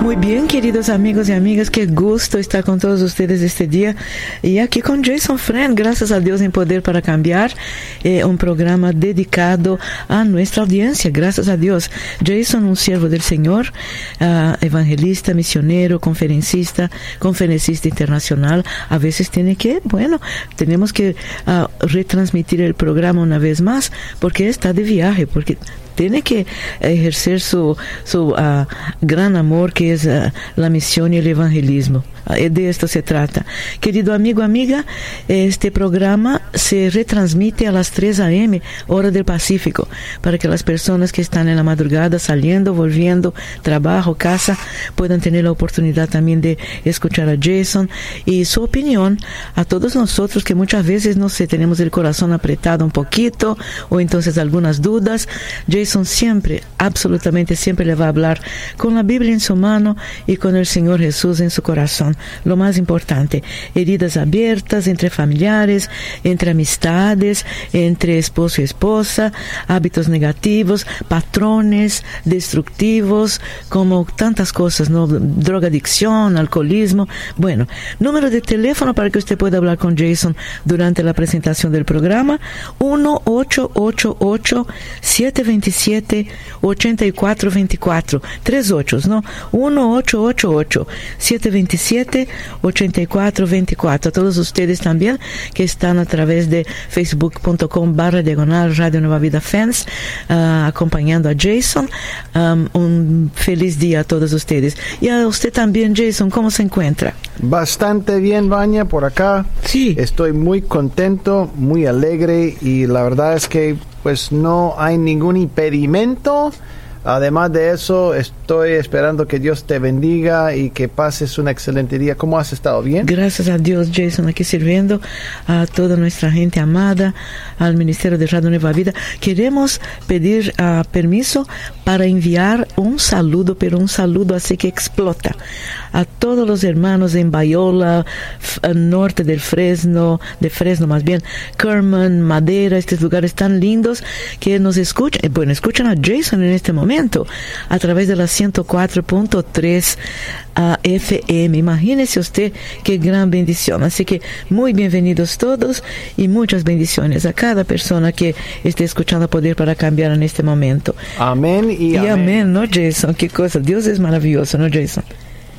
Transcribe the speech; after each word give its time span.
Muy 0.00 0.16
bien, 0.16 0.46
queridos 0.46 0.90
amigos 0.90 1.28
y 1.28 1.32
amigas, 1.32 1.70
qué 1.70 1.86
gusto 1.86 2.36
estar 2.38 2.62
con 2.62 2.78
todos 2.78 3.00
ustedes 3.00 3.40
este 3.40 3.66
día 3.66 3.96
y 4.42 4.58
aquí 4.58 4.82
con 4.82 5.02
Jason 5.02 5.38
Friend, 5.38 5.76
gracias 5.76 6.10
a 6.12 6.20
Dios 6.20 6.40
en 6.42 6.52
Poder 6.52 6.82
para 6.82 7.00
Cambiar, 7.00 7.52
eh, 8.02 8.22
un 8.24 8.36
programa 8.36 8.92
dedicado 8.92 9.78
a 10.08 10.24
nuestra 10.24 10.64
audiencia, 10.64 11.10
gracias 11.10 11.48
a 11.48 11.56
Dios. 11.56 11.90
Jason, 12.24 12.64
un 12.64 12.76
siervo 12.76 13.08
del 13.08 13.22
Señor, 13.22 13.72
uh, 14.20 14.54
evangelista, 14.60 15.32
misionero, 15.32 16.00
conferencista, 16.00 16.90
conferencista 17.18 17.88
internacional, 17.88 18.64
a 18.90 18.98
veces 18.98 19.30
tiene 19.30 19.56
que, 19.56 19.80
bueno, 19.84 20.20
tenemos 20.56 20.92
que 20.92 21.16
uh, 21.46 21.86
retransmitir 21.86 22.60
el 22.60 22.74
programa 22.74 23.22
una 23.22 23.38
vez 23.38 23.62
más 23.62 23.90
porque 24.18 24.48
está 24.48 24.72
de 24.72 24.82
viaje, 24.82 25.26
porque 25.26 25.56
tiene 25.94 26.22
que 26.22 26.46
ejercer 26.80 27.40
su, 27.40 27.76
su 28.04 28.28
uh, 28.28 28.66
gran 29.00 29.36
amor 29.36 29.72
que 29.72 29.94
uh, 29.94 30.30
la 30.60 30.70
misión 30.70 31.14
y 31.14 31.18
el 31.18 31.26
evangelismo. 31.26 32.04
Uh, 32.26 32.48
de 32.50 32.68
esto 32.68 32.88
se 32.88 33.02
trata. 33.02 33.44
Querido 33.80 34.14
amigo, 34.14 34.42
amiga, 34.42 34.84
este 35.28 35.70
programa 35.70 36.42
se 36.54 36.90
retransmite 36.90 37.66
a 37.66 37.72
las 37.72 37.90
3 37.90 38.20
a.m., 38.20 38.62
hora 38.86 39.10
del 39.10 39.24
Pacífico, 39.24 39.88
para 40.20 40.38
que 40.38 40.48
las 40.48 40.62
personas 40.62 41.12
que 41.12 41.22
están 41.22 41.48
en 41.48 41.56
la 41.56 41.62
madrugada 41.62 42.18
saliendo, 42.18 42.74
volviendo, 42.74 43.34
trabajo, 43.62 44.14
casa, 44.14 44.56
puedan 44.94 45.20
tener 45.20 45.44
la 45.44 45.50
oportunidad 45.50 46.08
también 46.08 46.40
de 46.40 46.58
escuchar 46.84 47.28
a 47.28 47.36
Jason 47.40 47.90
y 48.24 48.44
su 48.44 48.62
opinión 48.62 49.18
a 49.54 49.64
todos 49.64 49.94
nosotros 49.94 50.44
que 50.44 50.54
muchas 50.54 50.86
veces, 50.86 51.16
no 51.16 51.28
sé, 51.28 51.46
tenemos 51.46 51.80
el 51.80 51.90
corazón 51.90 52.32
apretado 52.32 52.84
un 52.84 52.90
poquito 52.90 53.58
o 53.88 54.00
entonces 54.00 54.38
algunas 54.38 54.80
dudas. 54.80 55.28
Jason 55.70 56.06
siempre, 56.06 56.62
absolutamente 56.78 57.56
siempre 57.56 57.86
le 57.86 57.94
va 57.94 58.06
a 58.06 58.08
hablar 58.08 58.40
con 58.76 58.94
la 58.94 59.02
Biblia 59.02 59.32
en 59.32 59.40
su 59.40 59.56
mano 59.56 59.96
y 60.26 60.36
con 60.36 60.56
el 60.56 60.66
Señor 60.66 61.00
Jesús 61.00 61.40
en 61.40 61.50
su 61.50 61.62
corazón. 61.62 62.13
Lo 62.44 62.56
más 62.56 62.78
importante, 62.78 63.42
heridas 63.74 64.16
abiertas 64.16 64.86
entre 64.86 65.10
familiares, 65.10 65.90
entre 66.24 66.50
amistades, 66.50 67.44
entre 67.72 68.18
esposo 68.18 68.60
y 68.60 68.64
esposa, 68.64 69.32
hábitos 69.66 70.08
negativos, 70.08 70.86
patrones 71.08 72.04
destructivos, 72.24 73.40
como 73.68 74.04
tantas 74.04 74.52
cosas, 74.52 74.90
¿no? 74.90 75.06
Drogadicción, 75.06 76.36
alcoholismo. 76.36 77.08
Bueno, 77.36 77.66
número 78.00 78.30
de 78.30 78.40
teléfono 78.40 78.94
para 78.94 79.10
que 79.10 79.18
usted 79.18 79.38
pueda 79.38 79.58
hablar 79.58 79.78
con 79.78 79.96
Jason 79.96 80.36
durante 80.64 81.02
la 81.02 81.12
presentación 81.14 81.72
del 81.72 81.84
programa, 81.84 82.40
1888 82.80 84.66
727 85.00 86.26
8424 86.60 88.22
tres 88.42 88.70
ochos, 88.70 89.06
¿no? 89.06 89.22
1888 89.52 90.86
727 91.18 92.03
8424 92.62 94.08
A 94.08 94.12
todos 94.12 94.36
ustedes 94.38 94.80
también 94.80 95.18
que 95.52 95.64
están 95.64 95.98
a 95.98 96.04
través 96.04 96.50
de 96.50 96.66
facebook.com 96.88 97.96
barra 97.96 98.22
diagonal 98.22 98.76
Radio 98.76 99.00
Nueva 99.00 99.18
Vida 99.18 99.40
Fans 99.40 99.86
uh, 100.28 100.66
acompañando 100.66 101.28
a 101.28 101.34
Jason. 101.38 101.88
Um, 102.34 102.68
un 102.72 103.30
feliz 103.34 103.78
día 103.78 104.00
a 104.00 104.04
todos 104.04 104.32
ustedes. 104.32 104.76
Y 105.00 105.08
a 105.08 105.26
usted 105.26 105.52
también, 105.52 105.94
Jason, 105.94 106.30
¿cómo 106.30 106.50
se 106.50 106.62
encuentra? 106.62 107.14
Bastante 107.38 108.20
bien, 108.20 108.48
Baña, 108.48 108.84
por 108.86 109.04
acá. 109.04 109.46
Sí. 109.64 109.94
Estoy 109.98 110.32
muy 110.32 110.62
contento, 110.62 111.50
muy 111.56 111.86
alegre 111.86 112.56
y 112.60 112.86
la 112.86 113.02
verdad 113.02 113.34
es 113.34 113.48
que 113.48 113.76
pues 114.02 114.32
no 114.32 114.74
hay 114.76 114.98
ningún 114.98 115.36
impedimento. 115.36 116.52
Además 117.04 117.52
de 117.52 117.70
eso, 117.70 118.14
estoy 118.14 118.72
esperando 118.72 119.26
que 119.26 119.38
Dios 119.38 119.64
te 119.64 119.78
bendiga 119.78 120.56
y 120.56 120.70
que 120.70 120.88
pases 120.88 121.36
un 121.36 121.48
excelente 121.48 121.98
día. 121.98 122.14
¿Cómo 122.14 122.38
has 122.38 122.54
estado? 122.54 122.80
¿Bien? 122.80 123.04
Gracias 123.04 123.48
a 123.48 123.58
Dios, 123.58 123.90
Jason, 123.92 124.26
aquí 124.26 124.42
sirviendo 124.42 125.02
a 125.46 125.66
toda 125.66 125.96
nuestra 125.96 126.30
gente 126.30 126.60
amada, 126.60 127.14
al 127.58 127.76
Ministerio 127.76 128.16
de 128.16 128.26
Radio 128.26 128.48
Nueva 128.48 128.72
Vida. 128.72 128.94
Queremos 129.20 129.82
pedir 130.06 130.54
uh, 130.58 130.82
permiso 130.90 131.46
para 131.84 132.06
enviar 132.06 132.66
un 132.76 132.98
saludo, 132.98 133.54
pero 133.54 133.76
un 133.76 133.88
saludo 133.88 134.34
así 134.34 134.56
que 134.56 134.68
explota 134.68 135.36
a 135.92 136.06
todos 136.06 136.48
los 136.48 136.64
hermanos 136.64 137.14
en 137.14 137.30
Bayola, 137.30 138.06
norte 138.74 139.24
del 139.24 139.40
Fresno, 139.40 140.20
de 140.40 140.48
Fresno 140.48 140.86
más 140.86 141.04
bien, 141.04 141.22
Kerman, 141.58 142.22
Madera, 142.22 142.78
estos 142.78 143.02
lugares 143.02 143.34
tan 143.34 143.60
lindos 143.60 144.02
que 144.40 144.58
nos 144.58 144.78
escuchan, 144.78 145.30
bueno, 145.32 145.52
escuchan 145.52 145.86
a 145.86 145.94
Jason 145.94 146.42
en 146.42 146.50
este 146.50 146.72
momento 146.72 146.93
a 147.68 147.78
través 147.78 148.08
de 148.08 148.16
la 148.16 148.24
104.3 148.24 149.96
a 150.56 150.78
FM. 150.82 151.58
Imagínese 151.58 152.20
usted 152.20 152.52
qué 152.82 152.98
gran 152.98 153.30
bendición. 153.30 153.82
Así 153.82 154.04
que 154.04 154.22
muy 154.50 154.72
bienvenidos 154.72 155.36
todos 155.38 155.82
y 156.16 156.28
muchas 156.28 156.64
bendiciones 156.64 157.26
a 157.26 157.32
cada 157.32 157.64
persona 157.64 158.12
que 158.12 158.34
esté 158.62 158.84
escuchando 158.84 159.28
Poder 159.28 159.56
para 159.56 159.74
Cambiar 159.74 160.12
en 160.12 160.22
este 160.22 160.42
momento. 160.42 160.94
Amén 161.18 161.70
y, 161.70 161.92
Y 161.92 161.96
amén. 161.96 162.10
amén, 162.12 162.52
¿no, 162.52 162.64
Jason? 162.70 163.14
Qué 163.14 163.28
cosa. 163.28 163.58
Dios 163.58 163.86
es 163.86 163.98
maravilloso, 163.98 164.56
¿no, 164.58 164.68
Jason? 164.72 165.04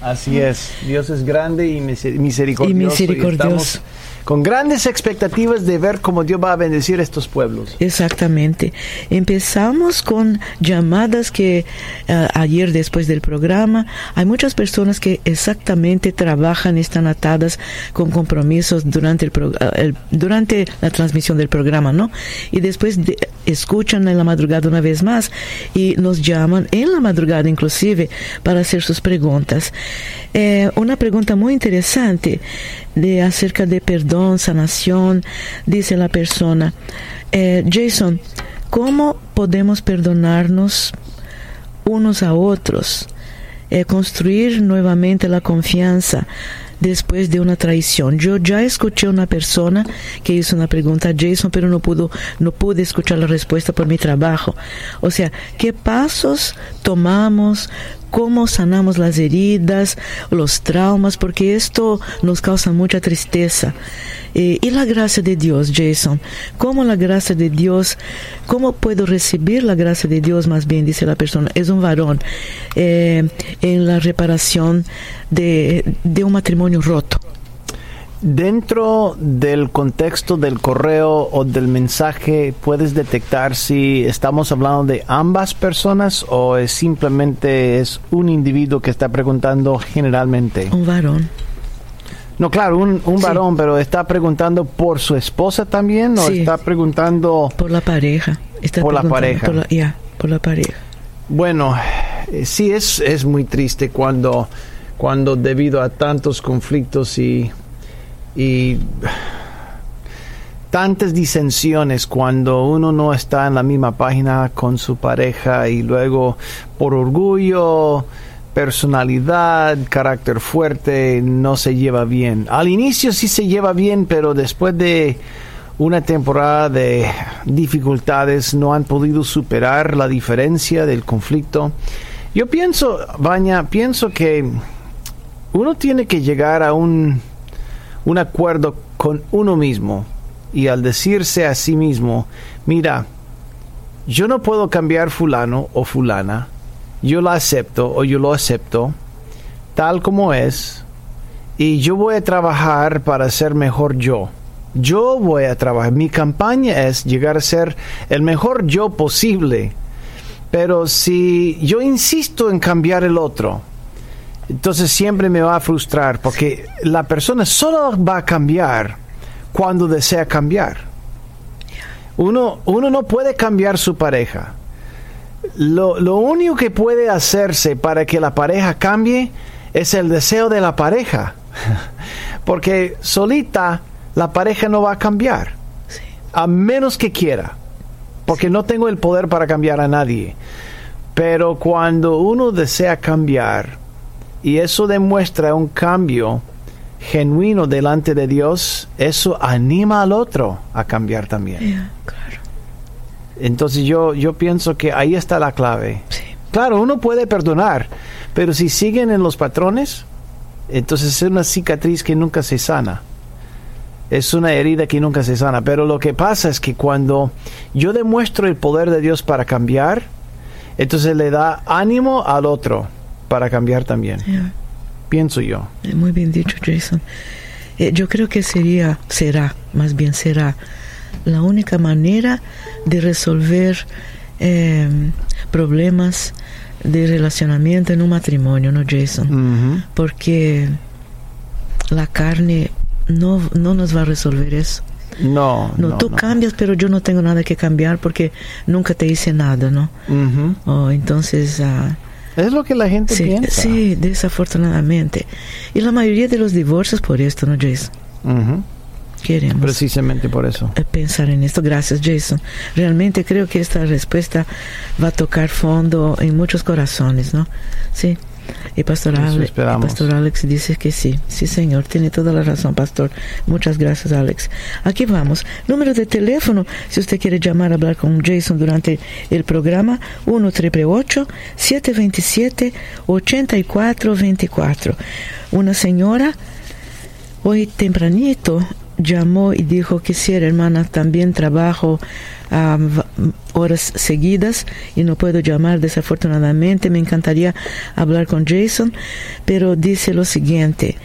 Así 0.02 0.38
es. 0.40 0.70
Dios 0.86 1.10
es 1.10 1.24
grande 1.26 1.68
y 1.68 1.80
miser- 1.82 2.18
misericordioso. 2.18 2.72
Y 2.72 2.86
misericordioso. 2.86 3.80
Con 4.26 4.42
grandes 4.42 4.88
expectativas 4.88 5.66
de 5.66 5.78
ver 5.78 6.02
cómo 6.02 6.24
Dios 6.24 6.42
va 6.44 6.52
a 6.52 6.56
bendecir 6.56 7.00
estos 7.00 7.28
pueblos. 7.28 7.76
Exactamente. 7.80 8.74
Empezamos 9.10 10.02
con 10.02 10.40
llamadas 10.60 11.32
que 11.32 11.64
uh, 12.10 12.28
ayer 12.34 12.72
después 12.72 13.08
del 13.08 13.22
programa 13.22 13.86
hay 14.16 14.26
muchas 14.26 14.56
personas 14.56 15.00
que 15.00 15.22
exactamente 15.26 16.12
trabajan, 16.12 16.78
están 16.78 17.06
atadas 17.06 17.60
con 17.94 18.10
compromisos 18.10 18.90
durante 18.90 19.28
uh, 19.28 19.52
el 19.76 19.96
durante 20.10 20.66
la 20.82 20.90
transmisión 20.90 21.38
del 21.38 21.48
programa, 21.48 21.94
¿no? 21.94 22.10
Y 22.52 22.62
después 22.62 23.06
de, 23.06 23.16
escuchan 23.46 24.08
en 24.08 24.18
la 24.18 24.24
madrugada 24.24 24.68
una 24.68 24.82
vez 24.82 25.04
más 25.04 25.32
y 25.74 25.96
nos 25.98 26.22
llaman 26.22 26.68
en 26.72 26.92
la 26.92 27.00
madrugada 27.00 27.48
inclusive 27.48 28.10
para 28.44 28.62
hacer 28.62 28.82
sus 28.82 29.02
preguntas. 29.02 29.72
Eh, 30.34 30.70
una 30.76 30.96
pregunta 30.96 31.36
muy 31.36 31.54
interesante 31.54 32.40
de 32.96 33.22
acerca 33.22 33.66
de 33.66 33.82
perdón, 33.82 34.40
sanación, 34.40 35.24
dice 35.66 35.98
la 35.98 36.10
persona. 36.10 36.74
Eh, 37.32 37.64
Jason, 37.72 38.20
¿cómo 38.70 39.18
podemos 39.34 39.82
perdonarnos 39.82 40.94
unos 41.86 42.24
a 42.24 42.34
otros? 42.34 43.08
Eh, 43.70 43.84
construir 43.84 44.62
nuevamente 44.62 45.28
la 45.28 45.42
confianza 45.42 46.28
después 46.80 47.30
de 47.30 47.40
una 47.40 47.56
traición. 47.56 48.20
Yo 48.20 48.38
ya 48.38 48.62
escuché 48.62 49.08
una 49.08 49.26
persona 49.26 49.86
que 50.24 50.34
hizo 50.34 50.56
una 50.56 50.68
pregunta 50.68 51.10
a 51.10 51.14
Jason, 51.18 51.52
pero 51.52 51.68
no 51.68 51.80
pudo, 51.80 52.12
no 52.40 52.52
pude 52.52 52.82
escuchar 52.82 53.18
la 53.18 53.28
respuesta 53.28 53.74
por 53.74 53.88
mi 53.88 53.98
trabajo. 53.98 54.56
O 55.02 55.10
sea, 55.12 55.32
¿qué 55.58 55.74
pasos 55.74 56.56
tomamos? 56.84 57.70
Cómo 58.10 58.48
sanamos 58.48 58.98
las 58.98 59.18
heridas, 59.18 59.98
los 60.32 60.62
traumas, 60.62 61.18
porque 61.18 61.56
esto 61.56 62.00
nos 62.22 62.42
causa 62.42 62.72
mucha 62.72 63.02
tristeza. 63.02 63.74
Eh, 64.34 64.58
y 64.62 64.70
la 64.72 64.86
gracia 64.86 65.24
de 65.24 65.36
Dios, 65.36 65.72
Jason, 65.74 66.20
¿cómo 66.58 66.84
la 66.84 66.96
gracia 66.96 67.36
de 67.36 67.50
Dios, 67.50 67.98
cómo 68.48 68.74
puedo 68.74 69.06
recibir 69.06 69.64
la 69.64 69.76
gracia 69.76 70.10
de 70.10 70.20
Dios, 70.20 70.48
más 70.48 70.68
bien, 70.68 70.86
dice 70.86 71.06
la 71.06 71.16
persona, 71.16 71.50
es 71.56 71.70
un 71.70 71.82
varón, 71.82 72.20
eh, 72.76 73.28
en 73.62 73.86
la 73.86 74.00
reparación 74.00 74.84
de, 75.32 75.96
de 76.04 76.24
un 76.24 76.34
matrimonio 76.34 76.82
roto? 76.82 77.25
Dentro 78.22 79.16
del 79.20 79.70
contexto 79.72 80.38
del 80.38 80.60
correo 80.60 81.30
o 81.32 81.44
del 81.44 81.68
mensaje, 81.68 82.54
¿puedes 82.62 82.94
detectar 82.94 83.56
si 83.56 84.04
estamos 84.06 84.52
hablando 84.52 84.86
de 84.86 85.04
ambas 85.08 85.54
personas 85.54 86.26
o 86.30 86.58
es 86.58 86.72
simplemente 86.72 87.80
es 87.80 88.00
un 88.12 88.30
individuo 88.30 88.80
que 88.80 88.90
está 88.90 89.10
preguntando 89.10 89.78
generalmente? 89.78 90.70
Un 90.72 90.86
varón. 90.86 91.30
No, 92.40 92.50
claro, 92.50 92.78
un, 92.78 93.02
un 93.06 93.22
varón, 93.22 93.54
sí. 93.54 93.58
pero 93.58 93.78
está 93.78 94.06
preguntando 94.06 94.66
por 94.66 95.00
su 95.00 95.16
esposa 95.16 95.66
también 95.66 96.18
o 96.18 96.22
Sí. 96.28 96.40
está 96.40 96.58
preguntando 96.58 97.50
Por 97.56 97.70
la 97.70 97.82
pareja. 97.82 98.40
Está 98.62 98.82
Por 98.82 98.94
la 98.94 99.04
pareja. 99.04 99.46
Por 99.46 99.56
la, 99.56 99.68
ya, 99.70 99.96
por 100.18 100.30
la 100.30 100.40
pareja. 100.40 100.74
Bueno, 101.30 101.76
eh, 102.32 102.46
sí 102.46 102.72
es, 102.72 103.00
es 103.00 103.26
muy 103.26 103.44
triste 103.44 103.90
cuando, 103.90 104.48
cuando 104.98 105.36
debido 105.36 105.82
a 105.82 105.90
tantos 105.90 106.42
conflictos 106.42 107.18
y, 107.18 107.52
y 108.36 108.78
tantas 110.70 111.14
disensiones, 111.14 112.06
cuando 112.06 112.66
uno 112.66 112.92
no 112.92 113.14
está 113.14 113.48
en 113.48 113.56
la 113.56 113.64
misma 113.64 113.94
página 113.94 114.52
con 114.54 114.78
su 114.78 114.98
pareja 114.98 115.70
y 115.70 115.82
luego 115.82 116.38
por 116.78 116.94
orgullo 116.94 118.06
personalidad, 118.54 119.78
carácter 119.90 120.40
fuerte, 120.40 121.22
no 121.22 121.58
se 121.58 121.76
lleva 121.76 122.06
bien. 122.06 122.48
Al 122.50 122.70
inicio 122.70 123.12
sí 123.12 123.28
se 123.28 123.48
lleva 123.48 123.74
bien, 123.74 124.06
pero 124.06 124.34
después 124.34 124.78
de 124.78 125.18
una 125.78 126.02
temporada 126.02 126.70
de 126.70 127.06
dificultades 127.46 128.54
no 128.54 128.74
han 128.74 128.86
podido 128.86 129.26
superar 129.26 129.98
la 129.98 130.08
diferencia 130.08 130.86
del 130.86 131.04
conflicto. 131.04 131.74
Yo 132.34 132.48
pienso, 132.48 133.00
Baña, 133.18 133.70
pienso 133.70 134.10
que 134.10 134.50
uno 135.52 135.76
tiene 135.76 136.06
que 136.06 136.22
llegar 136.22 136.64
a 136.64 136.72
un, 136.72 137.22
un 138.06 138.18
acuerdo 138.18 138.76
con 138.98 139.24
uno 139.32 139.58
mismo 139.58 140.06
y 140.54 140.68
al 140.68 140.82
decirse 140.82 141.46
a 141.46 141.56
sí 141.56 141.76
mismo, 141.76 142.28
mira, 142.66 143.06
yo 144.08 144.28
no 144.28 144.42
puedo 144.42 144.70
cambiar 144.70 145.10
fulano 145.10 145.68
o 145.74 145.84
fulana, 145.84 146.48
yo 147.02 147.22
la 147.22 147.34
acepto 147.34 147.94
o 147.94 148.04
yo 148.04 148.20
lo 148.20 148.34
acepto 148.34 148.94
tal 149.76 150.02
como 150.02 150.34
es 150.34 150.84
y 151.58 151.80
yo 151.80 151.96
voy 151.96 152.16
a 152.16 152.24
trabajar 152.24 153.02
para 153.02 153.30
ser 153.30 153.54
mejor 153.54 153.98
yo. 153.98 154.30
Yo 154.74 155.20
voy 155.20 155.46
a 155.46 155.56
trabajar. 155.56 155.94
Mi 155.94 156.10
campaña 156.10 156.88
es 156.88 157.06
llegar 157.06 157.38
a 157.38 157.42
ser 157.42 157.78
el 158.10 158.22
mejor 158.22 158.66
yo 158.66 158.90
posible. 158.90 159.72
Pero 160.52 160.88
si 160.88 161.58
yo 161.62 161.82
insisto 161.82 162.50
en 162.50 162.60
cambiar 162.60 163.04
el 163.04 163.18
otro, 163.18 163.62
entonces 164.48 164.92
siempre 164.92 165.30
me 165.30 165.42
va 165.42 165.56
a 165.56 165.60
frustrar 165.60 166.20
porque 166.20 166.66
la 166.84 167.04
persona 167.04 167.46
solo 167.46 167.92
va 168.04 168.18
a 168.18 168.26
cambiar 168.26 168.98
cuando 169.52 169.88
desea 169.88 170.26
cambiar. 170.26 170.78
Uno, 172.18 172.60
uno 172.66 172.90
no 172.90 173.04
puede 173.04 173.36
cambiar 173.36 173.78
su 173.78 173.96
pareja. 173.96 174.54
Lo, 175.58 176.00
lo 176.00 176.18
único 176.18 176.56
que 176.56 176.72
puede 176.72 177.10
hacerse 177.10 177.76
para 177.76 178.06
que 178.06 178.20
la 178.20 178.36
pareja 178.36 178.76
cambie 178.76 179.32
es 179.74 179.94
el 179.94 180.10
deseo 180.10 180.50
de 180.50 180.62
la 180.62 180.76
pareja. 180.76 181.36
Porque 182.46 182.98
solita 183.02 183.82
la 184.14 184.32
pareja 184.32 184.70
no 184.70 184.82
va 184.82 184.94
a 184.94 185.00
cambiar. 185.00 185.54
A 186.34 186.48
menos 186.48 186.98
que 186.98 187.12
quiera. 187.12 187.54
Porque 188.26 188.50
no 188.50 188.64
tengo 188.64 188.88
el 188.88 188.98
poder 188.98 189.28
para 189.28 189.48
cambiar 189.48 189.82
a 189.82 189.88
nadie. 189.88 190.36
Pero 191.14 191.56
cuando 191.56 192.18
uno 192.18 192.52
desea 192.52 192.98
cambiar, 192.98 193.85
y 194.46 194.60
eso 194.60 194.86
demuestra 194.86 195.56
un 195.56 195.68
cambio 195.70 196.44
genuino 197.00 197.66
delante 197.66 198.14
de 198.14 198.28
Dios, 198.28 198.88
eso 199.00 199.42
anima 199.42 200.04
al 200.04 200.12
otro 200.12 200.60
a 200.72 200.84
cambiar 200.84 201.26
también. 201.26 201.90
Entonces 203.40 203.86
yo, 203.86 204.14
yo 204.14 204.34
pienso 204.34 204.78
que 204.78 204.94
ahí 204.94 205.16
está 205.16 205.40
la 205.40 205.54
clave. 205.54 206.04
Claro, 206.52 206.80
uno 206.80 207.00
puede 207.00 207.26
perdonar, 207.26 207.88
pero 208.36 208.54
si 208.54 208.70
siguen 208.70 209.10
en 209.10 209.24
los 209.24 209.36
patrones, 209.36 210.06
entonces 210.70 211.16
es 211.16 211.22
una 211.24 211.44
cicatriz 211.44 212.04
que 212.04 212.16
nunca 212.16 212.44
se 212.44 212.60
sana. 212.60 213.02
Es 214.12 214.36
una 214.36 214.54
herida 214.54 214.86
que 214.86 215.02
nunca 215.02 215.24
se 215.24 215.36
sana. 215.36 215.64
Pero 215.64 215.86
lo 215.86 215.98
que 215.98 216.14
pasa 216.14 216.50
es 216.50 216.60
que 216.60 216.76
cuando 216.76 217.32
yo 217.74 217.94
demuestro 217.94 218.48
el 218.48 218.58
poder 218.58 218.92
de 218.92 219.02
Dios 219.02 219.24
para 219.24 219.46
cambiar, 219.46 220.04
entonces 220.78 221.16
le 221.16 221.32
da 221.32 221.64
ánimo 221.66 222.24
al 222.28 222.46
otro 222.46 222.94
para 223.28 223.50
cambiar 223.50 223.84
también. 223.84 224.20
Pienso 225.10 225.42
yo. 225.42 225.68
Eh, 225.84 225.94
muy 225.94 226.12
bien 226.12 226.32
dicho, 226.32 226.58
Jason. 226.64 227.02
Eh, 227.78 227.92
yo 227.94 228.08
creo 228.08 228.30
que 228.30 228.44
sería, 228.44 229.00
será, 229.08 229.56
más 229.74 229.96
bien 229.96 230.14
será, 230.14 230.56
la 231.26 231.42
única 231.42 231.78
manera 231.78 232.42
de 232.86 233.02
resolver 233.02 233.86
eh, 234.40 234.90
problemas 235.52 236.34
de 236.84 237.08
relacionamiento 237.08 237.94
en 237.94 238.02
un 238.02 238.10
matrimonio, 238.10 238.72
¿no, 238.72 238.84
Jason? 238.88 239.84
Porque 239.94 240.70
la 241.90 242.08
carne 242.08 242.72
no, 243.08 243.42
no 243.54 243.74
nos 243.74 243.96
va 243.96 244.02
a 244.02 244.06
resolver 244.06 244.54
eso. 244.54 244.84
No, 245.20 245.74
no, 245.78 245.98
tú 245.98 246.12
cambias, 246.12 246.54
pero 246.54 246.74
yo 246.74 246.90
no 246.90 247.02
tengo 247.02 247.22
nada 247.22 247.44
que 247.44 247.56
cambiar 247.56 247.98
porque 247.98 248.32
nunca 248.68 248.94
te 248.94 249.08
hice 249.08 249.34
nada, 249.34 249.72
¿no? 249.72 249.90
oh, 250.66 250.92
entonces... 250.92 251.60
Uh, 251.60 251.94
es 252.36 252.54
lo 252.54 252.64
que 252.64 252.76
la 252.76 252.90
gente 252.90 253.16
sí, 253.16 253.24
piensa. 253.24 253.62
Sí, 253.62 253.96
desafortunadamente. 253.96 255.26
Y 255.74 255.82
la 255.82 255.92
mayoría 255.92 256.28
de 256.28 256.38
los 256.38 256.54
divorcios 256.54 257.02
por 257.02 257.22
esto, 257.22 257.46
¿no, 257.46 257.58
Jason? 257.60 258.64
Queremos. 259.24 259.62
Precisamente 259.62 260.30
por 260.30 260.46
eso. 260.46 260.72
Eh, 260.76 260.84
pensar 260.90 261.30
en 261.30 261.44
esto. 261.44 261.62
Gracias, 261.62 262.02
Jason. 262.04 262.40
Realmente 262.76 263.26
creo 263.26 263.48
que 263.48 263.60
esta 263.60 263.86
respuesta 263.86 264.46
va 265.02 265.08
a 265.08 265.12
tocar 265.12 265.50
fondo 265.50 266.16
en 266.20 266.38
muchos 266.38 266.64
corazones, 266.64 267.34
¿no? 267.34 267.48
Sí. 267.92 268.18
Y 268.76 268.84
Pastor, 268.84 269.16
Alex, 269.16 269.52
Pastor 269.52 270.14
Alex 270.14 270.48
dice 270.48 270.76
que 270.76 270.92
sí, 270.92 271.20
sí 271.28 271.48
Señor, 271.48 271.84
tiene 271.86 272.10
toda 272.10 272.34
la 272.34 272.44
razón, 272.44 272.76
Pastor. 272.76 273.10
Muchas 273.48 273.78
gracias, 273.78 274.12
Alex. 274.14 274.50
Aquí 274.84 275.06
vamos. 275.06 275.46
Número 275.68 275.94
de 275.94 276.06
teléfono, 276.06 276.66
si 276.90 277.00
usted 277.00 277.20
quiere 277.20 277.40
llamar 277.40 277.72
a 277.72 277.76
hablar 277.76 277.96
con 277.96 278.22
Jason 278.22 278.58
durante 278.58 279.00
el 279.30 279.44
programa, 279.44 280.00
1 280.26 280.52
727 281.56 282.74
8424 283.08 284.96
Una 285.52 285.74
señora, 285.74 286.34
hoy 287.44 287.68
tempranito, 287.68 288.68
llamó 288.98 289.54
y 289.54 289.64
dijo 289.64 290.00
que 290.00 290.14
si 290.14 290.34
era 290.34 290.48
hermana, 290.48 290.84
también 290.84 291.34
trabajo 291.34 292.00
horas 293.54 293.92
seguidas 293.96 294.66
y 294.96 295.04
no 295.04 295.16
puedo 295.16 295.40
llamar 295.40 295.80
desafortunadamente. 295.80 296.90
Me 296.90 297.00
encantaría 297.00 297.54
hablar 297.96 298.28
con 298.28 298.46
Jason, 298.46 298.94
pero 299.46 299.76
dice 299.76 300.14
lo 300.14 300.26
siguiente. 300.26 300.98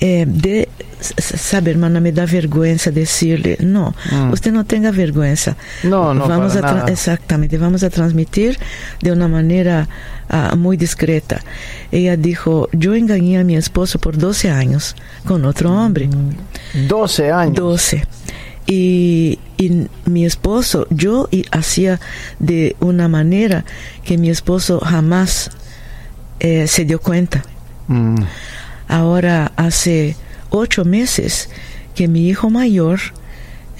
Eh, 0.00 0.26
de, 0.28 0.68
sabe, 1.00 1.72
hermana, 1.72 2.00
me 2.00 2.12
da 2.12 2.24
vergüenza 2.24 2.90
decirle, 2.90 3.56
no, 3.60 3.94
mm. 4.12 4.32
usted 4.32 4.52
no 4.52 4.64
tenga 4.64 4.90
vergüenza. 4.90 5.56
No, 5.82 6.14
no, 6.14 6.28
vamos 6.28 6.56
a 6.56 6.60
nada. 6.60 6.84
Exactamente, 6.88 7.58
vamos 7.58 7.82
a 7.82 7.90
transmitir 7.90 8.58
de 9.00 9.12
una 9.12 9.28
manera 9.28 9.88
uh, 10.30 10.56
muy 10.56 10.76
discreta. 10.76 11.42
Ella 11.90 12.16
dijo, 12.16 12.68
yo 12.72 12.94
engañé 12.94 13.38
a 13.38 13.44
mi 13.44 13.56
esposo 13.56 13.98
por 13.98 14.16
12 14.16 14.50
años 14.50 14.94
con 15.26 15.44
otro 15.44 15.72
hombre. 15.72 16.08
12 16.88 17.32
años. 17.32 17.56
12. 17.56 18.04
Y, 18.66 19.38
y, 19.56 19.88
mi 20.04 20.26
esposo, 20.26 20.86
yo 20.90 21.28
hacía 21.50 21.98
de 22.38 22.76
una 22.80 23.08
manera 23.08 23.64
que 24.04 24.18
mi 24.18 24.28
esposo 24.28 24.78
jamás 24.80 25.50
eh, 26.38 26.66
se 26.68 26.84
dio 26.84 27.00
cuenta. 27.00 27.42
Mm. 27.88 28.22
Ahora 28.88 29.52
hace 29.56 30.16
ocho 30.50 30.84
meses 30.84 31.50
que 31.94 32.08
mi 32.08 32.28
hijo 32.28 32.50
mayor 32.50 32.98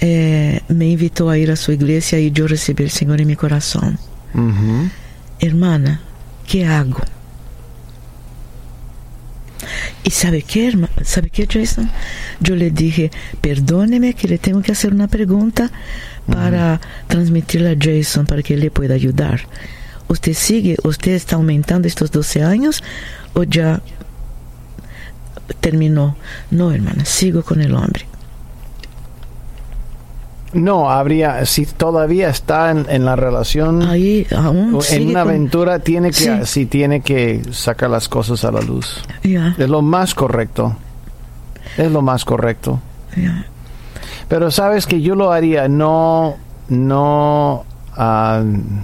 eh, 0.01 0.61
me 0.69 0.89
invitó 0.89 1.29
a 1.29 1.37
ir 1.37 1.51
a 1.51 1.55
su 1.55 1.71
iglesia 1.71 2.19
y 2.19 2.31
yo 2.31 2.47
recibí 2.47 2.83
el 2.83 2.91
Señor 2.91 3.19
en 3.19 3.27
mi 3.27 3.35
corazón. 3.35 3.99
Uh 4.33 4.39
-huh. 4.39 4.89
Hermana, 5.39 6.01
¿qué 6.47 6.65
hago? 6.65 7.01
¿Y 10.03 10.11
sabe 10.11 10.41
qué, 10.43 10.77
sabe 11.03 11.29
qué, 11.29 11.47
Jason? 11.47 11.89
Yo 12.39 12.55
le 12.55 12.71
dije, 12.71 13.11
perdóneme 13.41 14.13
que 14.13 14.27
le 14.27 14.37
tengo 14.37 14.61
que 14.61 14.71
hacer 14.71 14.93
una 14.93 15.07
pregunta 15.07 15.69
para 16.25 16.73
uh 16.73 16.77
-huh. 16.77 17.07
transmitirle 17.07 17.71
a 17.71 17.77
Jason 17.79 18.25
para 18.25 18.41
que 18.41 18.55
le 18.55 18.71
pueda 18.71 18.95
ayudar. 18.95 19.41
¿Usted 20.07 20.33
sigue, 20.33 20.77
usted 20.83 21.11
está 21.11 21.35
aumentando 21.35 21.87
estos 21.87 22.09
12 22.11 22.43
años 22.43 22.83
o 23.33 23.43
ya 23.43 23.81
terminó. 25.59 26.15
No, 26.51 26.71
hermana, 26.71 27.05
sigo 27.05 27.43
con 27.43 27.61
el 27.61 27.73
hombre. 27.75 28.05
No, 30.51 30.89
habría, 30.89 31.45
si 31.45 31.65
todavía 31.65 32.29
está 32.29 32.71
en, 32.71 32.87
en 32.89 33.05
la 33.05 33.15
relación, 33.15 33.83
Ahí, 33.83 34.25
aún 34.35 34.79
en 34.89 35.09
una 35.09 35.21
con, 35.21 35.29
aventura, 35.29 35.79
tiene 35.79 36.09
que, 36.11 36.43
Sí. 36.45 36.65
tiene 36.65 37.01
que 37.01 37.41
sacar 37.51 37.89
las 37.91 38.09
cosas 38.09 38.43
a 38.45 38.51
la 38.51 38.61
luz. 38.61 39.03
Es 39.23 39.69
lo 39.69 39.83
más 39.83 40.15
correcto. 40.15 40.75
Es 41.77 41.91
lo 41.91 42.01
más 42.01 42.25
correcto. 42.25 42.79
Pero 44.27 44.49
sabes 44.49 44.87
que 44.87 45.01
yo 45.01 45.13
lo 45.13 45.31
haría, 45.31 45.67
no, 45.67 46.35
no 46.69 47.65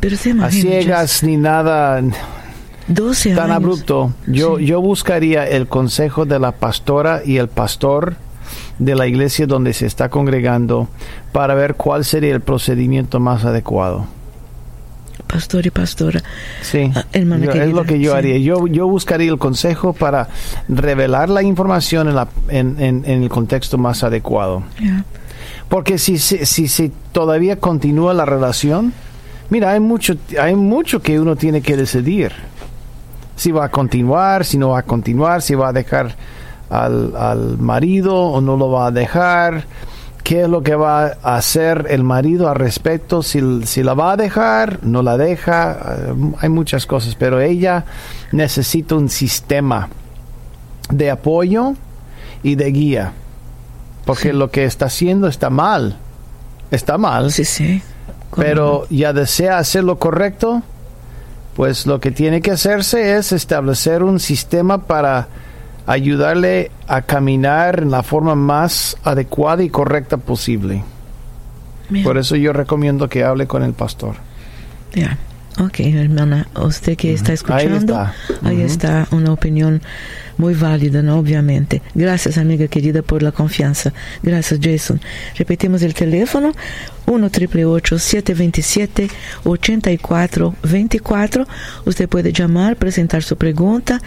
Pero 0.01 0.17
se 0.17 0.31
a 0.31 0.51
ciegas 0.51 1.23
ni 1.23 1.37
nada 1.37 2.01
12 2.87 3.33
tan 3.35 3.45
años. 3.45 3.55
abrupto. 3.55 4.13
Yo, 4.27 4.57
Sí. 4.57 4.65
yo 4.65 4.81
buscaría 4.81 5.47
el 5.47 5.67
consejo 5.67 6.25
de 6.25 6.39
la 6.39 6.51
pastora 6.53 7.21
y 7.25 7.37
el 7.37 7.47
pastor 7.47 8.15
de 8.79 8.95
la 8.95 9.07
iglesia 9.07 9.47
donde 9.47 9.73
se 9.73 9.85
está 9.85 10.09
congregando 10.09 10.87
para 11.31 11.55
ver 11.55 11.75
cuál 11.75 12.05
sería 12.05 12.33
el 12.33 12.41
procedimiento 12.41 13.19
más 13.19 13.43
adecuado. 13.45 14.05
Pastor 15.27 15.65
y 15.65 15.71
pastora. 15.71 16.21
Sí, 16.61 16.91
Ah, 16.93 17.05
hermana 17.11 17.45
Yo- 17.45 17.51
es 17.53 17.73
lo 17.73 17.83
que 17.83 17.99
yo 17.99 18.11
sí. 18.11 18.17
haría. 18.17 18.37
Yo, 18.37 18.67
yo 18.67 18.87
buscaría 18.87 19.31
el 19.31 19.39
consejo 19.39 19.93
para 19.93 20.27
revelar 20.69 21.29
la 21.29 21.41
información 21.41 22.07
en, 22.09 22.15
la- 22.15 22.27
en- 22.49 22.79
en- 22.79 23.03
en 23.05 23.23
el 23.23 23.29
contexto 23.29 23.77
más 23.77 24.03
adecuado. 24.03 24.61
Porque 25.67 25.97
si, 25.97 26.19
si, 26.19 26.45
si, 26.45 26.67
si 26.67 26.91
todavía 27.11 27.55
continúa 27.59 28.13
la 28.13 28.25
relación, 28.25 28.93
mira, 29.49 29.71
hay 29.71 29.79
mucho, 29.79 30.15
hay 30.39 30.53
mucho 30.55 31.01
que 31.01 31.19
uno 31.19 31.35
tiene 31.35 31.61
que 31.61 31.75
decidir. 31.75 32.31
Si 33.35 33.51
va 33.51 33.65
a 33.65 33.69
continuar, 33.69 34.45
si 34.45 34.57
no 34.57 34.69
va 34.69 34.79
a 34.79 34.83
continuar, 34.83 35.41
si 35.41 35.55
va 35.55 35.69
a 35.69 35.73
dejar 35.73 36.15
al, 36.69 37.15
al 37.15 37.57
marido 37.57 38.15
o 38.15 38.41
no 38.41 38.57
lo 38.57 38.69
va 38.71 38.87
a 38.87 38.91
dejar 38.91 39.65
qué 40.25 40.41
es 40.41 40.49
lo 40.49 40.63
que 40.63 40.73
va 40.73 41.17
a 41.21 41.35
hacer 41.37 41.85
el 41.91 42.03
marido 42.03 42.49
al 42.49 42.55
respecto, 42.55 43.21
si, 43.21 43.63
si, 43.67 43.83
la 43.83 43.93
va 43.93 44.13
a 44.13 44.17
dejar, 44.17 44.79
no 44.81 45.03
la 45.03 45.17
deja, 45.17 45.77
eh, 45.97 46.13
hay 46.39 46.49
muchas 46.49 46.87
cosas, 46.87 47.13
pero 47.13 47.39
ella 47.39 47.85
necesita 48.31 48.95
un 48.95 49.07
sistema 49.07 49.87
de 50.89 51.11
apoyo 51.11 51.75
y 52.41 52.55
de 52.55 52.71
guía, 52.71 53.13
porque 54.03 54.33
lo 54.33 54.49
que 54.49 54.65
está 54.65 54.87
haciendo 54.87 55.27
está 55.27 55.51
mal, 55.51 55.95
está 56.71 56.97
mal, 56.97 57.31
sí, 57.31 57.45
sí. 57.45 57.83
pero 58.35 58.87
ya 58.89 59.13
desea 59.13 59.59
hacer 59.59 59.83
lo 59.83 59.99
correcto, 59.99 60.63
pues 61.55 61.85
lo 61.85 61.99
que 61.99 62.11
tiene 62.11 62.41
que 62.41 62.51
hacerse 62.51 63.15
es 63.15 63.31
establecer 63.31 64.03
un 64.03 64.19
sistema 64.19 64.79
para 64.79 65.29
ayudarle 65.87 66.71
a 66.87 67.01
caminar 67.01 67.79
en 67.79 67.91
la 67.91 68.03
forma 68.03 68.35
más 68.35 68.97
adecuada 69.03 69.63
y 69.63 69.69
correcta 69.69 70.17
posible. 70.17 70.83
Bien. 71.89 72.03
Por 72.03 72.17
eso 72.17 72.35
yo 72.35 72.51
recomiendo 72.51 73.07
que 73.07 73.23
hable 73.23 73.47
con 73.47 73.63
el 73.63 73.73
pastor. 73.73 74.15
Ya. 74.93 75.17
Ok, 75.57 75.79
hermana, 75.79 76.47
usted 76.61 76.97
que 76.97 77.13
está 77.13 77.31
escuchando, 77.31 77.97
Ahí 77.97 78.11
está. 78.11 78.13
ahí 78.43 78.57
Ujú. 78.57 78.65
está 78.65 79.07
una 79.11 79.31
opinión 79.31 79.81
muy 80.37 80.53
válida, 80.53 81.01
¿no? 81.01 81.17
Obviamente. 81.17 81.81
Gracias, 81.93 82.37
amiga 82.37 82.67
querida, 82.67 83.01
por 83.01 83.23
la 83.23 83.31
confianza. 83.31 83.93
Gracias, 84.21 84.59
Jason. 84.61 84.99
Repetimos 85.37 85.81
el 85.81 85.93
teléfono, 85.93 86.51
1 87.05 87.29
727 87.29 89.07
8424 89.45 91.47
Usted 91.85 92.09
puede 92.09 92.33
llamar, 92.33 92.75
presentar 92.75 93.23
su 93.23 93.37
pregunta 93.37 94.01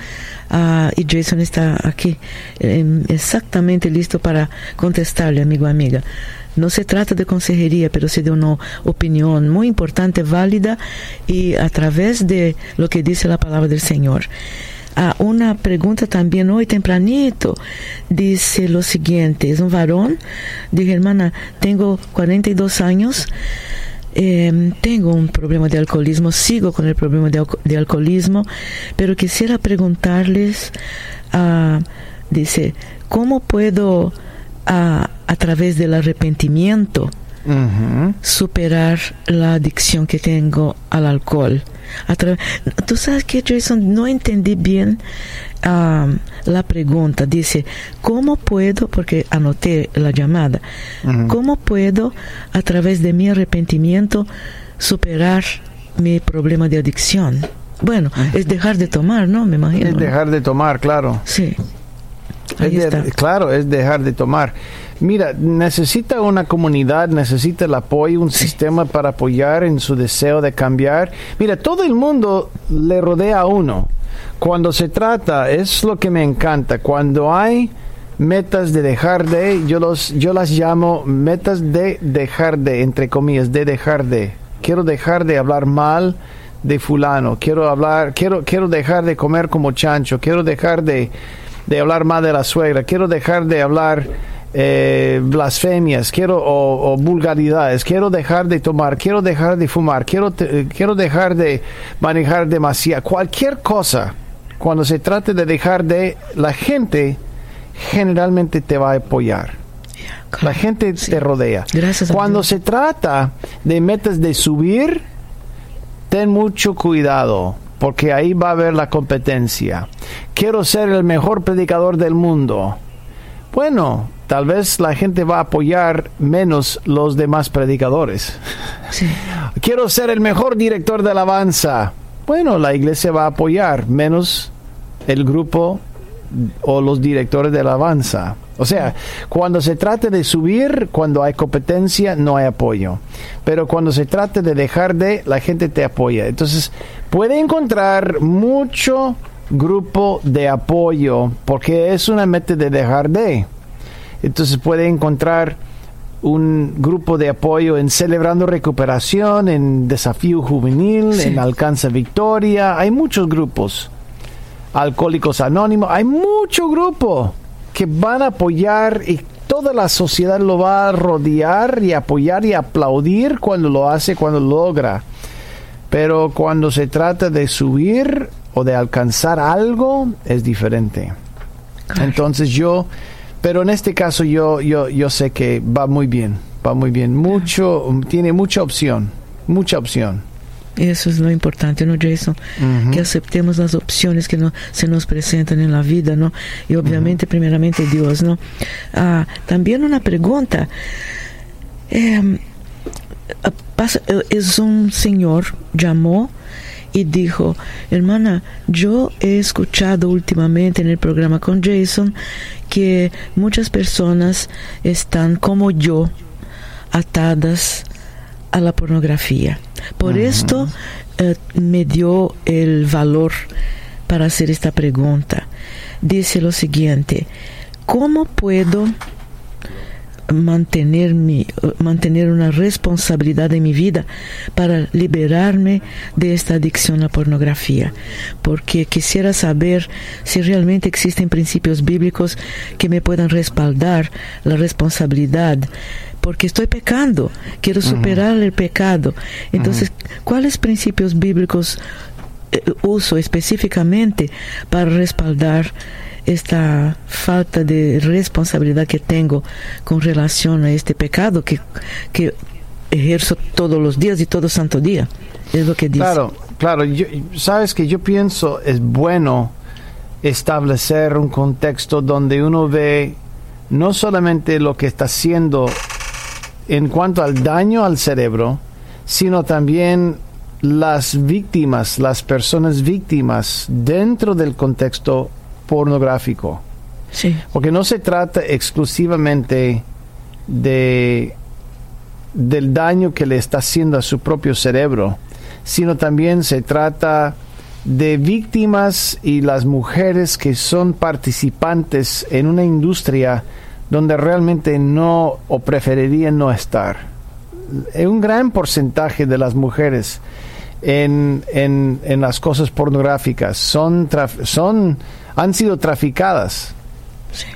ah, 0.50 0.90
y 0.96 1.06
Jason 1.08 1.40
está 1.40 1.78
aquí 1.82 2.18
em, 2.60 3.04
exactamente 3.08 3.88
listo 3.90 4.18
para 4.18 4.50
contestarle, 4.76 5.40
amigo 5.40 5.66
amiga. 5.66 6.02
No 6.58 6.70
se 6.70 6.84
trata 6.84 7.14
de 7.14 7.24
consejería, 7.24 7.88
pero 7.88 8.08
sí 8.08 8.20
de 8.22 8.32
una 8.32 8.58
opinión 8.84 9.48
muy 9.48 9.68
importante, 9.68 10.22
válida 10.24 10.76
y 11.26 11.54
a 11.54 11.68
través 11.68 12.26
de 12.26 12.56
lo 12.76 12.88
que 12.88 13.02
dice 13.02 13.28
la 13.28 13.38
palabra 13.38 13.68
del 13.68 13.80
Señor. 13.80 14.24
Ah, 14.96 15.14
una 15.18 15.54
pregunta 15.56 16.08
también 16.08 16.50
hoy 16.50 16.66
tempranito. 16.66 17.54
Dice 18.08 18.68
lo 18.68 18.82
siguiente, 18.82 19.50
es 19.50 19.60
un 19.60 19.70
varón. 19.70 20.18
Dije, 20.72 20.92
hermana, 20.92 21.32
tengo 21.60 22.00
42 22.12 22.80
años. 22.80 23.26
eh, 24.14 24.72
tengo 24.80 25.12
un 25.14 25.28
problema 25.28 25.68
de 25.68 25.78
alcoholismo, 25.78 26.32
sigo 26.32 26.72
con 26.72 26.86
el 26.88 26.96
problema 26.96 27.30
de 27.30 27.76
alcoholismo, 27.76 28.42
pero 28.96 29.14
quisiera 29.14 29.58
preguntarles, 29.58 30.72
ah, 31.32 31.78
dice, 32.30 32.74
¿cómo 33.08 33.38
puedo 33.38 34.12
ah, 34.68 35.10
a 35.26 35.36
través 35.36 35.76
del 35.76 35.94
arrepentimiento 35.94 37.10
superar 38.20 38.98
la 39.26 39.54
adicción 39.54 40.06
que 40.06 40.18
tengo 40.18 40.76
al 40.90 41.06
alcohol. 41.06 41.62
A 42.06 42.14
Tú 42.14 42.96
sabes 42.96 43.24
que, 43.24 43.42
Jason, 43.46 43.94
no 43.94 44.06
entendí 44.06 44.54
bien 44.54 44.98
la 45.62 46.62
pregunta. 46.66 47.26
Dice, 47.26 47.64
¿cómo 48.00 48.36
puedo, 48.36 48.88
porque 48.88 49.26
anoté 49.30 49.88
la 49.94 50.10
llamada, 50.10 50.60
cómo 51.28 51.56
puedo 51.56 52.12
a 52.52 52.62
través 52.62 53.02
de 53.02 53.12
mi 53.12 53.30
arrepentimiento 53.30 54.26
superar 54.78 55.44
mi 55.96 56.20
problema 56.20 56.68
de 56.68 56.78
adicción? 56.78 57.46
Bueno, 57.80 58.10
es 58.34 58.46
dejar 58.46 58.76
de 58.76 58.88
tomar, 58.88 59.28
¿no? 59.28 59.46
Me 59.46 59.56
imagino. 59.56 59.88
Es 59.90 59.96
dejar 59.96 60.30
de 60.30 60.40
tomar, 60.40 60.80
claro. 60.80 61.20
Sí. 61.24 61.56
Es 62.54 62.60
Ahí 62.60 62.76
de- 62.76 62.84
está. 62.84 63.02
claro, 63.14 63.52
es 63.52 63.68
dejar 63.68 64.00
de 64.02 64.12
tomar. 64.12 64.52
Mira, 65.00 65.32
necesita 65.32 66.20
una 66.20 66.44
comunidad, 66.44 67.08
necesita 67.08 67.66
el 67.66 67.74
apoyo, 67.74 68.20
un 68.20 68.30
sistema 68.30 68.84
para 68.84 69.10
apoyar 69.10 69.62
en 69.64 69.78
su 69.80 69.94
deseo 69.94 70.40
de 70.40 70.52
cambiar. 70.52 71.12
Mira, 71.38 71.56
todo 71.56 71.84
el 71.84 71.94
mundo 71.94 72.50
le 72.70 73.00
rodea 73.00 73.40
a 73.40 73.46
uno. 73.46 73.88
Cuando 74.38 74.72
se 74.72 74.88
trata, 74.88 75.50
es 75.50 75.84
lo 75.84 75.96
que 75.98 76.10
me 76.10 76.22
encanta, 76.24 76.78
cuando 76.80 77.32
hay 77.34 77.70
metas 78.18 78.72
de 78.72 78.82
dejar 78.82 79.28
de, 79.28 79.64
yo, 79.66 79.78
los, 79.78 80.08
yo 80.18 80.32
las 80.32 80.50
llamo 80.50 81.04
metas 81.04 81.60
de 81.72 81.98
dejar 82.00 82.58
de, 82.58 82.82
entre 82.82 83.08
comillas, 83.08 83.52
de 83.52 83.64
dejar 83.64 84.04
de. 84.04 84.32
Quiero 84.62 84.82
dejar 84.82 85.24
de 85.24 85.38
hablar 85.38 85.66
mal 85.66 86.16
de 86.64 86.80
fulano, 86.80 87.36
quiero 87.40 87.68
hablar, 87.68 88.12
quiero, 88.14 88.42
quiero 88.44 88.66
dejar 88.66 89.04
de 89.04 89.14
comer 89.14 89.48
como 89.48 89.70
chancho, 89.70 90.18
quiero 90.18 90.42
dejar 90.42 90.82
de, 90.82 91.10
de 91.68 91.80
hablar 91.80 92.04
mal 92.04 92.22
de 92.22 92.32
la 92.32 92.44
suegra, 92.44 92.82
quiero 92.82 93.06
dejar 93.08 93.44
de 93.46 93.62
hablar 93.62 94.04
eh, 94.54 95.20
blasfemias, 95.22 96.10
quiero 96.10 96.38
o, 96.42 96.92
o 96.92 96.96
vulgaridades, 96.96 97.84
quiero 97.84 98.08
dejar 98.10 98.46
de 98.46 98.60
tomar, 98.60 98.96
quiero 98.96 99.20
dejar 99.22 99.56
de 99.58 99.68
fumar, 99.68 100.04
quiero, 100.06 100.30
te- 100.30 100.66
quiero 100.68 100.94
dejar 100.94 101.34
de 101.34 101.62
manejar 102.00 102.46
demasiado, 102.48 103.02
cualquier 103.02 103.58
cosa. 103.58 104.14
Cuando 104.58 104.84
se 104.84 104.98
trate 104.98 105.34
de 105.34 105.44
dejar 105.46 105.84
de, 105.84 106.16
la 106.34 106.52
gente 106.52 107.16
generalmente 107.90 108.60
te 108.60 108.76
va 108.78 108.92
a 108.92 108.96
apoyar. 108.96 109.52
La 110.42 110.52
gente 110.54 110.96
Sí. 110.96 111.10
te 111.10 111.20
rodea. 111.20 111.64
Gracias 111.72 112.10
Cuando 112.10 112.42
se 112.42 112.58
trata 112.60 113.30
de 113.64 113.80
metas 113.80 114.20
de 114.20 114.34
subir, 114.34 115.02
ten 116.08 116.28
mucho 116.30 116.74
cuidado, 116.74 117.54
porque 117.78 118.12
ahí 118.12 118.32
va 118.32 118.48
a 118.48 118.52
haber 118.52 118.74
la 118.74 118.90
competencia. 118.90 119.88
Quiero 120.34 120.64
ser 120.64 120.88
el 120.88 121.04
mejor 121.04 121.42
predicador 121.42 121.96
del 121.96 122.14
mundo. 122.14 122.76
Bueno, 123.52 124.08
tal 124.26 124.46
vez 124.46 124.80
la 124.80 124.94
gente 124.94 125.24
va 125.24 125.38
a 125.38 125.42
apoyar 125.42 126.10
menos 126.18 126.80
los 126.84 127.16
demás 127.16 127.50
predicadores. 127.50 128.38
Sí. 128.90 129.06
Quiero 129.60 129.88
ser 129.88 130.10
el 130.10 130.20
mejor 130.20 130.56
director 130.56 131.02
de 131.02 131.10
alabanza. 131.10 131.92
Bueno, 132.26 132.58
la 132.58 132.74
iglesia 132.74 133.10
va 133.10 133.24
a 133.24 133.28
apoyar 133.28 133.86
menos 133.86 134.52
el 135.06 135.24
grupo 135.24 135.80
o 136.62 136.80
los 136.80 137.00
directores 137.00 137.52
de 137.52 137.60
alabanza. 137.60 138.36
O 138.58 138.64
sea, 138.64 138.94
cuando 139.28 139.60
se 139.60 139.76
trate 139.76 140.10
de 140.10 140.24
subir, 140.24 140.88
cuando 140.90 141.22
hay 141.22 141.32
competencia, 141.34 142.16
no 142.16 142.36
hay 142.36 142.46
apoyo. 142.46 142.98
Pero 143.44 143.66
cuando 143.68 143.92
se 143.92 144.04
trate 144.04 144.42
de 144.42 144.54
dejar 144.54 144.94
de, 144.96 145.22
la 145.26 145.40
gente 145.40 145.68
te 145.68 145.84
apoya. 145.84 146.26
Entonces, 146.26 146.72
puede 147.10 147.38
encontrar 147.38 148.20
mucho 148.20 149.14
grupo 149.50 150.20
de 150.24 150.48
apoyo 150.48 151.30
porque 151.44 151.94
es 151.94 152.08
una 152.08 152.26
meta 152.26 152.56
de 152.56 152.70
dejar 152.70 153.08
de. 153.10 153.46
Entonces 154.22 154.58
puede 154.58 154.86
encontrar 154.86 155.56
un 156.20 156.74
grupo 156.78 157.16
de 157.16 157.28
apoyo 157.28 157.78
en 157.78 157.90
Celebrando 157.90 158.46
Recuperación, 158.46 159.48
en 159.48 159.86
Desafío 159.86 160.42
Juvenil, 160.42 161.14
Sí. 161.14 161.28
en 161.28 161.38
Alcanza 161.38 161.88
Victoria. 161.88 162.78
Hay 162.78 162.90
muchos 162.90 163.28
grupos. 163.28 163.90
Alcohólicos 164.72 165.40
Anónimos. 165.40 165.88
Hay 165.90 166.04
mucho 166.04 166.68
grupo 166.68 167.34
que 167.72 167.86
van 167.86 168.22
a 168.22 168.26
apoyar 168.26 169.02
y 169.06 169.20
toda 169.46 169.72
la 169.72 169.88
sociedad 169.88 170.38
lo 170.38 170.58
va 170.58 170.88
a 170.88 170.92
rodear 170.92 171.82
y 171.82 171.92
apoyar 171.92 172.44
y 172.44 172.52
aplaudir 172.52 173.40
cuando 173.40 173.68
lo 173.68 173.88
hace, 173.88 174.14
cuando 174.14 174.40
lo 174.40 174.48
logra. 174.48 175.02
Pero 175.90 176.30
cuando 176.34 176.70
se 176.70 176.86
trata 176.86 177.30
de 177.30 177.48
subir 177.48 178.28
o 178.54 178.62
de 178.62 178.74
alcanzar 178.74 179.40
algo, 179.40 180.08
es 180.24 180.44
diferente. 180.44 181.12
Entonces 182.00 182.50
yo, 182.50 182.86
pero 183.40 183.62
en 183.62 183.70
este 183.70 183.94
caso 183.94 184.24
yo, 184.24 184.60
yo, 184.60 184.88
yo 184.90 185.08
sé 185.08 185.30
que 185.30 185.60
va 185.60 185.86
muy 185.86 186.06
bien, 186.06 186.36
va 186.66 186.74
muy 186.74 186.90
bien. 186.90 187.16
Mucho, 187.16 187.86
tiene 188.08 188.32
mucha 188.32 188.62
opción, 188.62 189.10
mucha 189.46 189.78
opción. 189.78 190.27
Eso 190.78 191.10
es 191.10 191.18
lo 191.18 191.30
importante, 191.30 191.84
¿no, 191.84 191.96
Jason? 192.00 192.36
Que 192.92 193.00
aceptemos 193.00 193.58
las 193.58 193.74
opciones 193.74 194.28
que 194.28 194.36
no, 194.36 194.52
se 194.70 194.86
nos 194.86 195.06
presentan 195.06 195.60
en 195.60 195.72
la 195.72 195.82
vida, 195.82 196.14
¿no? 196.14 196.32
Y 196.68 196.76
obviamente, 196.76 197.26
primeramente, 197.26 197.84
Dios, 197.86 198.22
¿no? 198.22 198.38
Ah, 198.94 199.26
también 199.46 199.82
una 199.82 199.98
pregunta. 199.98 200.68
Eh, 201.90 202.38
ah, 203.42 203.86
eh, 204.06 204.22
es 204.30 204.58
un 204.60 204.92
señor, 204.92 205.46
llamó 205.74 206.30
y 206.92 207.04
dijo, 207.04 207.56
hermana, 207.90 208.42
yo 208.68 209.10
he 209.20 209.38
escuchado 209.38 210.08
últimamente 210.08 210.82
en 210.82 210.88
el 210.88 210.98
programa 210.98 211.40
con 211.40 211.62
Jason 211.62 212.14
que 212.68 213.10
muchas 213.34 213.68
personas 213.68 214.48
están 214.84 215.36
como 215.36 215.70
yo 215.70 216.08
atadas 216.92 217.84
a 218.50 218.60
la 218.60 218.72
pornografía. 218.72 219.58
Por 219.96 220.18
esto 220.18 220.68
eh, 221.18 221.34
me 221.54 221.84
dio 221.84 222.34
el 222.44 222.86
valor 222.86 223.32
para 224.06 224.26
hacer 224.26 224.50
esta 224.50 224.72
pregunta. 224.72 225.46
Dice 226.00 226.40
lo 226.40 226.52
siguiente, 226.52 227.26
¿cómo 227.86 228.24
puedo 228.24 228.86
mantener, 230.32 231.14
mi, 231.14 231.46
mantener 231.78 232.30
una 232.30 232.50
responsabilidad 232.50 233.52
en 233.52 233.62
mi 233.62 233.72
vida 233.72 234.04
para 234.54 234.88
liberarme 234.92 235.82
de 236.16 236.34
esta 236.34 236.54
adicción 236.54 236.98
a 236.98 237.04
la 237.04 237.08
pornografía. 237.08 237.92
Porque 238.42 238.84
quisiera 238.84 239.32
saber 239.32 239.88
si 240.24 240.42
realmente 240.42 240.88
existen 240.88 241.28
principios 241.28 241.84
bíblicos 241.84 242.36
que 242.76 242.88
me 242.88 243.00
puedan 243.00 243.30
respaldar 243.30 244.10
la 244.44 244.56
responsabilidad 244.56 245.58
porque 246.20 246.46
estoy 246.46 246.66
pecando, 246.66 247.30
quiero 247.60 247.80
superar 247.82 248.36
el 248.36 248.52
pecado. 248.52 249.14
Entonces, 249.52 249.92
¿cuáles 250.24 250.58
principios 250.58 251.18
bíblicos 251.18 251.78
eh, 252.52 252.62
uso 252.82 253.16
específicamente 253.16 254.30
para 254.70 254.86
respaldar 254.86 255.72
esta 256.24 256.96
falta 257.06 257.64
de 257.64 258.00
responsabilidad 258.02 258.86
que 258.86 258.98
tengo 258.98 259.42
con 259.84 260.00
relación 260.00 260.64
a 260.64 260.70
este 260.70 260.94
pecado 260.94 261.42
que, 261.42 261.58
que 262.12 262.34
ejerzo 262.90 263.36
todos 263.54 263.80
los 263.80 263.98
días 263.98 264.20
y 264.20 264.26
todo 264.26 264.48
santo 264.48 264.80
día. 264.80 265.08
Es 265.52 265.66
lo 265.66 265.74
que 265.74 265.88
dice. 265.88 266.00
Claro, 266.00 266.32
claro. 266.58 266.84
Sabes 267.34 267.74
que 267.74 267.86
yo 267.86 267.98
pienso 267.98 268.60
es 268.60 268.80
bueno 268.80 269.52
establecer 270.22 271.16
un 271.16 271.28
contexto 271.28 272.02
donde 272.02 272.42
uno 272.42 272.68
ve 272.68 273.14
no 273.70 273.92
solamente 273.92 274.58
lo 274.58 274.76
que 274.76 274.86
está 274.86 275.04
haciendo 275.04 275.66
en 276.68 276.88
cuanto 276.88 277.22
al 277.22 277.42
daño 277.42 277.84
al 277.84 277.98
cerebro, 277.98 278.58
sino 279.04 279.42
también 279.42 280.16
las 280.60 281.24
víctimas, 281.26 281.98
las 281.98 282.22
personas 282.22 282.82
víctimas 282.82 283.66
dentro 283.68 284.34
del 284.34 284.54
contexto 284.54 285.30
pornográfico. 285.66 286.60
Sí. 287.10 287.36
Porque 287.52 287.72
no 287.72 287.84
se 287.84 287.98
trata 287.98 288.44
exclusivamente 288.44 289.82
de 290.46 291.34
del 292.34 292.74
daño 292.74 293.14
que 293.14 293.26
le 293.26 293.36
está 293.36 293.58
haciendo 293.58 293.98
a 293.98 294.02
su 294.02 294.18
propio 294.18 294.54
cerebro, 294.54 295.18
sino 295.64 295.96
también 295.96 296.44
se 296.44 296.62
trata 296.62 297.34
de 297.84 298.16
víctimas 298.16 299.18
y 299.22 299.40
las 299.40 299.64
mujeres 299.64 300.36
que 300.36 300.54
son 300.54 300.92
participantes 300.92 302.26
en 302.30 302.46
una 302.46 302.64
industria 302.64 303.44
donde 303.90 304.16
realmente 304.16 304.78
no 304.78 305.38
o 305.48 305.58
preferirían 305.60 306.38
no 306.38 306.50
estar. 306.50 306.96
Un 307.94 308.20
gran 308.20 308.50
porcentaje 308.50 309.26
de 309.26 309.38
las 309.38 309.54
mujeres 309.54 310.20
en, 310.82 311.44
en, 311.52 312.00
en 312.04 312.20
las 312.20 312.40
cosas 312.40 312.70
pornográficas 312.70 313.56
son, 313.58 314.08
son 314.42 314.96
han 315.36 315.54
sido 315.54 315.76
traficadas, 315.76 316.72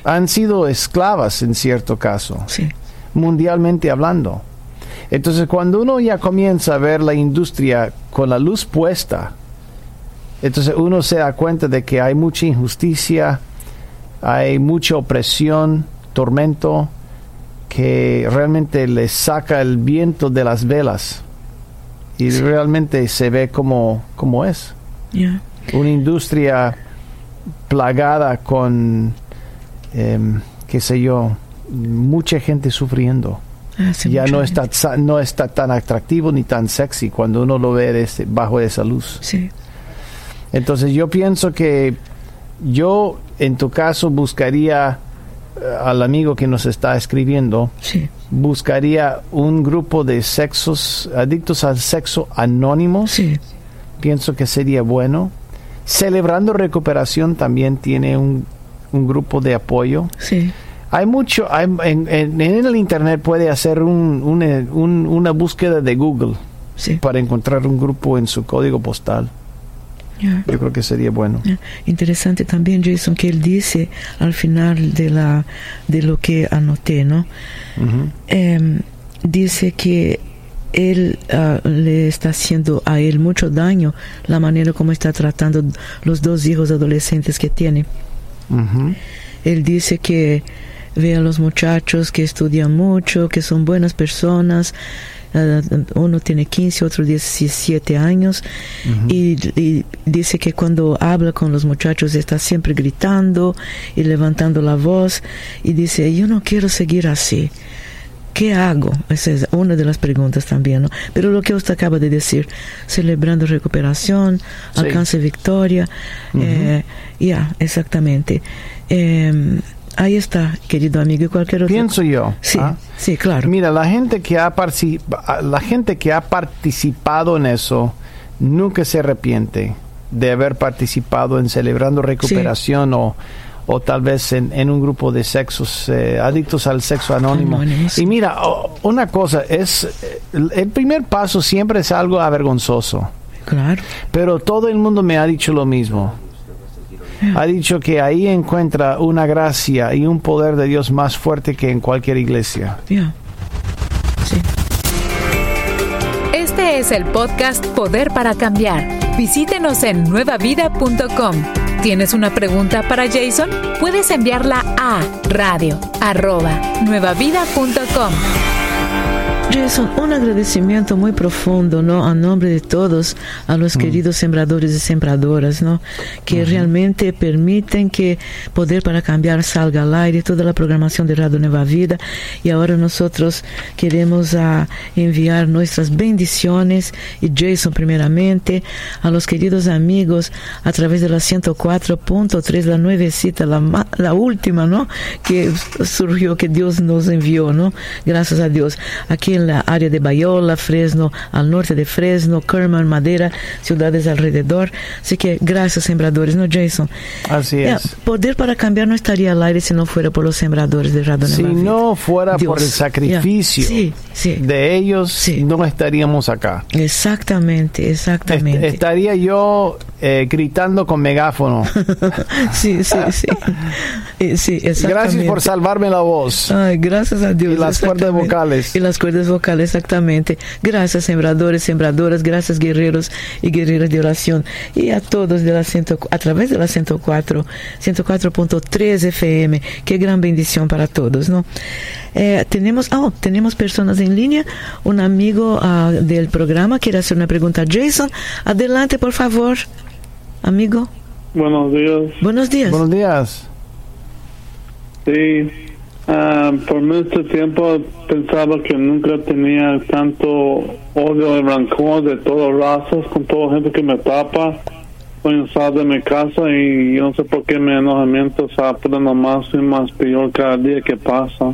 han 0.04 0.28
sido 0.28 0.68
esclavas 0.68 1.42
en 1.42 1.54
cierto 1.54 1.98
caso, 1.98 2.44
mundialmente 3.14 3.90
hablando. 3.90 4.42
Entonces 5.10 5.46
cuando 5.46 5.82
uno 5.82 6.00
ya 6.00 6.18
comienza 6.18 6.74
a 6.74 6.78
ver 6.78 7.02
la 7.02 7.14
industria 7.14 7.92
con 8.10 8.30
la 8.30 8.38
luz 8.38 8.64
puesta, 8.64 9.32
entonces 10.42 10.74
uno 10.76 11.02
se 11.02 11.16
da 11.16 11.32
cuenta 11.34 11.68
de 11.68 11.84
que 11.84 12.00
hay 12.00 12.14
mucha 12.14 12.46
injusticia, 12.46 13.40
hay 14.20 14.58
mucha 14.58 14.96
opresión, 14.96 15.86
tormento, 16.12 16.88
que 17.68 18.28
realmente 18.30 18.86
le 18.86 19.08
saca 19.08 19.60
el 19.60 19.78
viento 19.78 20.30
de 20.30 20.44
las 20.44 20.66
velas 20.66 21.22
y 22.18 22.30
realmente 22.30 23.08
se 23.08 23.30
ve 23.30 23.48
como, 23.48 24.02
como 24.14 24.44
es. 24.44 24.74
Una 25.72 25.88
industria 25.88 26.76
plagada 27.68 28.36
con, 28.38 29.14
em, 29.94 30.40
qué 30.66 30.80
sé 30.80 31.00
yo, 31.00 31.36
mucha 31.70 32.40
gente 32.40 32.70
sufriendo. 32.70 33.40
Ah, 33.78 33.92
ya 34.04 34.26
no 34.26 34.42
está, 34.42 34.68
no 34.98 35.18
está 35.18 35.48
tan 35.48 35.70
atractivo 35.70 36.30
ni 36.30 36.44
tan 36.44 36.68
sexy 36.68 37.08
cuando 37.08 37.42
uno 37.42 37.58
lo 37.58 37.72
ve 37.72 38.06
bajo 38.26 38.60
esa 38.60 38.84
luz. 38.84 39.20
Entonces 40.52 40.92
yo 40.92 41.08
pienso 41.08 41.52
que 41.52 41.96
yo 42.62 43.18
en 43.38 43.56
tu 43.56 43.70
caso 43.70 44.10
buscaría 44.10 44.90
eh, 44.90 44.98
al 45.84 46.02
amigo 46.02 46.34
que 46.34 46.46
nos 46.46 46.66
está 46.66 46.96
escribiendo, 46.96 47.70
buscaría 48.30 49.20
un 49.30 49.62
grupo 49.62 50.04
de 50.04 50.22
sexos, 50.22 51.10
adictos 51.14 51.64
al 51.64 51.78
sexo 51.78 52.28
anónimos. 52.34 53.20
Pienso 54.00 54.34
que 54.34 54.46
sería 54.46 54.82
bueno 54.82 55.30
Celebrando 55.84 56.52
Recuperación 56.52 57.34
también 57.34 57.76
tiene 57.76 58.16
un, 58.16 58.46
grupo 58.92 59.40
de 59.40 59.54
apoyo. 59.54 60.06
Sí. 60.18 60.52
Hay 60.90 61.06
mucho, 61.06 61.48
en, 61.82 62.08
el 62.08 62.76
Internet 62.76 63.22
puede 63.22 63.48
hacer 63.48 63.82
una 63.82 65.30
búsqueda 65.30 65.80
de 65.80 65.94
Google 65.94 66.34
para 67.00 67.18
encontrar 67.18 67.66
un 67.66 67.78
grupo 67.78 68.18
en 68.18 68.26
su 68.26 68.44
código 68.44 68.80
postal. 68.80 69.30
Yo 70.22 70.58
creo 70.58 70.72
que 70.72 70.82
sería 70.82 71.10
bueno. 71.10 71.42
Interesante 71.86 72.44
también, 72.44 72.82
Jason, 72.82 73.14
que 73.14 73.28
él 73.28 73.40
dice 73.40 73.88
al 74.18 74.34
final 74.34 74.94
de, 74.94 75.10
la, 75.10 75.44
de 75.88 76.02
lo 76.02 76.18
que 76.18 76.48
anoté, 76.50 77.04
¿no? 77.04 77.26
Em, 78.28 78.80
dice 79.22 79.72
que 79.72 80.20
él 80.72 81.18
ah, 81.32 81.60
le 81.64 82.08
está 82.08 82.30
haciendo 82.30 82.82
a 82.86 83.00
él 83.00 83.18
mucho 83.18 83.50
daño 83.50 83.94
la 84.26 84.40
manera 84.40 84.72
como 84.72 84.92
está 84.92 85.12
tratando 85.12 85.62
los 86.04 86.22
dos 86.22 86.46
hijos 86.46 86.70
adolescentes 86.70 87.38
que 87.38 87.50
tiene. 87.50 87.84
Él 89.44 89.64
dice 89.64 89.98
que 89.98 90.42
ve 90.94 91.16
a 91.16 91.20
los 91.20 91.38
muchachos 91.38 92.12
que 92.12 92.22
estudian 92.22 92.76
mucho, 92.76 93.28
que 93.28 93.42
son 93.42 93.64
buenas 93.64 93.94
personas. 93.94 94.74
Ah, 95.34 95.60
uno 95.94 96.20
tiene 96.20 96.44
15, 96.44 96.84
otro 96.84 97.04
17 97.04 97.96
años 97.96 98.44
y, 99.08 99.36
y, 99.58 99.84
dice 100.04 100.38
que 100.38 100.52
cuando 100.52 100.98
habla 101.00 101.32
con 101.32 101.52
los 101.52 101.64
muchachos 101.64 102.14
está 102.14 102.38
siempre 102.38 102.74
gritando 102.74 103.56
y 103.96 104.04
levantando 104.04 104.60
la 104.60 104.76
voz 104.76 105.22
y 105.62 105.72
dice, 105.72 106.14
yo 106.14 106.26
no 106.26 106.42
quiero 106.42 106.68
seguir 106.68 107.08
así. 107.08 107.50
¿Qué 108.34 108.54
hago? 108.54 108.92
Esa 109.08 109.30
es 109.30 109.46
una 109.50 109.76
de 109.76 109.84
las 109.84 109.98
preguntas 109.98 110.46
también, 110.46 110.82
¿no? 110.82 110.88
Pero 111.12 111.30
lo 111.30 111.42
que 111.42 111.54
usted 111.54 111.74
acaba 111.74 111.98
de 111.98 112.08
decir, 112.08 112.48
celebrando 112.86 113.44
recuperación, 113.46 114.40
alcance 114.74 115.18
victoria, 115.18 115.86
eh, 116.38 116.82
ya, 117.20 117.54
exactamente. 117.58 118.42
Em, 118.88 119.60
ahí 119.96 120.16
está, 120.16 120.58
querido 120.68 121.00
amigo, 121.00 121.24
y 121.24 121.28
cualquier 121.28 121.64
otro. 121.64 121.74
Pienso 121.74 122.02
yo. 122.02 122.34
Sí, 122.40 122.58
¿ah? 122.60 122.76
sí, 122.96 123.16
claro. 123.16 123.48
Mira, 123.48 123.70
la 123.70 123.84
gente 123.84 124.20
que 124.20 124.38
ha 124.38 124.54
la 125.42 125.60
gente 125.60 125.96
que 125.96 126.12
ha 126.12 126.20
participado 126.20 127.36
en 127.36 127.46
eso 127.46 127.94
nunca 128.40 128.84
se 128.84 128.98
arrepiente 129.00 129.74
de 130.10 130.30
haber 130.30 130.56
participado 130.56 131.38
en 131.38 131.48
celebrando 131.48 132.02
recuperación 132.02 132.94
o 132.94 133.16
o 133.66 133.80
tal 133.80 134.00
vez 134.00 134.32
en, 134.32 134.70
un 134.70 134.80
grupo 134.80 135.12
de 135.12 135.22
sexos 135.22 135.88
eh, 135.88 136.18
adictos 136.20 136.66
al 136.66 136.82
sexo 136.82 137.14
anónimo. 137.14 137.60
Y 137.96 138.06
mira, 138.06 138.36
una 138.82 139.06
cosa, 139.06 139.42
es 139.48 139.88
el 140.32 140.68
primer 140.68 141.04
paso 141.04 141.40
siempre 141.40 141.80
es 141.80 141.92
algo 141.92 142.20
avergonzoso. 142.20 143.08
Claro. 143.44 143.82
Pero 144.10 144.38
todo 144.38 144.68
el 144.68 144.76
mundo 144.76 145.02
me 145.02 145.18
ha 145.18 145.26
dicho 145.26 145.52
lo 145.52 145.64
mismo. 145.66 146.14
Ha 147.36 147.46
dicho 147.46 147.80
que 147.80 148.00
ahí 148.00 148.26
encuentra 148.26 148.98
una 148.98 149.26
gracia 149.26 149.94
y 149.94 150.06
un 150.06 150.20
poder 150.20 150.56
de 150.56 150.66
Dios 150.66 150.90
más 150.90 151.16
fuerte 151.16 151.54
que 151.54 151.70
en 151.70 151.80
cualquier 151.80 152.16
iglesia. 152.16 152.78
Este 156.32 156.78
es 156.78 156.90
el 156.92 157.04
podcast 157.06 157.66
Poder 157.68 158.10
para 158.10 158.34
Cambiar. 158.34 159.16
Visítenos 159.16 159.82
en 159.82 160.04
nuevavida.com 160.04 161.36
¿Tienes 161.82 162.14
una 162.14 162.30
pregunta 162.32 162.82
para 162.88 163.10
Jason? 163.10 163.50
Puedes 163.80 164.12
enviarla 164.12 164.64
a 164.78 165.00
radio 165.28 165.80
Jason, 169.52 169.90
un 169.98 170.14
agradecimiento 170.14 170.96
muy 170.96 171.12
profundo, 171.12 171.82
¿no? 171.82 172.06
A 172.06 172.14
nombre 172.14 172.48
de 172.48 172.60
todos, 172.60 173.18
a 173.46 173.58
los 173.58 173.76
mm. 173.76 173.80
queridos 173.80 174.16
sembradores 174.16 174.72
y 174.72 174.78
sembradoras, 174.78 175.60
¿no? 175.60 175.82
Que 176.24 176.46
realmente 176.46 177.12
permiten 177.12 177.90
que 177.90 178.18
Poder 178.54 178.82
para 178.82 179.02
Cambiar 179.02 179.42
salga 179.42 179.82
al 179.82 179.94
aire, 179.94 180.22
toda 180.22 180.42
la 180.42 180.54
programación 180.54 181.06
de 181.06 181.16
Radio 181.16 181.38
Nueva 181.38 181.64
Vida. 181.64 181.98
Y 182.42 182.48
ahora 182.48 182.78
nosotros 182.78 183.44
queremos 183.76 184.34
a, 184.34 184.62
ah, 184.62 184.68
enviar 184.96 185.48
nuestras 185.48 185.94
bendiciones, 185.94 186.94
y 187.20 187.30
Jason 187.34 187.74
primeramente, 187.74 188.62
a 189.02 189.10
los 189.10 189.26
queridos 189.26 189.66
amigos 189.66 190.32
a 190.64 190.72
través 190.72 191.02
de 191.02 191.10
la 191.10 191.18
104.3, 191.18 192.64
la 192.64 192.78
nuevecita, 192.78 193.44
la, 193.44 193.86
la 193.98 194.14
última, 194.14 194.66
¿no? 194.66 194.88
Que 195.22 195.52
surgió, 195.84 196.36
que 196.38 196.48
Dios 196.48 196.80
nos 196.80 197.08
envió, 197.08 197.52
¿no? 197.52 197.74
Gracias 198.06 198.40
a 198.40 198.48
Dios. 198.48 198.78
Aquí 199.10 199.34
en 199.34 199.41
en 199.42 199.48
la 199.48 199.60
área 199.60 199.90
de 199.90 199.98
Bayola, 199.98 200.56
Fresno, 200.56 201.12
al 201.32 201.50
norte 201.50 201.74
de 201.74 201.84
Fresno, 201.84 202.40
Kerman, 202.40 202.86
Madera, 202.88 203.30
ciudades 203.62 204.06
alrededor. 204.06 204.70
Así 205.02 205.16
que 205.16 205.38
gracias, 205.40 205.84
sembradores, 205.84 206.36
¿no, 206.36 206.46
Jason? 206.50 206.88
Así 207.28 207.58
es. 207.60 207.94
poder 208.04 208.36
para 208.36 208.56
cambiar 208.56 208.88
no 208.88 208.94
estaría 208.94 209.32
al 209.32 209.42
aire 209.42 209.60
si 209.60 209.74
no 209.74 209.86
fuera 209.86 210.10
por 210.10 210.24
los 210.24 210.36
sembradores 210.36 210.94
de 210.94 211.02
Radio 211.04 211.26
Si 211.26 211.42
no 211.42 211.94
fuera 211.96 212.36
Dios. 212.36 212.48
por 212.48 212.62
el 212.62 212.68
sacrificio. 212.68 213.64
Sí, 213.66 213.92
sí. 214.12 214.36
de 214.40 214.74
ellos, 214.76 215.12
Sí. 215.12 215.44
no 215.44 215.64
estaríamos 215.64 216.28
acá. 216.28 216.64
Exactamente, 216.72 217.90
exactamente. 217.90 218.66
Est- 218.66 218.74
estaría 218.74 219.14
yo 219.16 219.78
eh, 220.00 220.26
gritando 220.28 220.86
con 220.86 221.00
megáfono. 221.00 221.64
sí, 222.52 222.82
sí, 222.84 222.96
sí. 223.10 223.26
Eh, 224.18 224.36
sí, 224.36 224.54
exactamente. 224.62 224.88
Gracias 224.88 225.24
por 225.24 225.40
salvarme 225.40 225.90
la 225.90 225.98
voz. 226.00 226.52
Ay, 226.52 226.76
gracias 226.76 227.22
a 227.22 227.32
Dios. 227.34 227.54
Y 227.54 227.56
las 227.58 227.80
cuerdas 227.80 228.12
vocales. 228.12 228.76
Y 228.76 228.78
las 228.78 228.96
cuerdas 228.96 229.26
vocales, 229.28 229.31
exactamente. 229.36 230.38
Gracias, 230.62 231.04
sembradores, 231.04 231.62
sembradoras, 231.62 232.22
gracias, 232.22 232.58
guerreros 232.58 233.10
y 233.40 233.50
guerreras 233.50 233.90
de 233.90 234.00
oración. 234.00 234.44
Y 234.74 234.90
a 234.90 235.00
todos 235.00 235.42
de 235.42 235.52
la 235.52 235.64
ciento, 235.64 235.98
a 236.10 236.18
través 236.18 236.50
de 236.50 236.58
la 236.58 236.66
104, 236.66 237.46
104.3 237.80 239.04
FM. 239.04 239.62
Qué 239.84 239.98
gran 239.98 240.20
bendición 240.20 240.68
para 240.68 240.86
todos, 240.86 241.28
¿no? 241.28 241.44
Eh, 242.14 242.44
tenemos, 242.48 242.90
oh, 242.92 243.12
tenemos 243.20 243.54
personas 243.54 244.00
en 244.00 244.14
línea. 244.14 244.44
Un 244.84 245.00
amigo 245.00 245.58
ah, 245.62 245.92
del 245.92 246.28
programa 246.28 246.78
quiere 246.78 246.98
hacer 246.98 247.16
una 247.16 247.26
pregunta. 247.26 247.64
Jason, 247.68 248.10
adelante, 248.44 248.98
por 248.98 249.12
favor. 249.12 249.56
Amigo, 250.42 250.88
Buenos 251.34 251.72
días. 251.72 252.02
buenos 252.20 252.50
días. 252.50 252.70
Buenos 252.70 252.90
días. 252.90 253.48
Sí, 255.04 255.71
ah, 256.08 256.52
por 256.68 256.80
mucho 256.82 257.24
tiempo 257.24 257.78
pensaba 258.08 258.62
que 258.62 258.76
nunca 258.76 259.18
tenía 259.18 259.80
tanto 259.88 260.26
odio 260.94 261.38
y 261.38 261.42
rancor 261.42 262.02
de 262.02 262.16
todas 262.16 262.58
razas 262.58 263.06
con 263.12 263.24
toda 263.24 263.54
gente 263.54 263.70
que 263.72 263.82
me 263.82 263.96
tapa. 263.98 264.54
A 265.24 265.28
salir 265.54 265.78
de 265.78 265.84
mi 265.84 266.02
casa 266.02 266.50
y 266.50 266.96
yo 266.96 267.04
no 267.04 267.14
sé 267.14 267.22
por 267.22 267.44
qué 267.44 267.56
mi 267.56 267.70
enojamiento 267.72 268.48
se 268.48 268.60
aprende 268.60 268.98
más 269.14 269.46
y 269.52 269.58
más 269.58 269.88
peor 269.92 270.32
cada 270.32 270.56
día 270.56 270.80
que 270.80 270.96
pasa. 270.96 271.52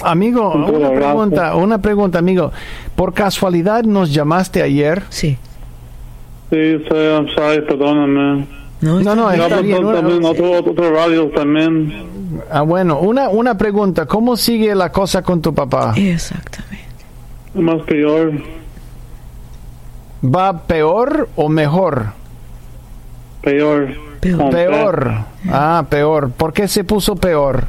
Amigo, 0.00 0.52
una 0.52 0.90
pregunta, 0.92 1.56
una 1.56 1.78
pregunta, 1.82 2.18
amigo. 2.20 2.52
¿Por 2.94 3.12
casualidad 3.12 3.82
nos 3.82 4.14
llamaste 4.14 4.62
ayer? 4.62 5.02
Sí. 5.08 5.36
Sí, 6.50 6.76
soy, 6.88 7.06
I'm 7.08 7.28
sorry, 7.34 7.62
perdóname. 7.62 8.46
No, 8.80 9.00
No, 9.00 9.14
no, 9.16 9.34
Yo 9.36 9.42
está 9.42 9.60
bien. 9.60 9.82
también 9.92 10.24
otro, 10.24 10.52
otro 10.60 10.94
radio 10.94 11.26
también. 11.30 11.92
Ah, 12.50 12.62
bueno, 12.62 12.98
una, 13.00 13.28
una 13.28 13.56
pregunta. 13.56 14.06
¿Cómo 14.06 14.36
sigue 14.36 14.74
la 14.74 14.90
cosa 14.90 15.22
con 15.22 15.40
tu 15.40 15.54
papá? 15.54 15.92
Exactamente. 15.96 16.84
Más 17.54 17.82
peor. 17.82 18.32
¿Va 20.24 20.58
peor 20.66 21.28
o 21.36 21.48
mejor? 21.48 22.06
Peor. 23.42 23.94
Peor. 24.20 24.50
Peor. 24.50 25.14
Ah, 25.50 25.84
peor. 25.88 26.30
¿Por 26.30 26.52
qué 26.52 26.66
se 26.66 26.84
puso 26.84 27.14
peor? 27.16 27.64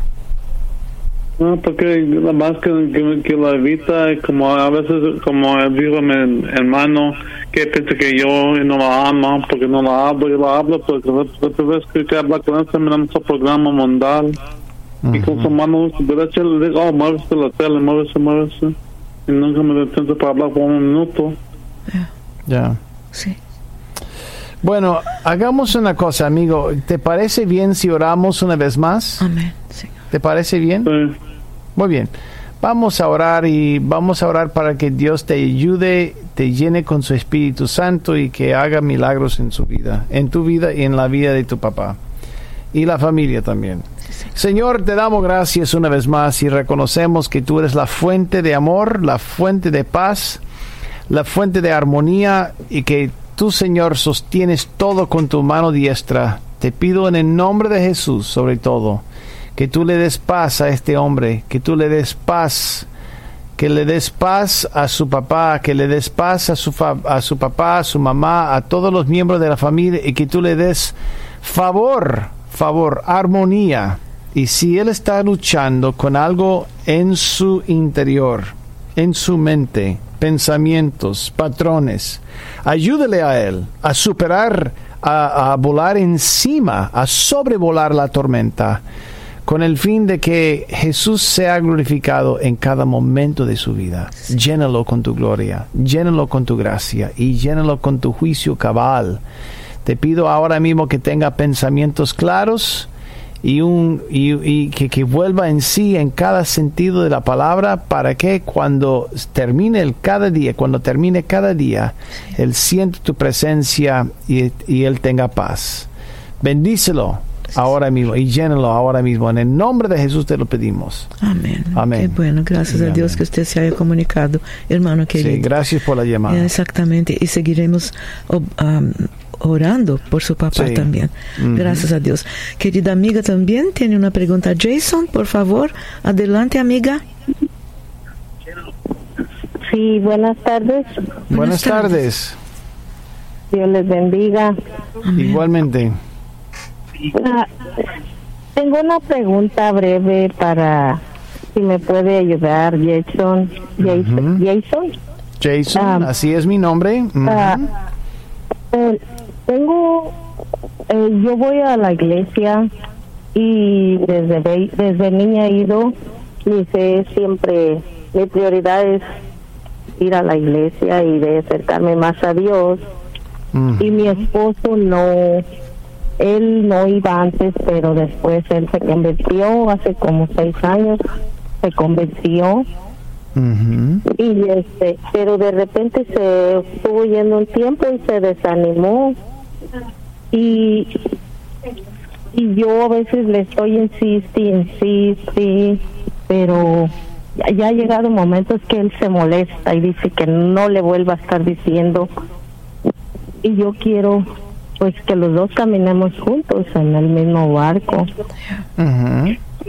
No, 1.37 1.57
porque 1.57 1.97
la 1.97 2.31
más 2.31 2.53
que, 2.59 2.71
que, 2.93 3.21
que 3.21 3.35
la 3.35 3.51
evita, 3.51 4.13
y 4.13 4.17
como 4.19 4.55
a 4.55 4.69
veces, 4.69 5.21
como 5.21 5.57
digo 5.69 6.01
mi 6.01 6.45
hermano, 6.47 7.13
que 7.51 7.67
piensa 7.67 7.93
que 7.95 8.17
yo 8.17 8.53
no 8.63 8.77
la 8.77 9.09
amo, 9.09 9.41
porque 9.49 9.67
no 9.67 9.81
la 9.81 10.09
hablo, 10.09 10.29
yo 10.29 10.37
la 10.37 10.59
hablo, 10.59 10.79
porque 10.79 11.09
la 11.09 11.25
otra 11.41 11.65
vez 11.65 11.83
que, 11.91 12.05
que 12.05 12.17
habla 12.17 12.39
con 12.39 12.59
él, 12.59 12.67
miramos 12.79 13.09
el 13.13 13.21
programa 13.21 13.69
mundial, 13.69 14.31
y 15.11 15.19
con 15.19 15.41
su 15.43 15.49
mano 15.49 15.89
derecha 15.99 16.41
le 16.41 16.69
digo, 16.69 16.81
oh, 16.81 16.93
muévese 16.93 17.35
la 17.35 17.49
tele, 17.49 17.81
muévese, 17.81 18.17
muévese, 18.17 18.67
y 19.27 19.31
nunca 19.31 19.61
me 19.61 19.73
detento 19.81 20.17
para 20.17 20.31
hablar 20.31 20.49
por 20.51 20.63
un 20.63 20.87
minuto. 20.87 21.33
Ya. 22.47 22.77
Sí. 23.11 23.35
Bueno, 24.61 24.99
hagamos 25.25 25.75
una 25.75 25.95
cosa, 25.95 26.25
amigo. 26.27 26.71
¿Te 26.87 26.97
parece 26.97 27.45
bien 27.45 27.75
si 27.75 27.89
oramos 27.89 28.41
una 28.41 28.55
vez 28.55 28.77
más? 28.77 29.21
Amén. 29.21 29.53
¿Te 30.15 30.21
parece 30.21 30.59
bien? 30.59 30.85
Sí. 30.85 31.17
Muy 31.75 31.89
bien. 31.89 32.07
Vamos 32.61 33.01
a 33.01 33.09
orar 33.09 33.45
y 33.45 33.79
vamos 33.79 34.23
a 34.23 34.29
orar 34.29 34.53
para 34.53 34.77
que 34.77 34.89
Dios 34.89 35.25
te 35.25 35.33
ayude, 35.33 36.15
te 36.35 36.53
llene 36.53 36.85
con 36.85 37.03
su 37.03 37.13
Espíritu 37.15 37.67
Santo 37.67 38.15
y 38.15 38.29
que 38.29 38.55
haga 38.55 38.79
milagros 38.79 39.41
en 39.41 39.51
su 39.51 39.65
vida, 39.65 40.05
en 40.09 40.29
tu 40.29 40.45
vida 40.45 40.71
y 40.71 40.83
en 40.83 40.95
la 40.95 41.09
vida 41.09 41.33
de 41.33 41.43
tu 41.43 41.57
papá 41.57 41.97
y 42.71 42.85
la 42.85 42.97
familia 42.97 43.41
también. 43.41 43.83
Señor, 44.33 44.83
te 44.83 44.95
damos 44.95 45.21
gracias 45.21 45.73
una 45.73 45.89
vez 45.89 46.07
más 46.07 46.41
y 46.43 46.47
reconocemos 46.47 47.27
que 47.27 47.41
tú 47.41 47.59
eres 47.59 47.75
la 47.75 47.85
fuente 47.85 48.41
de 48.41 48.55
amor, 48.55 49.03
la 49.03 49.19
fuente 49.19 49.69
de 49.69 49.83
paz, 49.83 50.39
la 51.09 51.25
fuente 51.25 51.59
de 51.59 51.73
armonía 51.73 52.53
y 52.69 52.83
que 52.83 53.11
tú, 53.35 53.51
Señor, 53.51 53.97
sostienes 53.97 54.69
todo 54.77 55.09
con 55.09 55.27
tu 55.27 55.43
mano 55.43 55.73
diestra. 55.73 56.39
Te 56.59 56.71
pido 56.71 57.09
en 57.09 57.17
el 57.17 57.35
nombre 57.35 57.67
de 57.67 57.81
Jesús, 57.81 58.27
sobre 58.27 58.55
todo, 58.55 59.01
que 59.55 59.67
tú 59.67 59.85
le 59.85 59.97
des 59.97 60.17
paz 60.17 60.61
a 60.61 60.69
este 60.69 60.97
hombre, 60.97 61.43
que 61.47 61.59
tú 61.59 61.75
le 61.75 61.87
des 61.87 62.13
paz, 62.13 62.87
que 63.55 63.69
le 63.69 63.85
des 63.85 64.09
paz 64.09 64.67
a 64.73 64.87
su 64.87 65.07
papá, 65.07 65.59
que 65.59 65.73
le 65.73 65.87
des 65.87 66.09
paz 66.09 66.49
a 66.49 66.55
su, 66.55 66.73
a 67.05 67.21
su 67.21 67.37
papá, 67.37 67.79
a 67.79 67.83
su 67.83 67.97
mamá, 67.97 68.53
a 68.53 68.61
todos 68.61 68.91
los 68.91 69.07
miembros 69.07 69.39
de 69.39 69.49
la 69.49 69.57
familia 69.57 70.01
y 70.03 70.13
que 70.13 70.27
tú 70.27 70.41
le 70.41 70.55
des 70.55 70.93
favor, 71.41 72.27
favor, 72.51 73.01
armonía. 73.05 73.99
Y 74.33 74.47
si 74.47 74.77
él 74.77 74.89
está 74.89 75.23
luchando 75.23 75.93
con 75.93 76.17
algo 76.17 76.67
en 76.85 77.15
su 77.15 77.63
interior, 77.67 78.43
en 78.97 79.13
su 79.13 79.37
mente, 79.37 79.97
pensamientos, 80.19 81.31
patrones, 81.33 82.19
ayúdele 82.65 83.23
a 83.23 83.41
él 83.41 83.65
a 83.81 83.93
superar, 83.93 84.73
a, 85.01 85.53
a 85.53 85.55
volar 85.55 85.95
encima, 85.95 86.89
a 86.91 87.07
sobrevolar 87.07 87.95
la 87.95 88.09
tormenta, 88.09 88.81
con 89.45 89.61
el 89.61 89.77
fin 89.77 90.07
de 90.07 90.19
que 90.19 90.65
Jesús 90.69 91.21
sea 91.21 91.59
glorificado 91.59 92.41
en 92.41 92.55
cada 92.55 92.83
momento 92.85 93.45
de 93.45 93.55
su 93.55 93.73
vida. 93.73 94.09
Llénalo 94.27 94.83
con 94.83 95.03
tu 95.03 95.13
gloria, 95.13 95.67
llénalo 95.73 96.27
con 96.27 96.45
tu 96.45 96.57
gracia 96.57 97.11
y 97.15 97.35
llénalo 97.35 97.79
con 97.79 97.99
tu 97.99 98.11
juicio 98.11 98.55
cabal. 98.55 99.19
Te 99.83 99.95
pido 99.95 100.29
ahora 100.29 100.59
mismo 100.59 100.87
que 100.87 100.97
tenga 100.97 101.35
pensamientos 101.35 102.15
claros 102.15 102.89
y, 103.43 103.61
un, 103.61 104.01
y, 104.09 104.69
que, 104.69 104.89
que 104.89 105.03
vuelva 105.03 105.47
en 105.47 105.61
sí 105.61 105.95
en 105.95 106.09
cada 106.09 106.43
sentido 106.43 107.03
de 107.03 107.11
la 107.11 107.21
palabra 107.21 107.83
para 107.83 108.15
que 108.15 108.41
cuando 108.41 109.11
termine 109.31 109.79
el 109.81 109.93
cada 110.01 110.31
día, 110.31 110.55
cuando 110.55 110.79
termine 110.79 111.21
cada 111.21 111.53
día, 111.53 111.93
Él 112.39 112.55
siente 112.55 112.97
tu 113.03 113.13
presencia 113.13 114.07
y, 114.27 114.51
y 114.65 114.85
Él 114.85 115.01
tenga 115.01 115.27
paz. 115.27 115.87
Bendícelo 116.41 117.19
ahora 117.55 117.91
mismo 117.91 118.15
y 118.15 118.25
llénalo 118.29 118.67
ahora 118.67 119.01
mismo. 119.01 119.29
En 119.29 119.37
el 119.37 119.55
nombre 119.55 119.87
de 119.87 119.97
Jesús 119.97 120.25
te 120.25 120.37
lo 120.37 120.45
pedimos. 120.45 121.07
Amén. 121.21 121.63
Amén. 121.75 122.01
Qué 122.01 122.07
bueno, 122.07 122.41
gracias 122.43 122.81
a 122.81 122.85
Amén. 122.85 122.93
Dios 122.95 123.15
que 123.15 123.23
usted 123.23 123.43
se 123.45 123.59
haya 123.59 123.71
comunicado, 123.75 124.39
hermano 124.69 125.05
querido. 125.05 125.35
Sí, 125.35 125.41
gracias 125.41 125.83
por 125.83 125.97
la 125.97 126.03
llamada. 126.05 126.37
Eh, 126.37 126.45
Exactamente, 126.45 127.17
y 127.19 127.27
seguiremos 127.27 127.93
um, 128.29 128.91
orando 129.39 129.99
por 130.09 130.23
su 130.23 130.35
papá 130.35 130.67
Sí. 130.67 130.73
también. 130.73 131.09
Ujú. 131.39 131.55
Gracias 131.55 131.91
a 131.91 131.99
Dios. 131.99 132.25
Querida 132.57 132.91
amiga 132.93 133.21
también 133.21 133.67
tiene 133.73 133.95
una 133.95 134.11
pregunta. 134.11 134.53
Jason, 134.57 135.07
por 135.07 135.25
favor, 135.27 135.71
adelante 136.03 136.57
amiga. 136.59 137.01
Sí, 139.71 139.99
buenas 139.99 140.37
tardes. 140.37 140.85
Buenas 141.29 141.61
tardes. 141.61 142.33
Dios 143.51 143.69
les 143.69 143.87
bendiga. 143.87 144.55
Amén. 145.03 145.29
Igualmente. 145.29 145.91
Ah, 147.23 147.47
tengo 148.53 148.79
una 148.79 148.99
pregunta 148.99 149.71
breve 149.71 150.31
para 150.37 150.99
si 151.53 151.59
me 151.61 151.79
puede 151.79 152.17
ayudar 152.17 152.77
Jason. 152.77 153.49
Jason. 153.77 154.39
Jason. 154.43 154.91
Jason, 155.41 156.03
Ah. 156.03 156.09
así 156.09 156.33
es 156.33 156.45
mi 156.45 156.57
nombre. 156.57 157.05
Ah, 157.27 157.57
eh, 158.71 158.99
tengo, 159.45 160.11
eh, 160.89 161.21
yo 161.23 161.37
voy 161.37 161.59
a 161.61 161.77
la 161.77 161.93
iglesia 161.93 162.67
y 163.33 163.97
desde 163.97 164.69
desde 164.75 165.11
niña 165.11 165.47
he 165.47 165.51
ido. 165.51 165.93
Mi 166.45 166.63
fe 166.65 167.05
siempre, 167.15 167.81
mi 168.13 168.25
prioridad 168.27 168.83
es 168.85 169.01
ir 169.99 170.13
a 170.13 170.21
la 170.21 170.35
iglesia 170.37 171.03
y 171.03 171.19
de 171.19 171.39
acercarme 171.39 171.95
más 171.95 172.21
a 172.23 172.33
Dios. 172.33 172.79
Y 173.79 173.89
mi 173.89 174.07
esposo 174.09 174.75
no 174.75 175.41
él 176.19 176.67
no 176.67 176.87
iba 176.87 177.21
antes 177.21 177.53
pero 177.65 177.93
después 177.93 178.43
él 178.49 178.67
se 178.71 178.79
convirtió 178.79 179.69
hace 179.69 179.93
como 179.95 180.27
seis 180.35 180.55
años 180.63 180.99
se 181.61 181.71
convirtió. 181.71 182.63
Ujú. 183.35 183.99
y 184.17 184.49
este 184.49 184.97
pero 185.11 185.37
de 185.37 185.51
repente 185.51 186.05
se 186.05 186.59
estuvo 186.59 187.03
yendo 187.03 187.39
un 187.39 187.45
tiempo 187.47 187.85
y 187.93 187.99
se 188.07 188.21
desanimó. 188.21 189.13
Y 190.31 190.87
y 192.33 192.55
yo 192.55 192.83
a 192.83 192.87
veces 192.87 193.25
le 193.25 193.41
estoy 193.41 193.77
insiste 193.77 194.41
insiste 194.41 195.79
pero 196.29 196.87
ya, 197.35 197.53
ya 197.53 197.67
ha 197.67 197.71
llegado 197.73 198.09
momentos 198.09 198.61
que 198.69 198.79
él 198.79 198.93
se 198.99 199.09
molesta 199.09 199.75
y 199.75 199.81
dice 199.81 200.09
que 200.11 200.27
no 200.27 200.69
le 200.69 200.81
vuelva 200.81 201.13
a 201.13 201.17
estar 201.17 201.43
diciendo. 201.43 202.07
Y 203.43 203.55
yo 203.55 203.73
quiero 203.73 204.23
pues 204.79 204.93
que 205.05 205.15
los 205.15 205.33
dos 205.33 205.51
caminemos 205.55 206.13
juntos 206.19 206.65
en 206.75 206.95
el 206.95 207.07
mismo 207.07 207.53
barco 207.53 208.05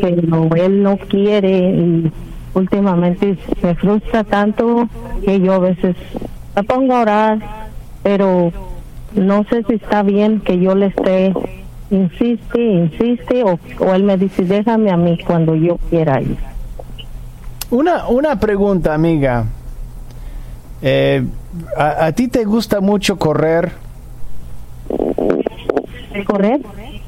pero 0.00 0.54
él 0.56 0.82
no 0.82 0.96
quiere 0.98 1.70
y 1.70 2.12
últimamente 2.54 3.38
me 3.62 3.74
frustra 3.74 4.24
tanto 4.24 4.88
que 5.24 5.40
yo 5.40 5.54
a 5.54 5.58
veces 5.58 5.96
me 6.54 6.62
pongo 6.64 6.94
a 6.96 7.00
orar 7.02 7.38
pero 8.02 8.52
no 9.14 9.44
sé 9.44 9.62
si 9.68 9.74
está 9.74 10.02
bien 10.02 10.40
que 10.40 10.58
yo 10.58 10.74
le 10.74 10.86
esté 10.86 11.32
insiste 11.90 12.60
insiste 12.60 13.44
o, 13.44 13.58
o 13.80 13.94
él 13.94 14.02
me 14.02 14.16
dice 14.16 14.44
déjame 14.44 14.90
a 14.90 14.96
mí 14.96 15.18
cuando 15.26 15.54
yo 15.54 15.78
quiera 15.88 16.20
ir 16.20 16.36
Una, 17.70 18.06
una 18.08 18.38
pregunta, 18.38 18.94
amiga. 18.94 19.44
Eh, 20.82 21.24
¿a, 21.76 22.06
a 22.06 22.12
ti 22.12 22.28
te 22.28 22.44
gusta 22.44 22.80
mucho 22.80 23.18
correr? 23.18 23.72
Correr 26.24 26.60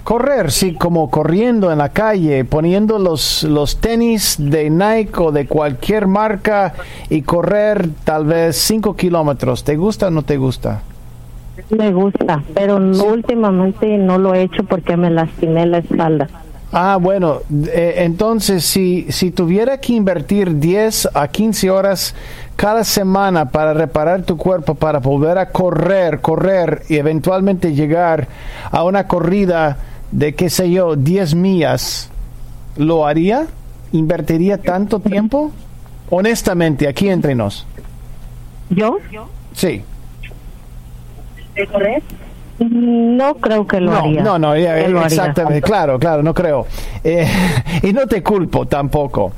Correr, 0.09 0.51
sí, 0.51 0.73
como 0.73 1.11
corriendo 1.11 1.71
en 1.71 1.77
la 1.77 1.90
calle, 1.90 2.42
poniendo 2.47 2.99
los, 2.99 3.42
los 3.42 3.79
tenis 3.79 4.37
de 4.38 4.71
Nike 4.71 5.12
o 5.18 5.33
de 5.33 5.47
cualquier 5.47 6.07
marca 6.07 6.73
y 7.11 7.21
correr 7.21 7.90
tal 8.05 8.25
vez 8.25 8.57
5 8.57 8.97
kilómetros. 8.97 9.64
¿Te 9.64 9.77
gusta 9.77 10.07
o 10.07 10.11
no 10.11 10.23
te 10.23 10.38
gusta? 10.38 10.81
me 11.71 11.92
gusta 11.92 12.42
pero 12.55 12.79
no, 12.79 13.05
últimamente 13.05 13.99
no 13.99 14.16
lo 14.16 14.33
he 14.33 14.42
hecho 14.42 14.62
porque 14.64 14.97
me 14.97 15.11
lastimé 15.11 15.66
la 15.66 15.79
espalda 15.79 16.29
Ah, 16.70 16.98
bueno, 17.00 17.38
eh, 17.72 17.94
entonces 17.98 18.62
si, 18.64 19.07
si 19.11 19.31
tuviera 19.31 19.78
que 19.78 19.94
invertir 19.94 20.59
10 20.59 21.09
a 21.14 21.28
15 21.28 21.70
horas 21.70 22.14
cada 22.57 22.85
semana 22.85 23.46
para 23.48 23.72
reparar 23.72 24.22
tu 24.22 24.37
cuerpo, 24.37 24.74
para 24.74 24.98
volver 24.98 25.38
a 25.38 25.48
correr, 25.50 26.20
correr 26.20 26.83
y 26.88 26.96
eventualmente 26.96 27.72
llegar 27.72 28.28
a 28.70 28.85
una 28.85 29.07
corrida 29.07 29.78
de, 30.11 30.35
qué 30.35 30.50
sé 30.50 30.70
yo, 30.70 30.94
10 30.94 31.35
millas, 31.37 32.11
¿lo 32.76 33.07
haría? 33.07 33.46
¿Invertiría 33.92 34.59
tanto 34.59 35.00
tiempo? 35.00 35.50
Honestamente, 36.11 36.87
aquí 36.87 37.09
entre 37.09 37.35
nos. 37.35 37.66
yo 38.70 38.98
Sí. 39.54 39.83
de 41.54 41.66
correr 41.66 42.02
no 42.61 43.35
creo 43.37 43.66
que 43.66 43.81
lo 43.81 43.92
no, 43.92 43.99
haría 43.99 44.23
No, 44.23 44.38
no, 44.38 44.57
ya, 44.57 44.73
haría. 44.73 45.07
exactamente, 45.07 45.62
claro, 45.62 45.99
claro, 45.99 46.23
no 46.23 46.35
creo. 46.35 46.66
Eh, 47.05 47.27
y 47.83 47.92
no 47.92 48.07
te 48.07 48.23
culpo 48.23 48.66
tampoco. 48.66 49.33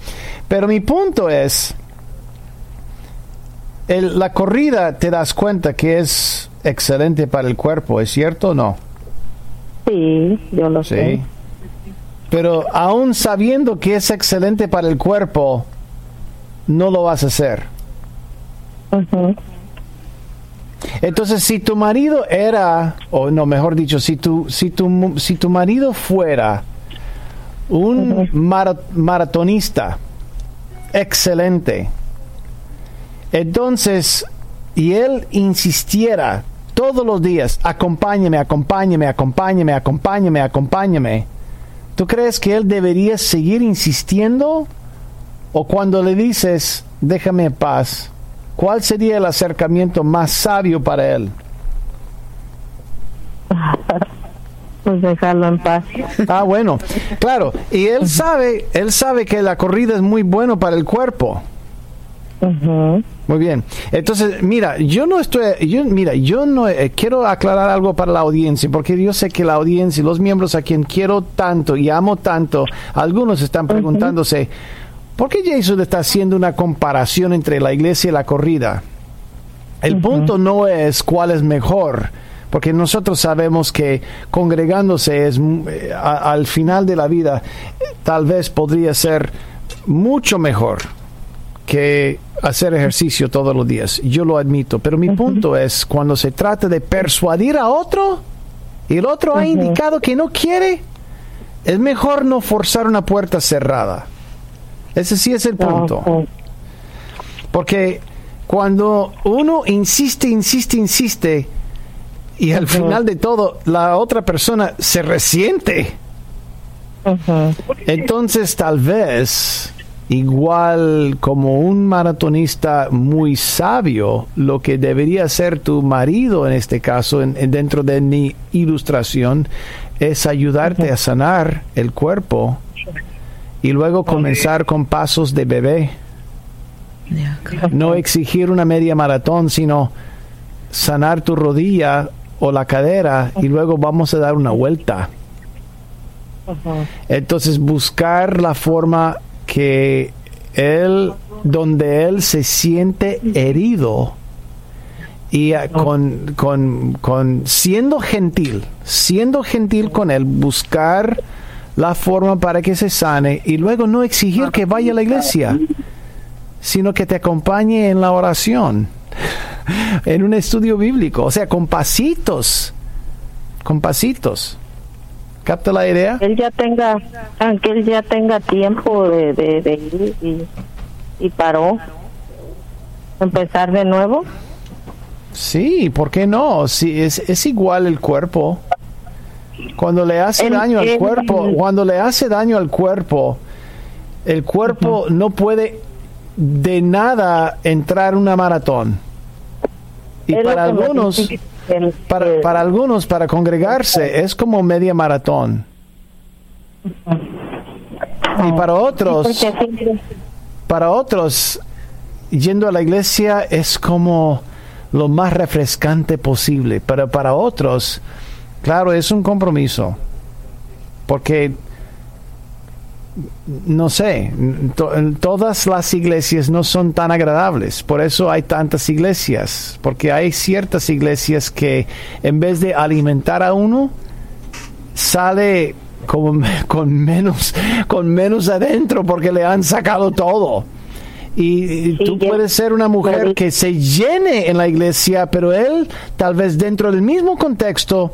Pero 0.49 0.67
mi 0.67 0.81
punto 0.81 1.29
es, 1.29 1.75
el- 3.89 4.19
la 4.19 4.33
corrida 4.33 4.99
te 4.99 5.11
das 5.11 5.35
cuenta 5.35 5.73
que 5.75 5.99
es 5.99 6.51
excelente 6.65 7.27
para 7.27 7.49
el 7.49 7.57
cuerpo, 7.57 8.01
¿es 8.01 8.11
cierto 8.11 8.51
o 8.51 8.55
no? 8.55 8.77
sí 9.87 10.39
yo 10.53 10.69
lo 10.69 10.85
Sí. 10.85 10.95
sé 10.95 11.21
Pero 12.31 12.65
aún 12.73 13.13
sabiendo 13.15 13.81
que 13.81 13.97
es 13.97 14.11
excelente 14.11 14.69
para 14.69 14.87
el 14.89 14.97
cuerpo, 14.97 15.67
no 16.69 16.91
lo 16.91 17.03
vas 17.03 17.25
a 17.25 17.27
hacer. 17.27 17.65
Ujú. 18.93 19.35
Entonces, 21.03 21.43
si 21.45 21.59
tu 21.61 21.77
marido 21.77 22.27
era, 22.29 22.97
o 23.11 23.31
no, 23.31 23.47
mejor 23.47 23.75
dicho, 23.75 24.01
si 24.01 24.17
tu, 24.17 24.49
si 24.51 24.71
tu, 24.71 25.15
si 25.19 25.37
tu 25.37 25.49
marido 25.51 25.93
fuera 25.93 26.63
un 27.69 28.29
mara- 28.33 28.77
maratonista 28.93 29.99
excelente, 30.93 31.89
entonces, 33.33 34.25
y 34.75 34.93
él 34.95 35.27
insistiera 35.31 36.43
todos 36.75 37.05
los 37.07 37.23
días, 37.23 37.61
acompáñame, 37.63 38.39
acompáñame, 38.39 39.07
acompáñame, 39.07 39.73
acompáñame, 39.73 40.41
acompáñame, 40.41 41.27
¿tú 41.95 42.07
crees 42.07 42.41
que 42.41 42.57
él 42.57 42.67
debería 42.67 43.19
seguir 43.19 43.63
insistiendo? 43.63 44.67
O 45.53 45.65
cuando 45.67 46.03
le 46.03 46.15
dices, 46.15 46.85
déjame 47.01 47.45
en 47.47 47.53
paz, 47.53 48.11
¿cuál 48.61 48.83
sería 48.83 49.17
el 49.17 49.25
acercamiento 49.25 50.05
más 50.05 50.31
sabio 50.31 50.83
para 50.83 51.17
él? 51.17 51.31
pues 54.85 55.01
dejarlo 55.01 55.49
en 55.49 55.59
paz 55.59 55.83
Ah, 56.29 56.43
bueno, 56.43 56.79
claro, 57.19 57.55
y 57.71 57.87
él 57.87 58.07
sabe, 58.07 58.67
él 58.75 58.93
sabe 58.93 59.25
que 59.25 59.41
la 59.41 59.57
corrida 59.57 59.95
es 59.95 60.03
muy 60.03 60.23
bueno 60.23 60.59
para 60.59 60.77
el 60.77 60.85
cuerpo. 60.85 61.43
Muy 62.43 63.39
bien. 63.39 63.65
Entonces, 63.93 64.43
mira, 64.43 64.79
yo 64.79 65.07
no 65.07 65.21
estoy, 65.21 65.67
yo, 65.67 65.85
mira, 65.85 66.15
yo 66.15 66.45
no 66.45 66.69
eh, 66.69 66.93
quiero 66.95 67.27
aclarar 67.27 67.71
algo 67.71 67.95
para 67.95 68.13
la 68.13 68.21
audiencia, 68.21 68.69
porque 68.71 69.03
yo 69.03 69.15
sé 69.15 69.31
que 69.31 69.45
la 69.45 69.55
audiencia 69.55 70.03
y 70.03 70.05
los 70.05 70.21
miembros 70.21 70.55
a 70.55 70.61
quien 70.61 70.83
quiero 70.83 71.23
tanto 71.23 71.77
y 71.77 71.89
amo 71.89 72.17
tanto, 72.17 72.67
algunos 72.93 73.41
están 73.41 73.67
preguntándose, 73.67 74.49
¿por 75.21 75.29
qué 75.29 75.43
Jesús 75.45 75.79
está 75.79 75.99
haciendo 75.99 76.35
una 76.35 76.55
comparación 76.57 77.35
entre 77.35 77.61
la 77.61 77.75
iglesia 77.75 78.09
y 78.09 78.13
la 78.13 78.25
corrida? 78.25 78.83
El 79.83 80.01
punto 80.01 80.39
no 80.39 80.67
es 80.67 81.03
cuál 81.03 81.31
es 81.31 81.43
mejor, 81.43 82.09
porque 82.49 82.73
nosotros 82.73 83.21
sabemos 83.21 83.71
que 83.71 84.01
congregándose 84.31 85.27
es 85.29 85.39
mm, 85.39 85.61
eh, 85.69 85.93
a- 85.95 86.33
al 86.33 86.47
final 86.47 86.87
de 86.87 86.97
la 86.97 87.07
vida 87.07 87.43
tal 88.03 88.25
vez 88.25 88.49
podría 88.49 88.95
ser 88.95 89.31
mucho 89.87 90.39
mejor 90.39 90.79
que 91.67 92.19
hacer 92.43 92.73
ejercicio 92.75 93.29
todos 93.29 93.55
los 93.55 93.67
días. 93.69 94.01
Yo 94.03 94.25
lo 94.25 94.39
admito, 94.39 94.79
pero 94.79 94.97
mi 94.99 95.11
punto 95.11 95.55
es 95.57 95.85
cuando 95.85 96.17
se 96.17 96.31
trata 96.33 96.67
de 96.69 96.81
persuadir 96.81 97.59
a 97.59 97.69
otro 97.69 98.21
y 98.89 98.97
el 98.97 99.05
otro 99.07 99.37
ha 99.37 99.47
indicado 99.47 100.01
que 100.01 100.17
no 100.17 100.29
quiere, 100.31 100.81
es 101.65 101.79
mejor 101.79 102.25
no 102.25 102.41
forzar 102.41 102.87
una 102.87 103.05
puerta 103.05 103.41
cerrada. 103.41 104.07
Ese 105.01 105.17
sí 105.17 105.33
es 105.33 105.45
el 105.47 105.57
punto. 105.57 106.03
Porque 107.51 108.01
cuando 108.47 109.13
uno 109.25 109.63
insiste, 109.67 110.29
insiste, 110.29 110.77
insiste, 110.77 111.49
y 112.39 112.53
al 112.53 112.67
final 112.67 113.05
de 113.05 113.17
todo 113.17 113.59
la 113.65 113.97
otra 113.97 114.23
persona 114.23 114.75
se 114.79 115.03
resiente, 115.03 115.93
entonces 117.87 118.57
tal 118.57 118.79
vez, 118.79 119.73
igual 120.09 121.17
como 121.21 121.61
un 121.61 121.87
maratonista 121.87 122.89
muy 122.91 123.37
sabio, 123.37 124.27
lo 124.37 124.61
que 124.61 124.77
debería 124.79 125.29
ser 125.29 125.59
tu 125.61 125.83
marido 125.83 126.47
en 126.47 126.53
este 126.53 126.81
caso, 126.81 127.23
en- 127.23 127.37
en- 127.39 127.51
dentro 127.51 127.83
de 127.83 128.01
mi 128.01 128.35
ilustración, 128.53 129.49
es 129.99 130.27
ayudarte 130.27 130.91
a 130.91 130.97
sanar 130.97 131.63
el 131.75 131.93
cuerpo 131.93 132.59
y 133.63 133.73
luego 133.73 134.05
comenzar 134.05 134.65
con 134.65 134.87
pasos 134.87 135.35
de 135.35 135.45
bebé. 135.45 135.91
No 137.71 137.95
exigir 137.95 138.51
una 138.51 138.65
media 138.65 138.95
maratón, 138.95 139.51
sino 139.51 139.91
sanar 140.71 141.23
tu 141.23 141.35
rodilla 141.35 142.11
o 142.39 142.53
la 142.53 142.65
cadera 142.65 143.33
y 143.43 143.49
luego 143.49 143.77
vamos 143.77 144.15
a 144.15 144.19
dar 144.19 144.35
una 144.35 144.51
vuelta. 144.51 145.11
Entonces 147.09 147.59
buscar 147.59 148.41
la 148.41 148.55
forma 148.55 149.17
que 149.47 150.13
él, 150.55 151.13
donde 151.45 152.05
él 152.05 152.23
se 152.23 152.43
siente 152.43 153.21
herido 153.35 154.15
y 155.31 155.53
con, 155.73 156.33
con, 156.35 156.95
con 157.01 157.43
siendo 157.45 158.01
gentil, 158.01 158.65
siendo 158.85 159.43
gentil 159.43 159.91
con 159.91 160.11
él, 160.11 160.25
buscar 160.25 161.23
la 161.81 161.95
forma 161.95 162.37
para 162.37 162.61
que 162.61 162.77
se 162.77 162.91
sane 162.91 163.41
y 163.45 163.57
luego 163.57 163.87
no 163.87 164.03
exigir 164.03 164.51
que 164.51 164.67
vaya 164.67 164.93
a 164.93 164.95
la 164.95 165.03
iglesia, 165.03 165.59
sino 166.61 166.93
que 166.93 167.07
te 167.07 167.15
acompañe 167.15 167.89
en 167.89 168.03
la 168.03 168.13
oración, 168.13 168.87
en 170.05 170.23
un 170.23 170.35
estudio 170.35 170.77
bíblico, 170.77 171.25
o 171.25 171.31
sea, 171.31 171.49
con 171.49 171.67
pasitos, 171.67 172.75
con 173.65 173.81
pasitos. 173.81 174.59
¿Capta 175.43 175.73
la 175.73 175.89
idea? 175.89 176.19
él 176.21 176.37
ya 176.37 176.51
tenga 176.51 176.99
aunque 177.39 177.71
él 177.71 177.85
ya 177.87 178.03
tenga 178.03 178.41
tiempo 178.41 179.09
de, 179.09 179.33
de, 179.33 179.63
de 179.63 179.73
ir 179.73 180.15
y, 180.21 181.25
y 181.25 181.31
paró 181.31 181.79
empezar 183.19 183.73
de 183.73 183.87
nuevo 183.87 184.25
Sí, 185.33 185.91
¿por 185.91 186.11
qué 186.11 186.27
no? 186.27 186.69
Sí, 186.69 187.01
es, 187.01 187.21
es 187.21 187.47
igual 187.47 187.87
el 187.87 188.01
cuerpo. 188.01 188.59
Cuando 189.77 190.05
le 190.05 190.21
hace 190.21 190.47
El- 190.47 190.53
daño 190.55 190.79
al 190.81 190.99
cuerpo, 190.99 191.51
cuando 191.57 191.85
le 191.85 191.99
hace 191.99 192.29
daño 192.29 192.57
al 192.57 192.69
cuerpo, 192.69 193.39
el 194.25 194.45
cuerpo 194.45 195.07
no 195.09 195.31
puede 195.31 195.81
de 196.37 196.83
nada 196.83 197.59
entrar 197.65 198.15
una 198.15 198.37
maratón. 198.37 198.99
Y 200.27 200.35
para 200.37 200.65
algunos, 200.65 201.29
para, 202.09 202.41
para 202.41 202.61
algunos, 202.61 203.07
para 203.07 203.27
congregarse, 203.27 204.21
es 204.23 204.35
como 204.35 204.63
media 204.63 204.95
maratón. 204.95 205.65
Y 208.47 208.53
para 208.53 208.75
otros, 208.75 209.45
para 210.67 210.91
otros, 210.91 211.61
yendo 212.31 212.69
a 212.69 212.73
la 212.73 212.81
iglesia 212.81 213.43
es 213.43 213.79
como 213.79 214.43
lo 214.93 215.09
más 215.09 215.33
refrescante 215.33 216.17
posible, 216.17 216.81
pero 216.81 217.09
para 217.09 217.35
otros, 217.35 218.01
claro, 218.63 218.93
es 218.93 219.11
un 219.11 219.23
compromiso, 219.23 219.97
porque 221.07 221.53
no 223.67 223.91
sé, 223.91 224.33
todas 225.19 225.67
las 225.67 225.93
iglesias 225.95 226.49
no 226.49 226.63
son 226.63 226.93
tan 226.93 227.11
agradables, 227.11 227.83
por 227.83 228.01
eso 228.01 228.31
hay 228.31 228.43
tantas 228.43 228.89
iglesias, 228.89 229.79
porque 229.83 230.13
hay 230.13 230.33
ciertas 230.33 230.89
iglesias 230.91 231.51
que 231.51 231.87
en 232.23 232.39
vez 232.41 232.61
de 232.61 232.75
alimentar 232.75 233.43
a 233.43 233.53
uno, 233.53 233.91
sale 234.95 235.75
como, 236.07 236.41
con 236.67 236.93
menos, 236.93 237.55
con 237.87 238.09
menos 238.09 238.49
adentro 238.49 239.05
porque 239.05 239.33
le 239.33 239.45
han 239.45 239.63
sacado 239.65 240.11
todo. 240.11 240.65
Y, 241.37 241.97
tú 242.05 242.19
puedes 242.19 242.53
ser 242.53 242.73
una 242.73 242.89
mujer 242.89 243.35
que 243.35 243.51
se 243.51 243.75
llene 243.75 244.51
en 244.51 244.59
la 244.59 244.67
iglesia, 244.67 245.27
pero 245.31 245.53
él 245.53 245.89
tal 246.17 246.35
vez 246.35 246.59
dentro 246.59 246.91
del 246.91 247.03
mismo 247.03 247.37
contexto 247.39 248.13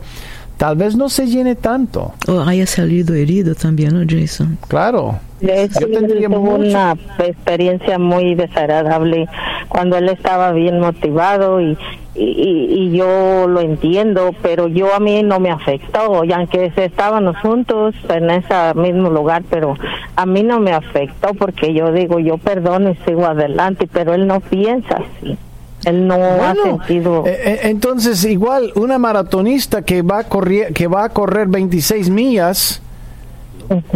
tal 0.57 0.77
vez 0.77 0.97
no 0.97 1.09
se 1.09 1.27
llene 1.27 1.55
tanto. 1.55 2.13
O 2.29 2.41
haya 2.41 2.67
salido 2.67 3.15
herido 3.15 3.55
también, 3.55 3.95
¿no, 3.95 4.05
Jason? 4.09 4.59
Claro. 4.69 5.19
Yo 5.41 5.69
tuvo 6.31 6.55
una 6.55 6.97
experiencia 7.19 7.99
muy 7.99 8.35
desagradable 8.35 9.29
cuando 9.69 9.99
él 9.99 10.09
estaba 10.09 10.53
bien 10.53 10.81
motivado 10.81 11.61
y, 11.61 11.77
y, 12.15 12.91
yo 12.97 13.47
lo 13.47 13.61
entiendo, 13.61 14.35
pero 14.41 14.69
yo 14.69 14.95
a 14.95 15.01
mí 15.01 15.23
no 15.23 15.39
me 15.39 15.51
afectó, 15.51 16.25
y 16.25 16.33
aunque 16.33 16.73
estábamos 16.75 17.37
juntos 17.39 17.95
en 18.09 18.31
ese 18.31 18.75
mismo 18.75 19.11
lugar, 19.11 19.43
pero 19.51 19.75
a 20.15 20.25
mí 20.25 20.43
no 20.43 20.59
me 20.59 20.73
afectó 20.73 21.35
porque 21.35 21.75
yo 21.75 21.93
digo, 21.93 22.19
yo 22.19 22.39
perdono 22.39 22.91
y 22.91 22.97
sigo 23.05 23.27
adelante, 23.27 23.87
pero 23.93 24.15
él 24.15 24.27
no 24.27 24.41
piensa 24.41 24.97
así. 24.97 25.37
Él 25.87 26.09
no 26.09 26.15
ha 26.15 26.53
sentido. 26.53 27.25
Eh, 27.27 27.39
eh, 27.45 27.61
entonces, 27.63 28.25
igual, 28.25 28.73
una 28.75 28.99
maratonista 28.99 29.83
que 29.83 30.03
va 30.03 30.19
a 30.19 30.25
correr, 30.25 30.73
que 30.73 30.89
va 30.89 31.05
a 31.05 31.09
correr 31.11 31.47
26 31.47 32.11
millas 32.11 32.83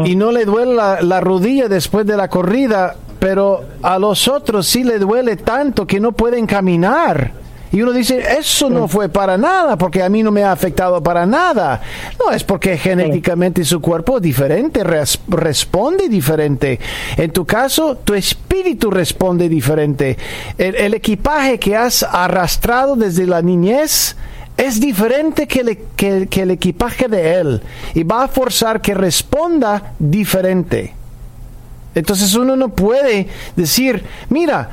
y 0.04 0.14
no 0.14 0.30
le 0.30 0.44
duele 0.44 0.74
la, 0.74 1.00
la, 1.02 1.20
rodilla 1.20 1.68
después 1.68 2.06
de 2.06 2.16
la 2.16 2.28
corrida, 2.28 2.94
pero 3.18 3.62
a 3.82 3.98
los 3.98 4.28
otros 4.28 4.68
sí 4.68 4.84
le 4.84 5.00
duele 5.00 5.36
tanto 5.36 5.84
que 5.84 5.98
no 5.98 6.12
pueden 6.12 6.46
caminar. 6.46 7.32
Y 7.72 7.82
uno 7.82 7.92
dice, 7.92 8.20
eso 8.38 8.68
no 8.68 8.88
fue 8.88 9.08
para 9.08 9.38
nada, 9.38 9.78
porque 9.78 10.02
a 10.02 10.08
mí 10.08 10.22
no 10.22 10.32
me 10.32 10.42
ha 10.42 10.50
afectado 10.50 11.00
para 11.02 11.24
nada. 11.24 11.80
No, 12.18 12.32
es 12.32 12.42
porque 12.42 12.76
genéticamente 12.76 13.64
su 13.64 13.80
cuerpo 13.80 14.16
es 14.16 14.22
diferente, 14.22 14.82
responde 15.28 16.08
diferente. 16.08 16.80
En 17.16 17.30
tu 17.30 17.44
caso, 17.44 17.96
tu 17.96 18.14
espíritu 18.14 18.90
responde 18.90 19.48
diferente. 19.48 20.18
El, 20.58 20.94
equipaje 20.94 21.60
que 21.60 21.76
has 21.76 22.02
arrastrado 22.02 22.96
desde 22.96 23.26
la 23.26 23.40
niñez 23.40 24.16
es 24.56 24.80
diferente 24.80 25.46
que, 25.46 25.78
que 25.96 26.42
el 26.42 26.50
equipaje 26.50 27.06
de 27.06 27.34
él. 27.34 27.62
Y 27.94 28.02
va 28.02 28.24
a 28.24 28.28
forzar 28.28 28.80
que 28.80 28.94
responda 28.94 29.94
diferente. 29.98 30.94
Entonces 31.94 32.34
uno 32.34 32.56
no 32.56 32.70
puede 32.70 33.28
decir, 33.54 34.04
mira, 34.28 34.70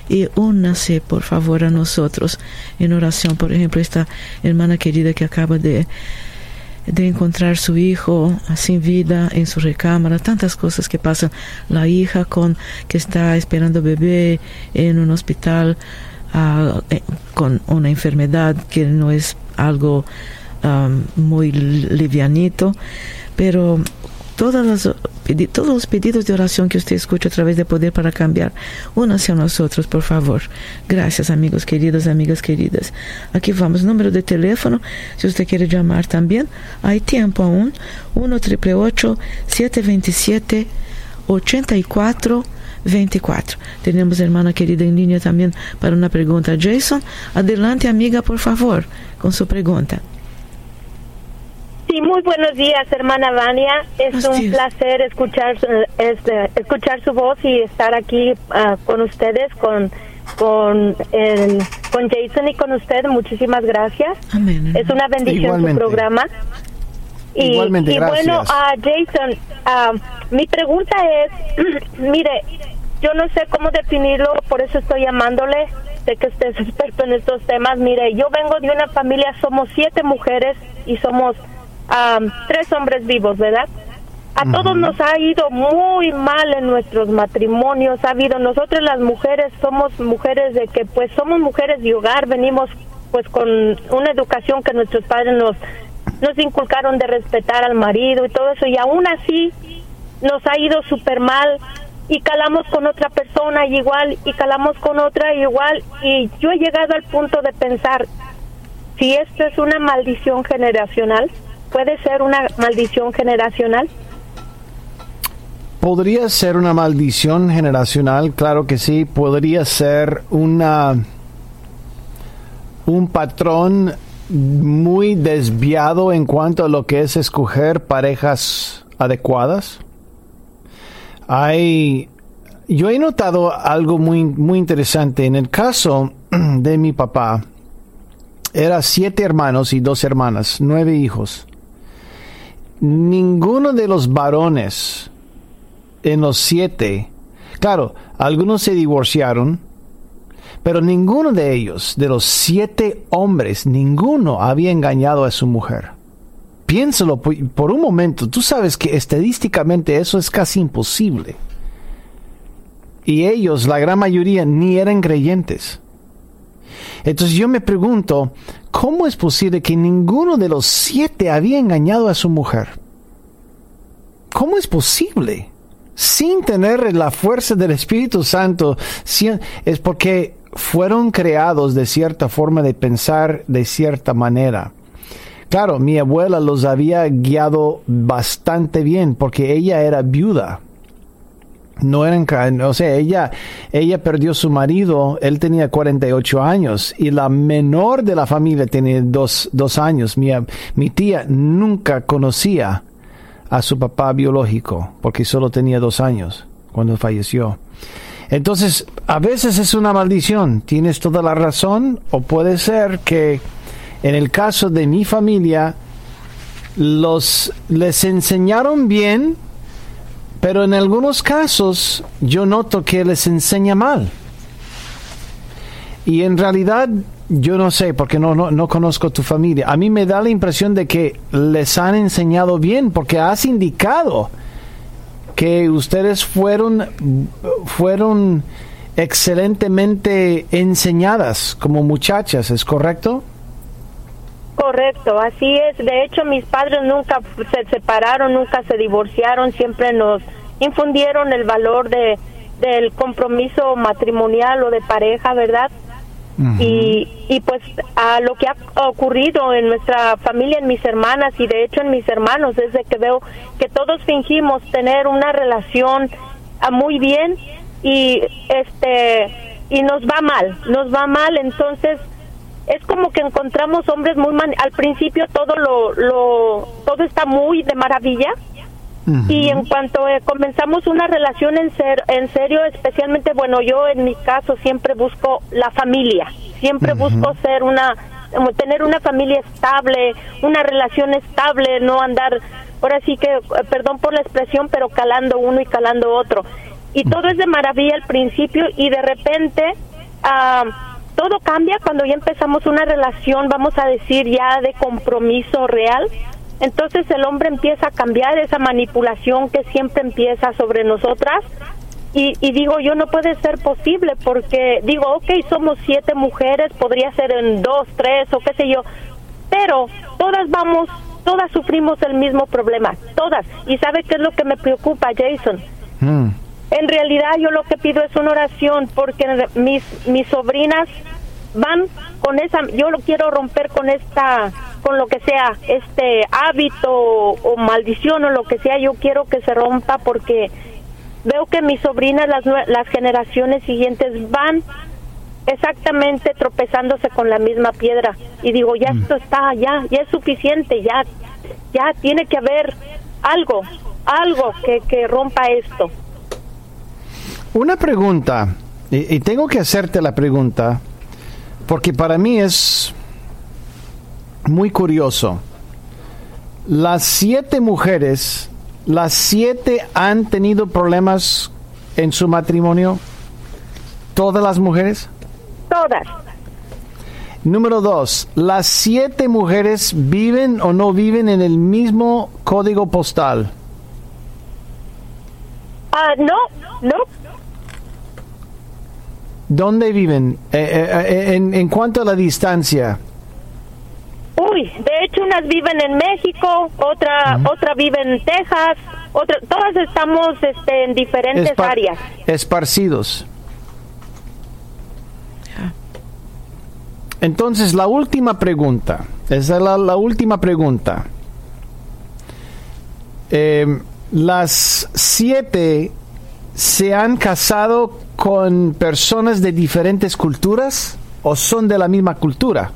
y 0.07 0.27
únase, 0.35 1.01
por 1.01 1.23
favor, 1.23 1.63
a 1.63 1.69
nosotros 1.69 2.39
en 2.79 2.93
oración. 2.93 3.35
Por 3.35 3.51
ejemplo, 3.51 3.81
esta 3.81 4.07
hermana 4.43 4.77
querida 4.77 5.13
que 5.13 5.25
acaba 5.25 5.57
de 5.57 5.87
de 6.91 7.07
encontrar 7.07 7.57
su 7.57 7.77
hijo 7.77 8.39
sin 8.55 8.81
vida 8.81 9.29
en 9.31 9.45
su 9.45 9.59
recámara, 9.59 10.19
tantas 10.19 10.55
cosas 10.55 10.89
que 10.89 10.97
pasan. 10.97 11.31
La 11.69 11.87
hija 11.87 12.25
con 12.25 12.57
que 12.87 12.97
está 12.97 13.37
esperando 13.37 13.81
bebé 13.81 14.39
en 14.73 14.99
un 14.99 15.11
hospital 15.11 15.77
ah, 16.33 16.81
eh, 16.89 17.01
con 17.33 17.61
una 17.67 17.89
enfermedad 17.89 18.55
que 18.69 18.85
no 18.85 19.11
es 19.11 19.37
algo 19.55 20.05
muy 21.15 21.51
livianito, 21.51 22.73
pero 23.35 23.79
todos 24.35 24.87
los 25.67 25.87
pedidos 25.87 26.25
de 26.25 26.33
oración 26.33 26.69
que 26.69 26.77
usted 26.77 26.95
escucha 26.95 27.27
a 27.27 27.31
través 27.31 27.57
de 27.57 27.65
Poder 27.65 27.91
para 27.91 28.11
Cambiar, 28.11 28.53
únase 28.95 29.33
a 29.33 29.35
nosotros, 29.35 29.85
por 29.85 30.01
favor. 30.01 30.43
Gracias, 30.87 31.29
amigos 31.29 31.65
queridos, 31.65 32.07
amigas 32.07 32.41
queridas. 32.41 32.93
Aquí 33.33 33.51
vamos, 33.51 33.83
número 33.83 34.11
de 34.11 34.23
teléfono, 34.23 34.81
si 35.17 35.27
usted 35.27 35.45
quiere 35.45 35.67
llamar 35.67 36.07
también, 36.07 36.47
hay 36.81 37.01
tiempo 37.01 37.43
aún, 37.43 37.73
1 38.15 38.39
727 38.39 40.67
84 41.27 42.43
24. 42.85 43.57
Tenemos 43.83 44.19
hermana 44.19 44.53
querida 44.53 44.85
en 44.85 44.95
línea 44.95 45.19
también 45.19 45.53
para 45.79 45.95
una 45.95 46.09
pregunta. 46.09 46.55
Jason, 46.59 47.01
adelante 47.33 47.87
amiga, 47.87 48.21
por 48.21 48.39
favor, 48.39 48.85
con 49.17 49.33
su 49.33 49.47
pregunta. 49.47 50.01
Sí, 51.89 52.01
muy 52.01 52.21
buenos 52.21 52.53
días, 52.53 52.85
hermana 52.91 53.31
Vania. 53.31 53.83
Es 53.97 54.23
un 54.23 54.51
placer 54.51 55.01
escuchar 55.01 55.57
este, 55.97 56.51
escuchar 56.55 57.03
su 57.03 57.13
voz 57.13 57.43
y 57.43 57.61
estar 57.61 57.95
aquí 57.95 58.33
ah, 58.51 58.77
con 58.85 59.01
ustedes, 59.01 59.51
con 59.55 59.89
con 60.37 60.93
con 61.91 62.09
Jason 62.09 62.47
y 62.47 62.53
con 62.53 62.73
usted. 62.73 63.05
Muchísimas 63.05 63.65
gracias. 63.65 64.19
Es 64.75 64.87
una 64.87 65.07
bendición 65.07 65.67
su 65.67 65.75
programa. 65.75 66.27
Y, 67.33 67.53
Igualmente, 67.53 67.93
y 67.93 67.97
bueno, 67.97 68.41
a 68.41 68.73
Jason, 68.75 69.31
uh, 69.65 70.35
mi 70.35 70.45
pregunta 70.45 70.95
es, 71.25 71.89
mire, 71.99 72.43
yo 73.01 73.13
no 73.15 73.27
sé 73.29 73.47
cómo 73.49 73.71
definirlo, 73.71 74.33
por 74.47 74.61
eso 74.61 74.77
estoy 74.77 75.05
llamándole. 75.05 75.67
Sé 76.05 76.17
que 76.17 76.27
usted 76.27 76.49
es 76.49 76.59
experto 76.67 77.05
en 77.05 77.13
estos 77.13 77.41
temas. 77.47 77.79
Mire, 77.79 78.13
yo 78.13 78.27
vengo 78.29 78.59
de 78.59 78.69
una 78.69 78.87
familia, 78.89 79.33
somos 79.41 79.69
siete 79.73 80.03
mujeres 80.03 80.55
y 80.85 80.97
somos 80.97 81.35
tres 82.47 82.71
hombres 82.73 83.05
vivos, 83.05 83.37
¿verdad? 83.37 83.67
A 84.35 84.49
todos 84.51 84.77
nos 84.77 84.99
ha 85.01 85.19
ido 85.19 85.49
muy 85.49 86.13
mal 86.13 86.53
en 86.55 86.67
nuestros 86.67 87.09
matrimonios. 87.09 88.03
Ha 88.05 88.11
habido, 88.11 88.39
nosotros 88.39 88.81
las 88.81 88.99
mujeres 88.99 89.51
somos 89.59 89.99
mujeres 89.99 90.53
de 90.53 90.67
que, 90.67 90.85
pues, 90.85 91.11
somos 91.11 91.39
mujeres 91.39 91.81
de 91.81 91.93
hogar, 91.93 92.25
venimos, 92.25 92.69
pues, 93.11 93.27
con 93.27 93.49
una 93.49 94.11
educación 94.11 94.63
que 94.63 94.73
nuestros 94.73 95.03
padres 95.03 95.35
nos, 95.37 95.57
nos 96.21 96.37
inculcaron 96.37 96.97
de 96.97 97.07
respetar 97.07 97.65
al 97.65 97.75
marido 97.75 98.23
y 98.23 98.29
todo 98.29 98.51
eso, 98.51 98.65
y 98.65 98.77
aún 98.77 99.05
así 99.07 99.51
nos 100.21 100.41
ha 100.45 100.57
ido 100.57 100.81
súper 100.83 101.19
mal. 101.19 101.57
Y 102.07 102.21
calamos 102.21 102.65
con 102.71 102.87
otra 102.87 103.09
persona 103.09 103.67
igual 103.67 104.17
y 104.25 104.33
calamos 104.33 104.75
con 104.79 104.97
otra 104.99 105.35
igual. 105.35 105.83
Y 106.01 106.29
yo 106.39 106.49
he 106.49 106.57
llegado 106.57 106.95
al 106.95 107.03
punto 107.03 107.39
de 107.43 107.53
pensar 107.53 108.07
si 108.97 109.13
esto 109.13 109.43
es 109.43 109.57
una 109.59 109.77
maldición 109.77 110.43
generacional 110.43 111.29
puede 111.71 112.01
ser 112.03 112.21
una 112.21 112.47
maldición 112.57 113.13
generacional 113.13 113.89
podría 115.79 116.29
ser 116.29 116.57
una 116.57 116.73
maldición 116.73 117.49
generacional 117.49 118.33
claro 118.33 118.67
que 118.67 118.77
sí 118.77 119.05
podría 119.05 119.65
ser 119.65 120.23
una 120.29 120.95
un 122.85 123.07
patrón 123.07 123.93
muy 124.29 125.15
desviado 125.15 126.11
en 126.11 126.25
cuanto 126.25 126.65
a 126.65 126.69
lo 126.69 126.85
que 126.85 127.01
es 127.01 127.17
escoger 127.17 127.85
parejas 127.85 128.85
adecuadas 128.97 129.79
hay, 131.31 132.09
yo 132.67 132.89
he 132.89 132.97
notado 132.97 133.53
algo 133.53 133.99
muy, 133.99 134.25
muy 134.25 134.57
interesante. 134.57 135.27
En 135.27 135.35
el 135.35 135.51
caso 135.51 136.11
de 136.31 136.77
mi 136.79 136.91
papá, 136.91 137.43
era 138.51 138.81
siete 138.81 139.21
hermanos 139.21 139.71
y 139.73 139.79
dos 139.79 140.03
hermanas, 140.03 140.57
nueve 140.59 140.95
hijos. 140.95 141.45
Ninguno 142.81 143.73
de 143.73 143.87
los 143.87 144.11
varones 144.11 145.09
en 146.03 146.21
los 146.21 146.37
siete, 146.37 147.09
claro, 147.59 147.95
algunos 148.17 148.61
se 148.61 148.73
divorciaron, 148.73 149.59
pero 150.63 150.81
ninguno 150.81 151.31
de 151.31 151.53
ellos, 151.53 151.95
de 151.97 152.07
los 152.07 152.23
siete 152.25 153.05
hombres, 153.09 153.65
ninguno 153.65 154.41
había 154.41 154.71
engañado 154.71 155.25
a 155.25 155.31
su 155.31 155.45
mujer 155.45 155.99
piénsalo 156.69 157.17
por, 157.17 157.71
un 157.71 157.81
momento, 157.81 158.29
tú 158.29 158.43
sabes 158.43 158.77
que 158.77 158.95
estadísticamente 158.95 159.97
eso 159.97 160.19
es 160.19 160.29
casi 160.29 160.59
imposible. 160.59 161.35
Y 163.05 163.25
ellos, 163.25 163.65
la 163.65 163.79
gran 163.79 163.97
mayoría, 163.97 164.45
ni 164.45 164.77
eran 164.77 165.01
creyentes. 165.01 165.79
Entonces 167.03 167.35
yo 167.35 167.47
me 167.47 167.59
pregunto, 167.59 168.33
¿cómo 168.71 169.07
es 169.07 169.15
posible 169.15 169.61
que 169.61 169.75
ninguno 169.75 170.37
de 170.37 170.49
los 170.49 170.65
siete 170.65 171.29
había 171.29 171.59
engañado 171.59 172.07
a 172.07 172.13
su 172.13 172.29
mujer? 172.29 172.79
¿Cómo 174.31 174.57
es 174.57 174.67
posible? 174.67 175.49
Sin 175.95 176.43
tener 176.43 176.95
la 176.95 177.11
fuerza 177.11 177.55
del 177.55 177.71
Espíritu 177.71 178.23
Santo, 178.23 178.77
es 179.65 179.79
porque 179.79 180.35
fueron 180.53 181.11
creados 181.11 181.73
de 181.73 181.85
cierta 181.85 182.29
forma 182.29 182.61
de 182.61 182.73
pensar 182.73 183.43
de 183.47 183.65
cierta 183.65 184.13
manera. 184.13 184.71
Claro, 185.49 185.79
mi 185.79 185.97
abuela 185.97 186.39
los 186.39 186.63
había 186.63 187.05
guiado 187.05 187.81
bastante 187.87 188.83
bien 188.83 189.15
porque 189.15 189.53
ella 189.53 189.81
era 189.81 190.03
viuda. 190.03 190.61
No 191.81 192.05
eran, 192.05 192.59
o 192.61 192.73
sea, 192.73 192.95
ella, 192.95 193.31
ella 193.71 194.03
perdió 194.03 194.33
su 194.33 194.49
marido, 194.49 195.17
él 195.21 195.39
tenía 195.39 195.69
48 195.69 196.41
años 196.41 196.93
y 196.97 197.11
la 197.11 197.29
menor 197.29 198.03
de 198.03 198.15
la 198.15 198.25
familia 198.25 198.65
tenía 198.65 199.01
dos, 199.01 199.49
dos 199.53 199.77
años. 199.77 200.17
Mi, 200.17 200.31
mi 200.75 200.89
tía 200.89 201.25
nunca 201.27 202.01
conocía 202.01 202.83
a 203.49 203.61
su 203.61 203.79
papá 203.79 204.13
biológico 204.13 204.93
porque 205.01 205.25
solo 205.25 205.49
tenía 205.49 205.79
dos 205.79 205.99
años 205.99 206.45
cuando 206.71 206.97
falleció. 206.97 207.57
Entonces, 208.29 208.85
a 209.07 209.19
veces 209.19 209.57
es 209.57 209.73
una 209.73 209.91
maldición, 209.91 210.61
tienes 210.61 210.99
toda 210.99 211.23
la 211.23 211.33
razón, 211.33 211.99
o 212.11 212.21
puede 212.21 212.59
ser 212.59 212.99
que 212.99 213.41
en 214.03 214.15
el 214.15 214.29
caso 214.31 214.69
de 214.69 214.85
mi 214.85 215.03
familia, 215.03 215.75
los 216.77 217.51
les 217.67 218.03
enseñaron 218.03 218.87
bien, 218.87 219.35
pero 220.39 220.63
en 220.63 220.73
algunos 220.73 221.21
casos 221.23 222.03
yo 222.21 222.45
noto 222.45 222.83
que 222.83 223.03
les 223.03 223.27
enseña 223.27 223.75
mal. 223.75 224.09
Y 226.05 226.23
en 226.23 226.37
realidad 226.37 226.89
yo 227.29 227.57
no 227.57 227.69
sé, 227.69 227.93
porque 227.93 228.17
no, 228.17 228.33
no, 228.33 228.49
no, 228.49 228.67
conozco 228.67 229.11
tu 229.11 229.21
familia. 229.21 229.67
A 229.67 229.77
mí 229.77 229.89
me 229.91 230.07
da 230.07 230.21
la 230.21 230.29
impresión 230.29 230.73
de 230.73 230.87
que 230.87 231.19
les 231.31 231.77
han 231.77 231.93
enseñado 231.93 232.57
bien, 232.57 232.89
porque 232.89 233.19
has 233.19 233.45
indicado 233.45 234.31
que 235.35 235.69
ustedes 235.69 236.25
fueron, 236.25 236.89
fueron 237.65 238.43
excelentemente 238.97 240.47
enseñadas 240.51 241.55
como 241.59 241.83
muchachas, 241.83 242.49
¿es 242.49 242.65
correcto? 242.65 243.23
Correcto, 244.59 245.17
así 245.17 245.55
es. 245.55 245.77
De 245.77 246.03
hecho, 246.03 246.25
mis 246.25 246.43
padres 246.43 246.81
nunca 246.83 247.21
se 247.49 247.63
separaron, 247.69 248.33
nunca 248.33 248.61
se 248.63 248.75
divorciaron, 248.75 249.53
siempre 249.53 249.93
nos 249.93 250.21
infundieron 250.59 251.31
el 251.31 251.45
valor 251.45 251.89
de 251.89 252.19
del 252.59 252.91
compromiso 252.91 253.77
matrimonial 253.77 254.61
o 254.63 254.69
de 254.69 254.81
pareja, 254.81 255.33
¿verdad? 255.33 255.71
y, 256.57 257.07
y 257.27 257.41
pues 257.41 257.61
a 257.97 258.21
lo 258.21 258.35
que 258.35 258.47
ha 258.47 258.87
ocurrido 258.87 259.53
en 259.53 259.67
nuestra 259.67 260.15
familia, 260.17 260.59
en 260.59 260.67
mis 260.67 260.83
hermanas 260.85 261.33
y 261.37 261.47
de 261.47 261.65
hecho 261.65 261.81
en 261.81 261.91
mis 261.91 262.07
hermanos, 262.07 262.55
desde 262.55 262.83
que 262.85 262.97
veo 262.97 263.21
que 263.59 263.67
todos 263.67 264.01
fingimos 264.03 264.61
tener 264.71 265.07
una 265.07 265.33
relación 265.33 266.09
ah, 266.61 266.71
muy 266.71 266.97
bien 266.97 267.35
y 267.83 268.21
este 268.49 269.57
y 269.69 269.83
nos 269.83 270.01
va 270.03 270.21
mal, 270.21 270.57
nos 270.69 270.93
va 270.93 271.07
mal, 271.07 271.37
entonces 271.37 271.99
es 272.69 272.85
como 272.85 273.11
que 273.11 273.21
encontramos 273.21 273.89
hombres 273.89 274.15
muy 274.15 274.29
al 274.57 274.71
principio 274.71 275.25
todo 275.33 275.55
lo, 275.55 275.93
lo 275.93 276.67
todo 276.85 277.03
está 277.03 277.25
muy 277.25 277.63
de 277.63 277.75
maravilla. 277.75 278.29
Y 279.27 279.49
en 279.49 279.65
cuanto 279.65 280.07
eh, 280.07 280.21
comenzamos 280.23 280.85
una 280.85 281.07
relación 281.07 281.57
en 281.57 281.71
ser 281.71 282.03
en 282.09 282.27
serio 282.27 282.63
especialmente 282.65 283.33
bueno 283.33 283.59
yo 283.59 283.87
en 283.87 284.03
mi 284.03 284.13
caso 284.13 284.55
siempre 284.57 284.93
busco 284.93 285.41
la 285.49 285.71
familia. 285.71 286.27
Siempre 286.59 286.93
busco 286.93 287.33
ser 287.41 287.63
una 287.63 287.95
tener 288.55 288.83
una 288.83 288.99
familia 288.99 289.39
estable 289.39 290.13
una 290.43 290.61
relación 290.61 291.15
estable 291.15 291.79
no 291.79 291.99
andar 291.99 292.39
ahora 292.83 292.99
sí 293.03 293.17
que 293.17 293.31
eh, 293.31 293.63
perdón 293.67 293.97
por 293.97 294.13
la 294.13 294.21
expresión 294.21 294.69
pero 294.69 294.89
calando 294.89 295.39
uno 295.39 295.59
y 295.59 295.65
calando 295.65 296.13
otro. 296.13 296.45
Y 296.93 297.03
todo 297.03 297.29
es 297.29 297.37
de 297.37 297.47
maravilla 297.47 297.95
al 297.95 298.03
principio 298.03 298.67
y 298.77 298.91
de 298.91 299.01
repente 299.01 299.63
ah, 300.21 300.88
todo 301.19 301.41
cambia 301.41 301.77
cuando 301.83 302.05
ya 302.05 302.13
empezamos 302.13 302.65
una 302.65 302.85
relación, 302.85 303.49
vamos 303.49 303.77
a 303.77 303.87
decir, 303.87 304.25
ya 304.25 304.61
de 304.61 304.71
compromiso 304.71 305.67
real. 305.67 306.07
Entonces 306.61 307.11
el 307.11 307.25
hombre 307.25 307.49
empieza 307.49 307.87
a 307.87 307.91
cambiar 307.91 308.39
esa 308.39 308.57
manipulación 308.57 309.49
que 309.49 309.65
siempre 309.65 310.01
empieza 310.01 310.53
sobre 310.53 310.85
nosotras. 310.85 311.43
Y, 312.13 312.35
y 312.39 312.53
digo, 312.53 312.79
yo 312.79 312.95
no 312.95 313.07
puede 313.07 313.35
ser 313.41 313.59
posible 313.59 314.13
porque 314.23 314.79
digo, 314.83 315.13
ok, 315.15 315.29
somos 315.49 315.77
siete 315.85 316.15
mujeres, 316.15 316.71
podría 316.79 317.11
ser 317.11 317.33
en 317.33 317.61
dos, 317.63 317.85
tres 317.97 318.33
o 318.33 318.39
qué 318.39 318.53
sé 318.53 318.69
yo, 318.69 318.83
pero 319.49 319.87
todas 320.17 320.49
vamos 320.49 320.87
todas 321.25 321.51
sufrimos 321.51 322.01
el 322.01 322.13
mismo 322.13 322.45
problema, 322.45 322.95
todas. 323.15 323.45
¿Y 323.67 323.77
sabe 323.77 324.03
qué 324.03 324.15
es 324.15 324.21
lo 324.21 324.31
que 324.31 324.45
me 324.45 324.55
preocupa, 324.55 325.09
Jason? 325.15 325.59
Mm. 325.99 326.29
En 326.79 326.87
realidad 326.87 327.31
yo 327.39 327.51
lo 327.51 327.63
que 327.63 327.77
pido 327.77 328.01
es 328.03 328.15
una 328.15 328.31
oración 328.31 328.87
porque 328.95 329.25
mis, 329.55 329.83
mis 330.07 330.25
sobrinas 330.27 330.87
van 331.53 331.87
con 332.21 332.39
esa, 332.39 332.59
yo 332.73 332.89
lo 332.89 332.99
quiero 332.99 333.29
romper 333.31 333.67
con 333.67 333.89
esta, 333.89 334.51
con 334.81 334.97
lo 334.97 335.07
que 335.07 335.19
sea, 335.19 335.57
este 335.67 336.21
hábito 336.31 336.89
o 336.89 337.57
maldición 337.57 338.23
o 338.23 338.29
lo 338.29 338.43
que 338.43 338.59
sea, 338.59 338.77
yo 338.77 338.93
quiero 338.93 339.25
que 339.25 339.41
se 339.41 339.53
rompa 339.53 339.97
porque 339.97 340.49
veo 341.25 341.47
que 341.47 341.61
mis 341.61 341.81
sobrinas, 341.81 342.27
las, 342.29 342.45
las 342.45 342.87
generaciones 342.87 343.61
siguientes 343.63 344.31
van 344.31 344.63
exactamente 345.47 346.33
tropezándose 346.37 347.09
con 347.09 347.29
la 347.29 347.39
misma 347.39 347.73
piedra 347.73 348.15
y 348.41 348.53
digo, 348.53 348.75
ya 348.77 348.93
mm. 348.93 349.01
esto 349.01 349.15
está, 349.15 349.53
ya, 349.55 349.83
ya 349.89 350.01
es 350.03 350.09
suficiente, 350.09 350.81
ya, 350.81 351.03
ya 351.73 351.91
tiene 351.99 352.25
que 352.25 352.37
haber 352.37 352.73
algo, 353.21 353.63
algo 354.05 354.53
que, 354.63 354.79
que 354.87 355.07
rompa 355.07 355.47
esto. 355.47 355.89
Una 357.53 357.77
pregunta, 357.77 358.49
y, 358.91 359.19
tengo 359.21 359.47
que 359.47 359.59
hacerte 359.59 360.01
la 360.03 360.13
pregunta, 360.13 360.79
porque 361.65 361.93
para 361.93 362.17
mí 362.17 362.39
es 362.39 362.93
muy 364.45 364.69
curioso. 364.69 365.39
Las 366.67 367.03
siete 367.03 367.59
mujeres, 367.59 368.51
las 368.85 369.13
siete 369.15 369.87
han 369.95 370.25
tenido 370.25 370.67
problemas 370.67 371.51
en 371.97 372.11
su 372.11 372.27
matrimonio. 372.27 372.99
¿Todas 374.13 374.43
las 374.43 374.59
mujeres? 374.59 375.09
Todas. 375.69 376.07
Número 377.43 377.81
dos, 377.81 378.27
¿las 378.35 378.67
siete 378.67 379.27
mujeres 379.27 379.93
viven 379.95 380.61
o 380.61 380.71
no 380.71 380.93
viven 380.93 381.29
en 381.29 381.41
el 381.41 381.57
mismo 381.57 382.29
código 382.43 382.87
postal? 382.87 383.51
Ah, 385.91 386.13
no, 386.17 386.35
no. 386.81 387.18
¿Dónde 389.49 389.91
viven? 389.91 390.37
Eh, 390.51 390.59
eh, 390.59 391.05
eh, 391.07 391.35
en, 391.35 391.55
en 391.55 391.67
cuanto 391.69 392.03
a 392.03 392.05
la 392.05 392.13
distancia. 392.13 392.99
Uy, 394.37 394.63
de 394.63 394.91
hecho 395.03 395.23
unas 395.23 395.45
viven 395.47 395.81
en 395.81 395.97
México, 395.97 396.69
otra 396.77 397.41
otra 397.51 397.73
vive 397.73 397.99
en 397.99 398.23
Texas, 398.23 398.77
otra, 399.11 399.37
todas 399.49 399.75
estamos 399.75 400.37
este, 400.41 400.85
en 400.85 400.93
diferentes 400.93 401.59
áreas. 401.59 401.97
Esparcidos. 402.27 403.25
Entonces, 407.21 407.73
la 407.73 407.87
última 407.87 408.39
pregunta, 408.39 409.03
esa 409.29 409.57
es 409.57 409.61
la, 409.61 409.95
última 409.97 410.39
pregunta. 410.39 411.05
las 414.11 414.89
siete 414.93 415.91
se 416.59 416.93
han 416.93 417.15
casado 417.15 417.91
con 418.17 418.73
personas 418.73 419.41
de 419.41 419.53
diferentes 419.53 420.17
culturas 420.17 420.99
o 421.23 421.33
son 421.33 421.69
de 421.69 421.77
la 421.77 421.87
misma 421.87 422.15
cultura? 422.15 422.69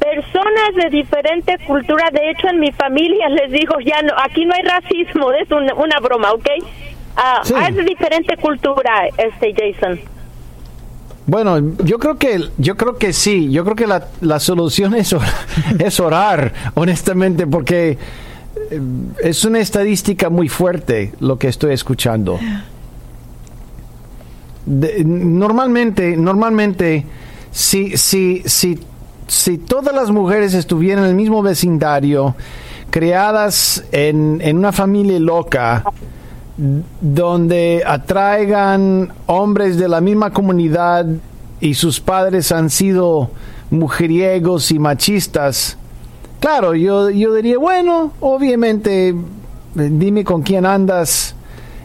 Personas 0.00 0.74
de 0.74 0.90
diferente 0.90 1.56
cultura, 1.64 2.10
de 2.10 2.30
hecho 2.30 2.48
en 2.48 2.58
mi 2.58 2.72
familia 2.72 3.28
les 3.28 3.52
digo, 3.52 3.78
ya 3.78 4.02
no, 4.02 4.12
aquí 4.24 4.44
no 4.44 4.54
hay 4.54 4.62
racismo, 4.62 5.30
es 5.30 5.48
una, 5.52 6.00
broma, 6.00 6.32
¿ok? 6.32 6.48
Ah, 7.16 7.42
es 7.68 7.76
de 7.76 7.82
diferente 7.84 8.36
cultura, 8.38 9.06
este 9.16 9.54
Jason. 9.54 10.00
Bueno, 11.26 11.76
yo 11.84 12.00
creo 12.00 12.18
que 12.18 12.40
yo 12.58 12.76
creo 12.76 12.98
que 12.98 13.12
sí, 13.12 13.52
yo 13.52 13.62
creo 13.62 13.76
que 13.76 13.86
la, 13.86 14.08
la 14.20 14.40
solución 14.40 14.96
es, 14.96 15.14
es 15.78 16.00
orar, 16.00 16.52
honestamente, 16.74 17.46
porque 17.46 17.98
es 19.22 19.44
una 19.44 19.58
estadística 19.60 20.30
muy 20.30 20.48
fuerte 20.48 21.12
lo 21.20 21.38
que 21.38 21.48
estoy 21.48 21.72
escuchando. 21.72 22.38
normalmente, 24.66 26.16
normalmente, 26.16 27.06
si, 27.50 27.96
si, 27.96 28.42
si, 28.46 28.78
si 29.26 29.58
todas 29.58 29.94
las 29.94 30.10
mujeres 30.10 30.54
estuvieran 30.54 31.04
en 31.04 31.10
el 31.10 31.16
mismo 31.16 31.42
vecindario, 31.42 32.34
creadas 32.90 33.84
en, 33.92 34.40
en 34.40 34.58
una 34.58 34.72
familia 34.72 35.18
loca, 35.20 35.84
donde 36.56 37.82
atraigan 37.86 39.12
hombres 39.26 39.76
de 39.76 39.88
la 39.88 40.00
misma 40.00 40.32
comunidad 40.32 41.06
y 41.60 41.74
sus 41.74 42.00
padres 42.00 42.50
han 42.52 42.70
sido 42.70 43.30
mujeriegos 43.70 44.70
y 44.70 44.78
machistas, 44.78 45.76
Claro, 46.40 46.74
yo, 46.74 47.10
yo 47.10 47.34
diría, 47.34 47.58
bueno, 47.58 48.12
obviamente, 48.20 49.14
dime 49.74 50.24
con 50.24 50.42
quién 50.42 50.66
andas, 50.66 51.34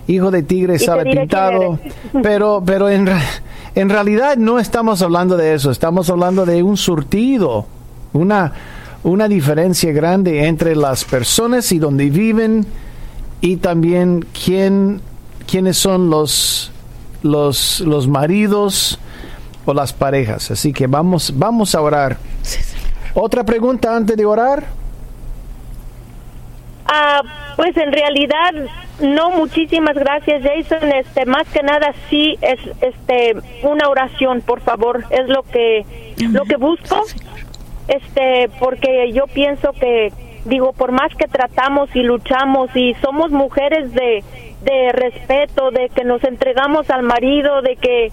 hijo 0.08 0.32
de 0.32 0.44
tigre 0.44 0.78
sale 0.78 1.04
pintado, 1.04 1.80
pero, 2.22 2.62
pero 2.66 2.90
en, 2.90 3.10
en 3.76 3.90
realidad 3.90 4.38
no 4.38 4.60
estamos 4.60 5.02
hablando 5.02 5.38
de 5.38 5.54
eso, 5.54 5.72
estamos 5.72 6.10
hablando 6.10 6.46
de 6.46 6.62
un 6.64 6.78
surtido, 6.78 7.66
una, 8.14 8.54
una 9.04 9.28
diferencia 9.28 9.92
grande 9.94 10.46
entre 10.48 10.76
las 10.76 11.06
personas 11.06 11.72
y 11.72 11.80
donde 11.80 12.10
viven 12.10 12.66
y 13.40 13.58
también 13.58 14.26
quién, 14.46 15.02
quiénes 15.50 15.78
son 15.78 16.10
los, 16.10 16.72
los, 17.24 17.80
los 17.82 18.08
maridos 18.08 19.00
o 19.66 19.74
las 19.74 19.94
parejas. 19.94 20.52
Así 20.52 20.74
que 20.74 20.88
vamos, 20.88 21.34
vamos 21.36 21.74
a 21.74 21.82
orar. 21.82 22.18
¿Otra 23.14 23.44
pregunta 23.44 23.96
antes 23.96 24.16
de 24.16 24.26
orar? 24.26 24.64
Ah, 26.86 27.22
pues 27.56 27.76
en 27.78 27.92
realidad 27.92 28.54
no, 29.02 29.32
muchísimas 29.32 29.96
gracias 29.96 30.44
Jason. 30.44 30.92
Este, 30.92 31.26
más 31.26 31.48
que 31.50 31.64
nada 31.64 31.94
sí 32.10 32.38
es 32.42 32.60
este 32.82 33.36
una 33.64 33.90
oración, 33.90 34.42
por 34.42 34.62
favor, 34.62 35.04
es 35.10 35.28
lo 35.28 35.44
que 35.44 35.86
lo 36.32 36.44
que 36.44 36.56
busco. 36.56 37.04
Este, 37.88 38.50
porque 38.60 39.12
yo 39.12 39.26
pienso 39.28 39.74
que 39.74 40.14
digo, 40.46 40.74
por 40.74 40.92
más 40.92 41.14
que 41.16 41.28
tratamos 41.28 41.90
y 41.96 42.02
luchamos 42.04 42.70
y 42.76 42.94
somos 42.96 43.32
mujeres 43.32 43.94
de 43.94 44.24
de 44.64 44.92
respeto, 44.92 45.72
de 45.72 45.90
que 45.90 46.04
nos 46.04 46.24
entregamos 46.24 46.90
al 46.90 47.04
marido, 47.04 47.62
de 47.62 47.76
que 47.78 48.12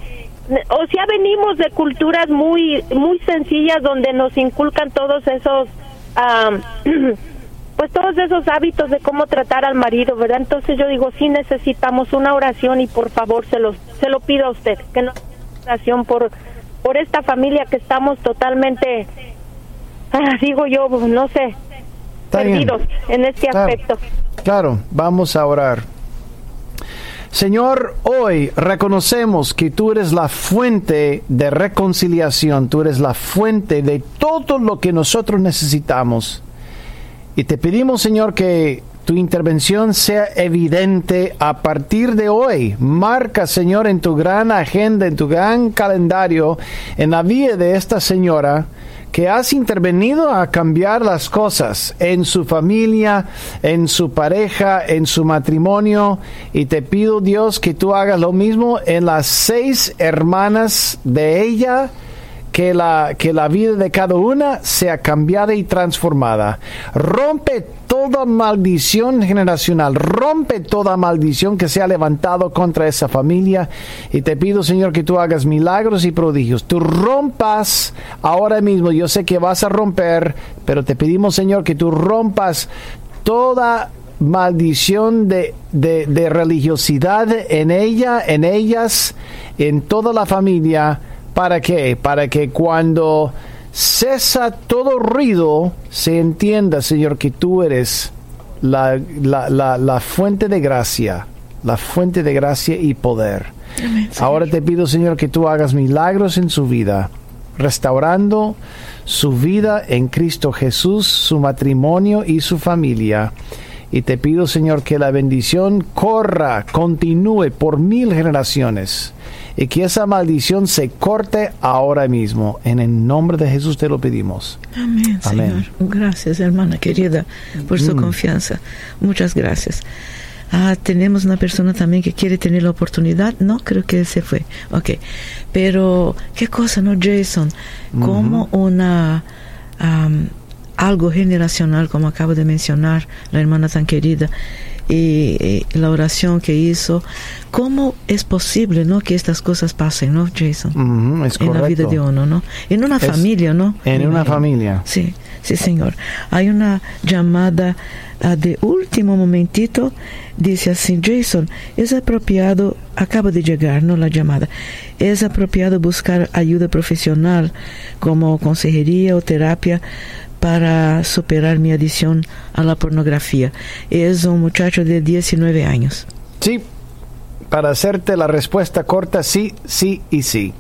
o 0.48 0.86
sea, 0.86 1.04
venimos 1.06 1.58
de 1.58 1.70
culturas 1.70 2.28
muy 2.28 2.82
muy 2.94 3.18
sencillas 3.20 3.82
donde 3.82 4.12
nos 4.12 4.36
inculcan 4.36 4.90
todos 4.90 5.26
esos 5.26 5.68
pues 7.76 7.92
todos 7.92 8.16
esos 8.18 8.48
hábitos 8.48 8.90
de 8.90 8.98
cómo 8.98 9.26
tratar 9.26 9.64
al 9.64 9.74
marido, 9.74 10.16
¿verdad? 10.16 10.38
Entonces 10.38 10.78
yo 10.78 10.88
digo, 10.88 11.10
sí 11.18 11.28
necesitamos 11.28 12.12
una 12.12 12.34
oración 12.34 12.80
y 12.80 12.86
por 12.86 13.10
favor 13.10 13.46
se 13.46 13.58
lo 13.58 13.74
se 14.00 14.08
lo 14.08 14.20
pido 14.20 14.46
a 14.46 14.50
usted, 14.50 14.78
que 14.92 15.02
nos 15.02 15.14
oración 15.64 16.04
por 16.04 16.30
por 16.82 16.96
esta 16.96 17.22
familia 17.22 17.66
que 17.68 17.76
estamos 17.76 18.18
totalmente 18.20 19.06
ah, 20.12 20.36
digo 20.40 20.66
yo, 20.66 20.88
no 20.88 21.28
sé, 21.28 21.54
perdidos 22.30 22.82
en 23.08 23.24
este 23.24 23.48
aspecto. 23.50 23.98
Claro, 24.42 24.78
vamos 24.90 25.36
a 25.36 25.44
orar. 25.44 25.97
Señor, 27.30 27.96
hoy 28.04 28.50
reconocemos 28.56 29.52
que 29.52 29.70
tú 29.70 29.92
eres 29.92 30.12
la 30.12 30.28
fuente 30.28 31.22
de 31.28 31.50
reconciliación, 31.50 32.68
tú 32.68 32.80
eres 32.80 33.00
la 33.00 33.14
fuente 33.14 33.82
de 33.82 34.02
todo 34.18 34.58
lo 34.58 34.80
que 34.80 34.92
nosotros 34.92 35.40
necesitamos. 35.40 36.42
Y 37.36 37.44
te 37.44 37.58
pedimos, 37.58 38.00
Señor, 38.00 38.34
que 38.34 38.82
tu 39.04 39.14
intervención 39.14 39.94
sea 39.94 40.28
evidente 40.36 41.36
a 41.38 41.62
partir 41.62 42.14
de 42.14 42.28
hoy. 42.28 42.76
Marca, 42.78 43.46
Señor, 43.46 43.86
en 43.86 44.00
tu 44.00 44.16
gran 44.16 44.50
agenda, 44.50 45.06
en 45.06 45.16
tu 45.16 45.28
gran 45.28 45.70
calendario, 45.70 46.58
en 46.96 47.10
la 47.10 47.22
vida 47.22 47.56
de 47.56 47.76
esta 47.76 48.00
señora, 48.00 48.66
que 49.12 49.28
has 49.28 49.52
intervenido 49.52 50.30
a 50.30 50.50
cambiar 50.50 51.02
las 51.02 51.28
cosas 51.28 51.94
en 51.98 52.24
su 52.24 52.44
familia, 52.44 53.26
en 53.62 53.88
su 53.88 54.10
pareja, 54.10 54.84
en 54.86 55.06
su 55.06 55.24
matrimonio. 55.24 56.18
Y 56.52 56.66
te 56.66 56.82
pido 56.82 57.20
Dios 57.20 57.60
que 57.60 57.74
tú 57.74 57.94
hagas 57.94 58.20
lo 58.20 58.32
mismo 58.32 58.78
en 58.86 59.06
las 59.06 59.26
seis 59.26 59.94
hermanas 59.98 60.98
de 61.04 61.42
ella 61.42 61.90
que 62.58 62.74
la, 62.74 63.14
que 63.16 63.32
la 63.32 63.46
vida 63.46 63.74
de 63.74 63.92
cada 63.92 64.16
una 64.16 64.64
sea 64.64 64.98
cambiada 64.98 65.54
y 65.54 65.62
transformada. 65.62 66.58
Rompe 66.92 67.64
toda 67.86 68.24
maldición 68.24 69.22
generacional, 69.22 69.94
rompe 69.94 70.58
toda 70.58 70.96
maldición 70.96 71.56
que 71.56 71.68
se 71.68 71.80
ha 71.80 71.86
levantado 71.86 72.52
contra 72.52 72.88
esa 72.88 73.06
familia 73.06 73.68
y 74.12 74.22
te 74.22 74.36
pido 74.36 74.64
Señor 74.64 74.90
que 74.92 75.04
tú 75.04 75.20
hagas 75.20 75.46
milagros 75.46 76.04
y 76.04 76.10
prodigios. 76.10 76.64
Tú 76.64 76.80
rompas 76.80 77.94
ahora 78.22 78.60
mismo, 78.60 78.90
yo 78.90 79.06
sé 79.06 79.24
que 79.24 79.38
vas 79.38 79.62
a 79.62 79.68
romper, 79.68 80.34
pero 80.64 80.82
te 80.82 80.96
pedimos 80.96 81.36
Señor 81.36 81.62
que 81.62 81.76
tú 81.76 81.92
rompas 81.92 82.68
toda 83.22 83.90
maldición 84.18 85.28
de, 85.28 85.54
de, 85.70 86.06
de 86.06 86.28
religiosidad 86.28 87.28
en 87.30 87.70
ella, 87.70 88.20
en 88.26 88.42
ellas, 88.42 89.14
en 89.58 89.80
toda 89.82 90.12
la 90.12 90.26
familia 90.26 90.98
¿Para 91.38 91.60
qué? 91.60 91.94
Para 91.94 92.26
que 92.26 92.50
cuando 92.50 93.32
cesa 93.70 94.50
todo 94.50 94.98
ruido, 94.98 95.72
se 95.88 96.18
entienda, 96.18 96.82
Señor, 96.82 97.16
que 97.16 97.30
tú 97.30 97.62
eres 97.62 98.10
la, 98.60 98.98
la, 98.98 100.00
fuente 100.00 100.48
de 100.48 100.58
gracia, 100.58 101.28
la 101.62 101.76
fuente 101.76 102.24
de 102.24 102.34
gracia 102.34 102.74
y 102.74 102.94
poder. 102.94 103.46
Ahora 104.18 104.46
te 104.46 104.60
pido, 104.60 104.88
Señor, 104.88 105.16
que 105.16 105.28
tú 105.28 105.46
hagas 105.46 105.74
milagros 105.74 106.38
en 106.38 106.50
su 106.50 106.66
vida, 106.66 107.08
restaurando 107.56 108.56
su 109.04 109.30
vida 109.30 109.80
en 109.86 110.08
Cristo 110.08 110.50
Jesús, 110.50 111.06
su 111.06 111.38
matrimonio 111.38 112.24
y 112.26 112.40
su 112.40 112.58
familia. 112.58 113.32
Y 113.92 114.02
te 114.02 114.18
pido, 114.18 114.48
Señor, 114.48 114.82
que 114.82 114.98
la 114.98 115.12
bendición 115.12 115.84
corra, 115.94 116.66
continúe 116.72 117.52
por 117.56 117.78
mil 117.78 118.12
generaciones 118.12 119.14
y 119.60 119.66
que 119.66 119.82
esa 119.82 120.06
maldición 120.06 120.68
se 120.68 120.88
corte 120.88 121.50
ahora 121.60 122.06
mismo. 122.06 122.60
En 122.62 122.78
el 122.78 123.08
nombre 123.08 123.36
de 123.36 123.50
Jesús 123.50 123.76
te 123.76 123.88
lo 123.88 123.98
pedimos. 123.98 124.56
Amén, 124.76 125.20
Señor. 125.20 125.64
Gracias, 125.80 126.38
hermana 126.38 126.78
querida, 126.78 127.26
por 127.66 127.80
su 127.80 127.96
mm. 127.96 128.00
confianza. 128.00 128.60
Muchas 129.00 129.34
gracias. 129.34 129.82
Ah, 130.52 130.76
tenemos 130.80 131.24
una 131.24 131.36
persona 131.36 131.74
también 131.74 132.04
que 132.04 132.12
quiere 132.12 132.38
tener 132.38 132.62
la 132.62 132.70
oportunidad. 132.70 133.34
No, 133.40 133.58
creo 133.58 133.84
que 133.84 134.04
se 134.04 134.22
fue. 134.22 134.44
Ok. 134.70 134.90
Pero, 135.50 136.14
¿qué 136.36 136.46
cosa, 136.46 136.80
no, 136.80 136.94
Jason? 136.96 137.50
Como 137.98 138.48
una 138.52 139.24
algo 140.76 141.10
generacional, 141.10 141.88
como 141.88 142.06
acabo 142.06 142.36
de 142.36 142.44
mencionar 142.44 143.08
la 143.32 143.40
hermana 143.40 143.68
tan 143.68 143.84
querida, 143.86 144.30
y, 144.88 145.66
la 145.72 145.90
oración 145.90 146.40
que 146.40 146.54
hizo. 146.54 147.02
¿Cómo 147.50 147.94
es 148.08 148.24
posible, 148.24 148.84
no, 148.84 149.00
que 149.00 149.14
estas 149.14 149.42
cosas 149.42 149.72
pasen, 149.74 150.14
no, 150.14 150.28
Jason? 150.34 150.72
en 151.40 151.52
la 151.52 151.62
vida 151.66 151.84
de 151.86 152.00
uno, 152.00 152.26
¿no? 152.26 152.42
En 152.68 152.84
una 152.84 152.98
familia, 152.98 153.54
¿no? 153.54 153.74
En 153.84 154.06
una 154.06 154.24
familia. 154.24 154.82
Sí, 154.84 155.14
sí, 155.42 155.56
señor. 155.56 155.94
Hay 156.30 156.50
una 156.50 156.82
llamada 157.02 157.76
ah, 158.22 158.36
de 158.36 158.58
último 158.60 159.16
momentito, 159.16 159.92
dice 160.36 160.70
así, 160.70 161.00
Jason, 161.02 161.48
es 161.76 161.92
apropiado, 161.92 162.76
acaba 162.96 163.30
de 163.30 163.42
llegar, 163.42 163.82
¿no? 163.82 163.96
La 163.96 164.08
llamada. 164.08 164.48
Es 164.98 165.22
apropiado 165.22 165.80
buscar 165.80 166.28
ayuda 166.32 166.68
profesional 166.68 167.52
como 167.98 168.38
consejería 168.38 169.16
o 169.16 169.22
terapia 169.22 169.80
para 170.40 171.04
superar 171.04 171.58
mi 171.58 171.72
adicción 171.72 172.24
a 172.52 172.62
la 172.62 172.76
pornografía. 172.76 173.52
Es 173.90 174.24
un 174.24 174.40
muchacho 174.40 174.84
de 174.84 175.00
19 175.00 175.64
años. 175.64 176.06
Sí, 176.40 176.60
para 177.48 177.70
hacerte 177.70 178.16
la 178.16 178.26
respuesta 178.26 178.84
corta, 178.84 179.22
sí, 179.22 179.54
sí 179.64 180.02
y 180.10 180.22
sí. 180.22 180.52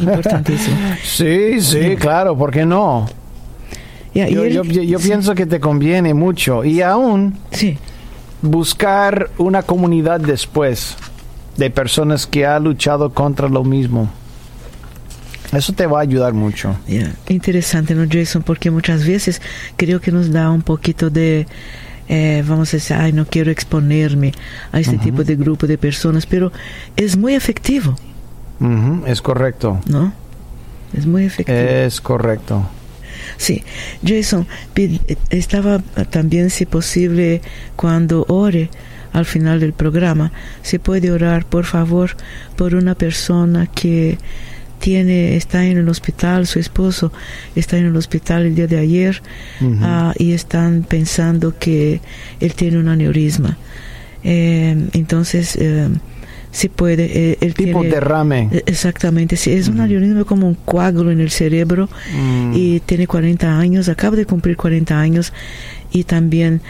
importantísimo. 0.00 0.76
sí, 1.04 1.60
sí, 1.60 1.96
claro, 1.96 2.36
¿por 2.36 2.50
qué 2.50 2.64
no? 2.64 3.06
yo, 4.14 4.98
pienso 4.98 5.34
que 5.34 5.46
te 5.46 5.60
conviene 5.60 6.14
mucho 6.14 6.64
y 6.64 6.82
aún 6.82 7.38
sí. 7.50 7.78
buscar 8.42 9.30
una 9.38 9.62
comunidad 9.62 10.20
después 10.20 10.96
de 11.56 11.70
personas 11.70 12.26
que 12.26 12.46
han 12.46 12.64
luchado 12.64 13.10
contra 13.10 13.48
lo 13.48 13.64
mismo. 13.64 14.10
Eso 15.52 15.72
te 15.72 15.86
va 15.86 15.98
a 15.98 16.02
ayudar 16.02 16.34
mucho. 16.34 16.76
Interesante, 17.28 17.94
¿no, 17.94 18.06
Jason? 18.10 18.42
Porque 18.42 18.70
muchas 18.70 19.06
veces 19.06 19.40
creo 19.76 20.00
que 20.00 20.12
nos 20.12 20.30
da 20.30 20.50
un 20.50 20.62
poquito 20.62 21.08
de, 21.08 21.46
eh, 22.08 22.44
vamos 22.46 22.68
a 22.74 22.76
decir, 22.76 22.96
ay, 22.96 23.12
no 23.12 23.26
quiero 23.26 23.50
exponerme 23.50 24.32
a 24.72 24.80
este 24.80 24.98
tipo 24.98 25.24
de 25.24 25.36
grupo 25.36 25.66
de 25.66 25.78
personas, 25.78 26.26
pero 26.26 26.52
es 26.96 27.16
muy 27.16 27.34
efectivo. 27.34 27.96
Es 29.06 29.22
correcto. 29.22 29.80
¿No? 29.86 30.12
Es 30.92 31.06
muy 31.06 31.24
efectivo. 31.24 31.56
Es 31.58 32.00
correcto. 32.00 32.68
Sí, 33.36 33.62
Jason, 34.04 34.46
estaba 35.30 35.78
también, 36.10 36.50
si 36.50 36.66
posible, 36.66 37.40
cuando 37.76 38.24
ore 38.28 38.70
al 39.12 39.24
final 39.24 39.60
del 39.60 39.72
programa, 39.72 40.32
se 40.62 40.78
puede 40.78 41.10
orar, 41.10 41.44
por 41.44 41.64
favor, 41.64 42.16
por 42.56 42.74
una 42.74 42.94
persona 42.94 43.66
que 43.66 44.18
tiene, 44.78 45.36
está 45.36 45.64
en 45.64 45.78
el 45.78 45.88
hospital, 45.88 46.46
su 46.46 46.58
esposo 46.58 47.12
está 47.54 47.78
en 47.78 47.86
el 47.86 47.96
hospital 47.96 48.46
el 48.46 48.54
día 48.54 48.66
de 48.66 48.78
ayer 48.78 49.22
ah, 49.82 50.14
y 50.16 50.32
están 50.32 50.84
pensando 50.88 51.58
que 51.58 52.00
él 52.40 52.54
tiene 52.54 52.78
un 52.78 52.88
aneurisma. 52.88 53.56
Eh, 54.24 54.88
entonces, 54.92 55.56
eh, 55.56 55.88
si 56.50 56.68
puede. 56.68 57.36
el 57.40 57.50
eh, 57.50 57.54
tipo 57.54 57.82
derrame. 57.82 58.48
Exactamente, 58.66 59.36
sí, 59.36 59.52
es 59.52 59.68
un 59.68 59.80
aneurisma 59.80 60.24
como 60.24 60.48
un 60.48 60.54
coágulo 60.54 61.10
en 61.10 61.20
el 61.20 61.30
cerebro 61.30 61.88
mm. 62.14 62.52
y 62.54 62.80
tiene 62.80 63.06
40 63.06 63.58
años, 63.58 63.88
acaba 63.88 64.16
de 64.16 64.26
cumplir 64.26 64.56
40 64.56 64.98
años 64.98 65.32
y 65.90 66.04
también 66.04 66.60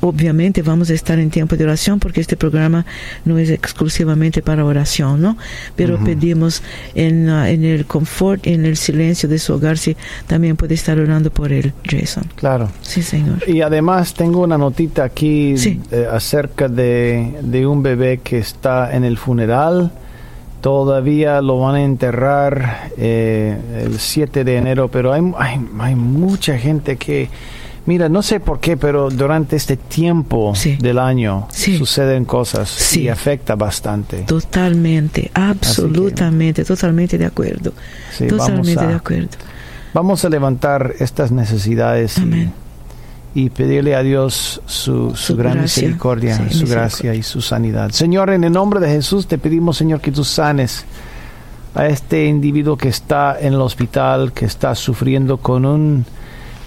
obviamente 0.00 0.62
vamos 0.62 0.90
a 0.90 0.94
estar 0.94 1.18
en 1.18 1.30
tiempo 1.30 1.56
de 1.56 1.64
oración 1.64 1.98
porque 1.98 2.20
este 2.20 2.36
programa 2.36 2.86
no 3.24 3.38
es 3.38 3.50
exclusivamente 3.50 4.42
para 4.42 4.64
oración, 4.64 5.20
¿no? 5.20 5.36
Pero 5.74 5.98
pedimos 6.02 6.62
en, 6.94 7.28
uh, 7.28 7.44
en 7.44 7.64
el 7.64 7.86
confort, 7.86 8.46
en 8.46 8.64
el 8.64 8.76
silencio 8.76 9.28
de 9.28 9.38
su 9.38 9.54
hogar, 9.54 9.78
si 9.78 9.96
también 10.26 10.56
puede 10.56 10.74
estar 10.74 10.98
orando 10.98 11.30
por 11.30 11.52
él, 11.52 11.72
Jason. 11.84 12.24
Claro. 12.36 12.70
Sí, 12.82 13.02
Señor. 13.02 13.42
Y 13.48 13.60
además 13.60 14.14
tengo 14.14 14.42
una 14.42 14.58
notita 14.58 15.04
aquí 15.04 15.54
eh, 15.56 16.06
acerca 16.10 16.68
de, 16.68 17.34
de 17.42 17.66
un 17.66 17.82
bebé 17.82 18.20
que 18.22 18.38
está 18.38 18.94
en 18.94 19.04
el 19.04 19.18
funeral 19.18 19.92
todavía 20.60 21.40
lo 21.42 21.60
van 21.60 21.76
a 21.76 21.82
enterrar 21.82 22.90
eh, 22.96 23.56
el 23.84 24.00
7 24.00 24.42
de 24.42 24.56
enero, 24.56 24.88
pero 24.88 25.12
hay, 25.12 25.22
hay, 25.38 25.60
hay, 25.78 25.94
mucha 25.94 26.58
gente 26.58 26.96
que 26.96 27.28
Mira, 27.86 28.08
no 28.08 28.20
sé 28.20 28.40
por 28.40 28.58
qué, 28.58 28.76
pero 28.76 29.10
durante 29.10 29.54
este 29.54 29.76
tiempo 29.76 30.52
del 30.80 30.98
año 30.98 31.46
suceden 31.50 32.24
cosas 32.24 32.96
y 32.96 33.08
afecta 33.08 33.54
bastante. 33.54 34.22
Totalmente, 34.22 35.30
absolutamente, 35.32 36.64
totalmente 36.64 37.16
de 37.16 37.26
acuerdo. 37.26 37.72
totalmente 38.28 38.86
de 38.86 38.94
acuerdo. 38.94 39.28
Vamos 39.94 40.24
a 40.24 40.28
levantar 40.28 40.94
estas 40.98 41.30
necesidades 41.30 42.20
y, 43.34 43.50
pedirle 43.50 43.94
a 43.94 44.02
Dios 44.02 44.60
su, 44.66 45.14
gran 45.36 45.62
misericordia, 45.62 46.50
su 46.50 46.66
gracia 46.66 47.14
y 47.14 47.22
su 47.22 47.40
sanidad. 47.40 47.90
Señor, 47.92 48.30
en 48.30 48.42
el 48.44 48.52
nombre 48.52 48.80
de 48.80 48.88
Jesús 48.88 49.28
te 49.28 49.38
pedimos, 49.38 49.76
Señor, 49.76 50.00
que 50.00 50.10
tú 50.10 50.24
sanes 50.24 50.84
a 51.74 51.86
este 51.86 52.26
individuo 52.26 52.76
que 52.76 52.88
está 52.88 53.38
en 53.38 53.52
el 53.52 53.60
hospital, 53.60 54.32
que 54.32 54.46
está 54.46 54.74
sufriendo 54.74 55.36
con 55.36 55.64
un 55.64 56.04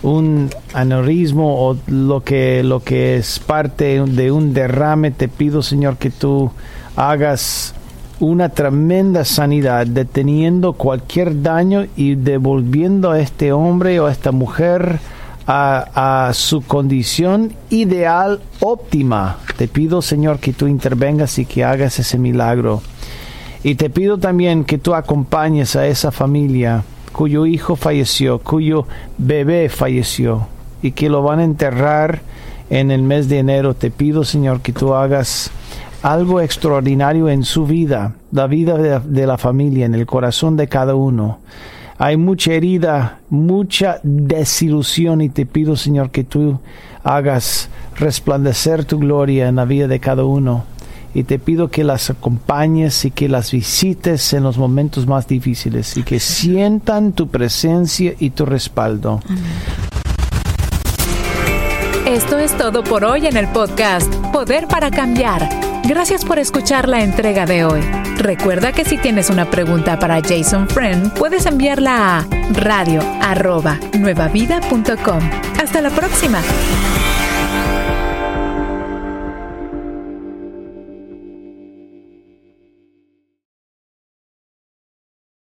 un 0.04 0.50
aneurismo 0.74 1.68
o 1.70 1.78
lo 1.88 2.24
que, 2.24 2.64
lo 2.64 2.82
que 2.84 3.18
es 3.18 3.39
parte 3.39 4.02
de 4.06 4.32
un 4.32 4.54
derrame, 4.54 5.12
te 5.12 5.28
pido 5.28 5.62
Señor 5.62 5.97
que 5.97 6.10
tú 6.10 6.52
hagas 6.95 7.74
una 8.20 8.50
tremenda 8.50 9.24
sanidad, 9.24 9.88
deteniendo 9.88 10.74
cualquier 10.74 11.41
daño 11.41 11.86
y 11.95 12.16
devolviendo 12.16 13.12
a 13.12 13.20
este 13.20 13.54
hombre 13.54 14.00
o 14.00 14.08
a 14.08 14.12
esta 14.12 14.32
mujer 14.32 15.00
a, 15.47 16.28
a, 16.28 16.34
su 16.34 16.62
condición 16.62 17.54
ideal 17.70 18.41
óptima. 18.60 19.38
Te 19.58 19.68
pido, 19.68 20.02
Señor, 20.02 20.39
que 20.39 20.54
tú 20.54 20.68
intervengas 20.68 21.39
y 21.39 21.45
que 21.45 21.64
hagas 21.64 21.97
ese 22.00 22.18
milagro. 22.18 22.82
Y 23.64 23.76
te 23.76 23.89
pido 23.89 24.18
también 24.18 24.64
que 24.64 24.78
tú 24.78 24.93
acompañes 24.95 25.76
a 25.76 25.88
esa 25.88 26.12
familia 26.12 26.84
cuyo 27.12 27.45
hijo 27.45 27.76
falleció, 27.76 28.39
cuyo 28.39 28.86
bebé 29.18 29.70
falleció 29.70 30.47
y 30.82 30.91
que 30.91 31.10
lo 31.10 31.24
van 31.24 31.39
a 31.39 31.43
enterrar 31.43 32.22
en 32.70 32.91
el 32.91 33.03
mes 33.03 33.30
de 33.30 33.39
enero. 33.39 33.74
Te 33.74 33.91
pido, 33.91 34.24
Señor, 34.24 34.62
que 34.62 34.74
tú 34.74 34.93
hagas 34.93 35.51
algo 36.01 36.39
extraordinario 36.41 37.30
en 37.30 37.43
su 37.43 37.66
vida, 37.66 38.16
la 38.32 38.47
vida 38.47 38.78
de, 38.78 39.28
la 39.28 39.38
familia, 39.38 39.86
en 39.86 39.95
el 39.95 40.05
corazón 40.05 40.55
de 40.55 40.68
cada 40.68 40.95
uno. 40.95 41.39
Hay 41.97 42.16
mucha 42.16 42.53
herida, 42.53 43.20
mucha 43.30 43.99
desilusión 44.03 45.22
y 45.22 45.30
te 45.30 45.45
pido, 45.45 45.76
Señor, 45.76 46.12
que 46.12 46.24
tú 46.24 46.60
hagas 47.03 47.70
resplandecer 47.97 48.86
tu 48.86 48.99
gloria 48.99 49.49
en 49.49 49.57
la 49.57 49.66
vida 49.66 49.88
de 49.88 49.99
cada 49.99 50.24
uno 50.24 50.64
y 51.14 51.24
te 51.24 51.39
pido 51.39 51.70
que 51.70 51.84
las 51.84 52.10
acompañes 52.10 53.05
y 53.05 53.12
que 53.12 53.30
las 53.30 53.51
visites 53.51 54.34
en 54.34 54.43
los 54.43 54.57
momentos 54.57 55.07
más 55.07 55.28
difíciles 55.28 55.97
y 55.97 56.03
que 56.03 56.20
sientan 56.20 57.14
tu 57.14 57.28
presencia 57.28 58.14
y 58.20 58.32
tu 58.32 58.45
respaldo. 58.45 59.22
Esto 62.05 62.39
es 62.39 62.57
todo 62.57 62.84
por 62.84 63.03
hoy 63.03 63.28
en 63.28 63.38
el 63.38 63.47
podcast 63.49 64.12
Poder 64.34 64.68
para 64.68 64.89
Cambiar. 64.89 65.47
Gracias 65.84 66.26
por 66.26 66.39
escuchar 66.39 66.88
la 66.88 67.03
entrega 67.03 67.45
de 67.45 67.66
hoy. 67.66 67.82
Recuerda 68.18 68.72
que 68.72 68.84
si 68.84 68.97
tienes 68.97 69.30
una 69.30 69.49
pregunta 69.49 69.97
para 69.97 70.22
Jason 70.22 70.68
Friend, 70.68 71.14
puedes 71.14 71.45
enviarla 71.45 72.20
a 72.20 72.28
radio 72.53 73.01
Hasta 75.60 75.82
la 75.82 75.89
próxima. 75.89 76.41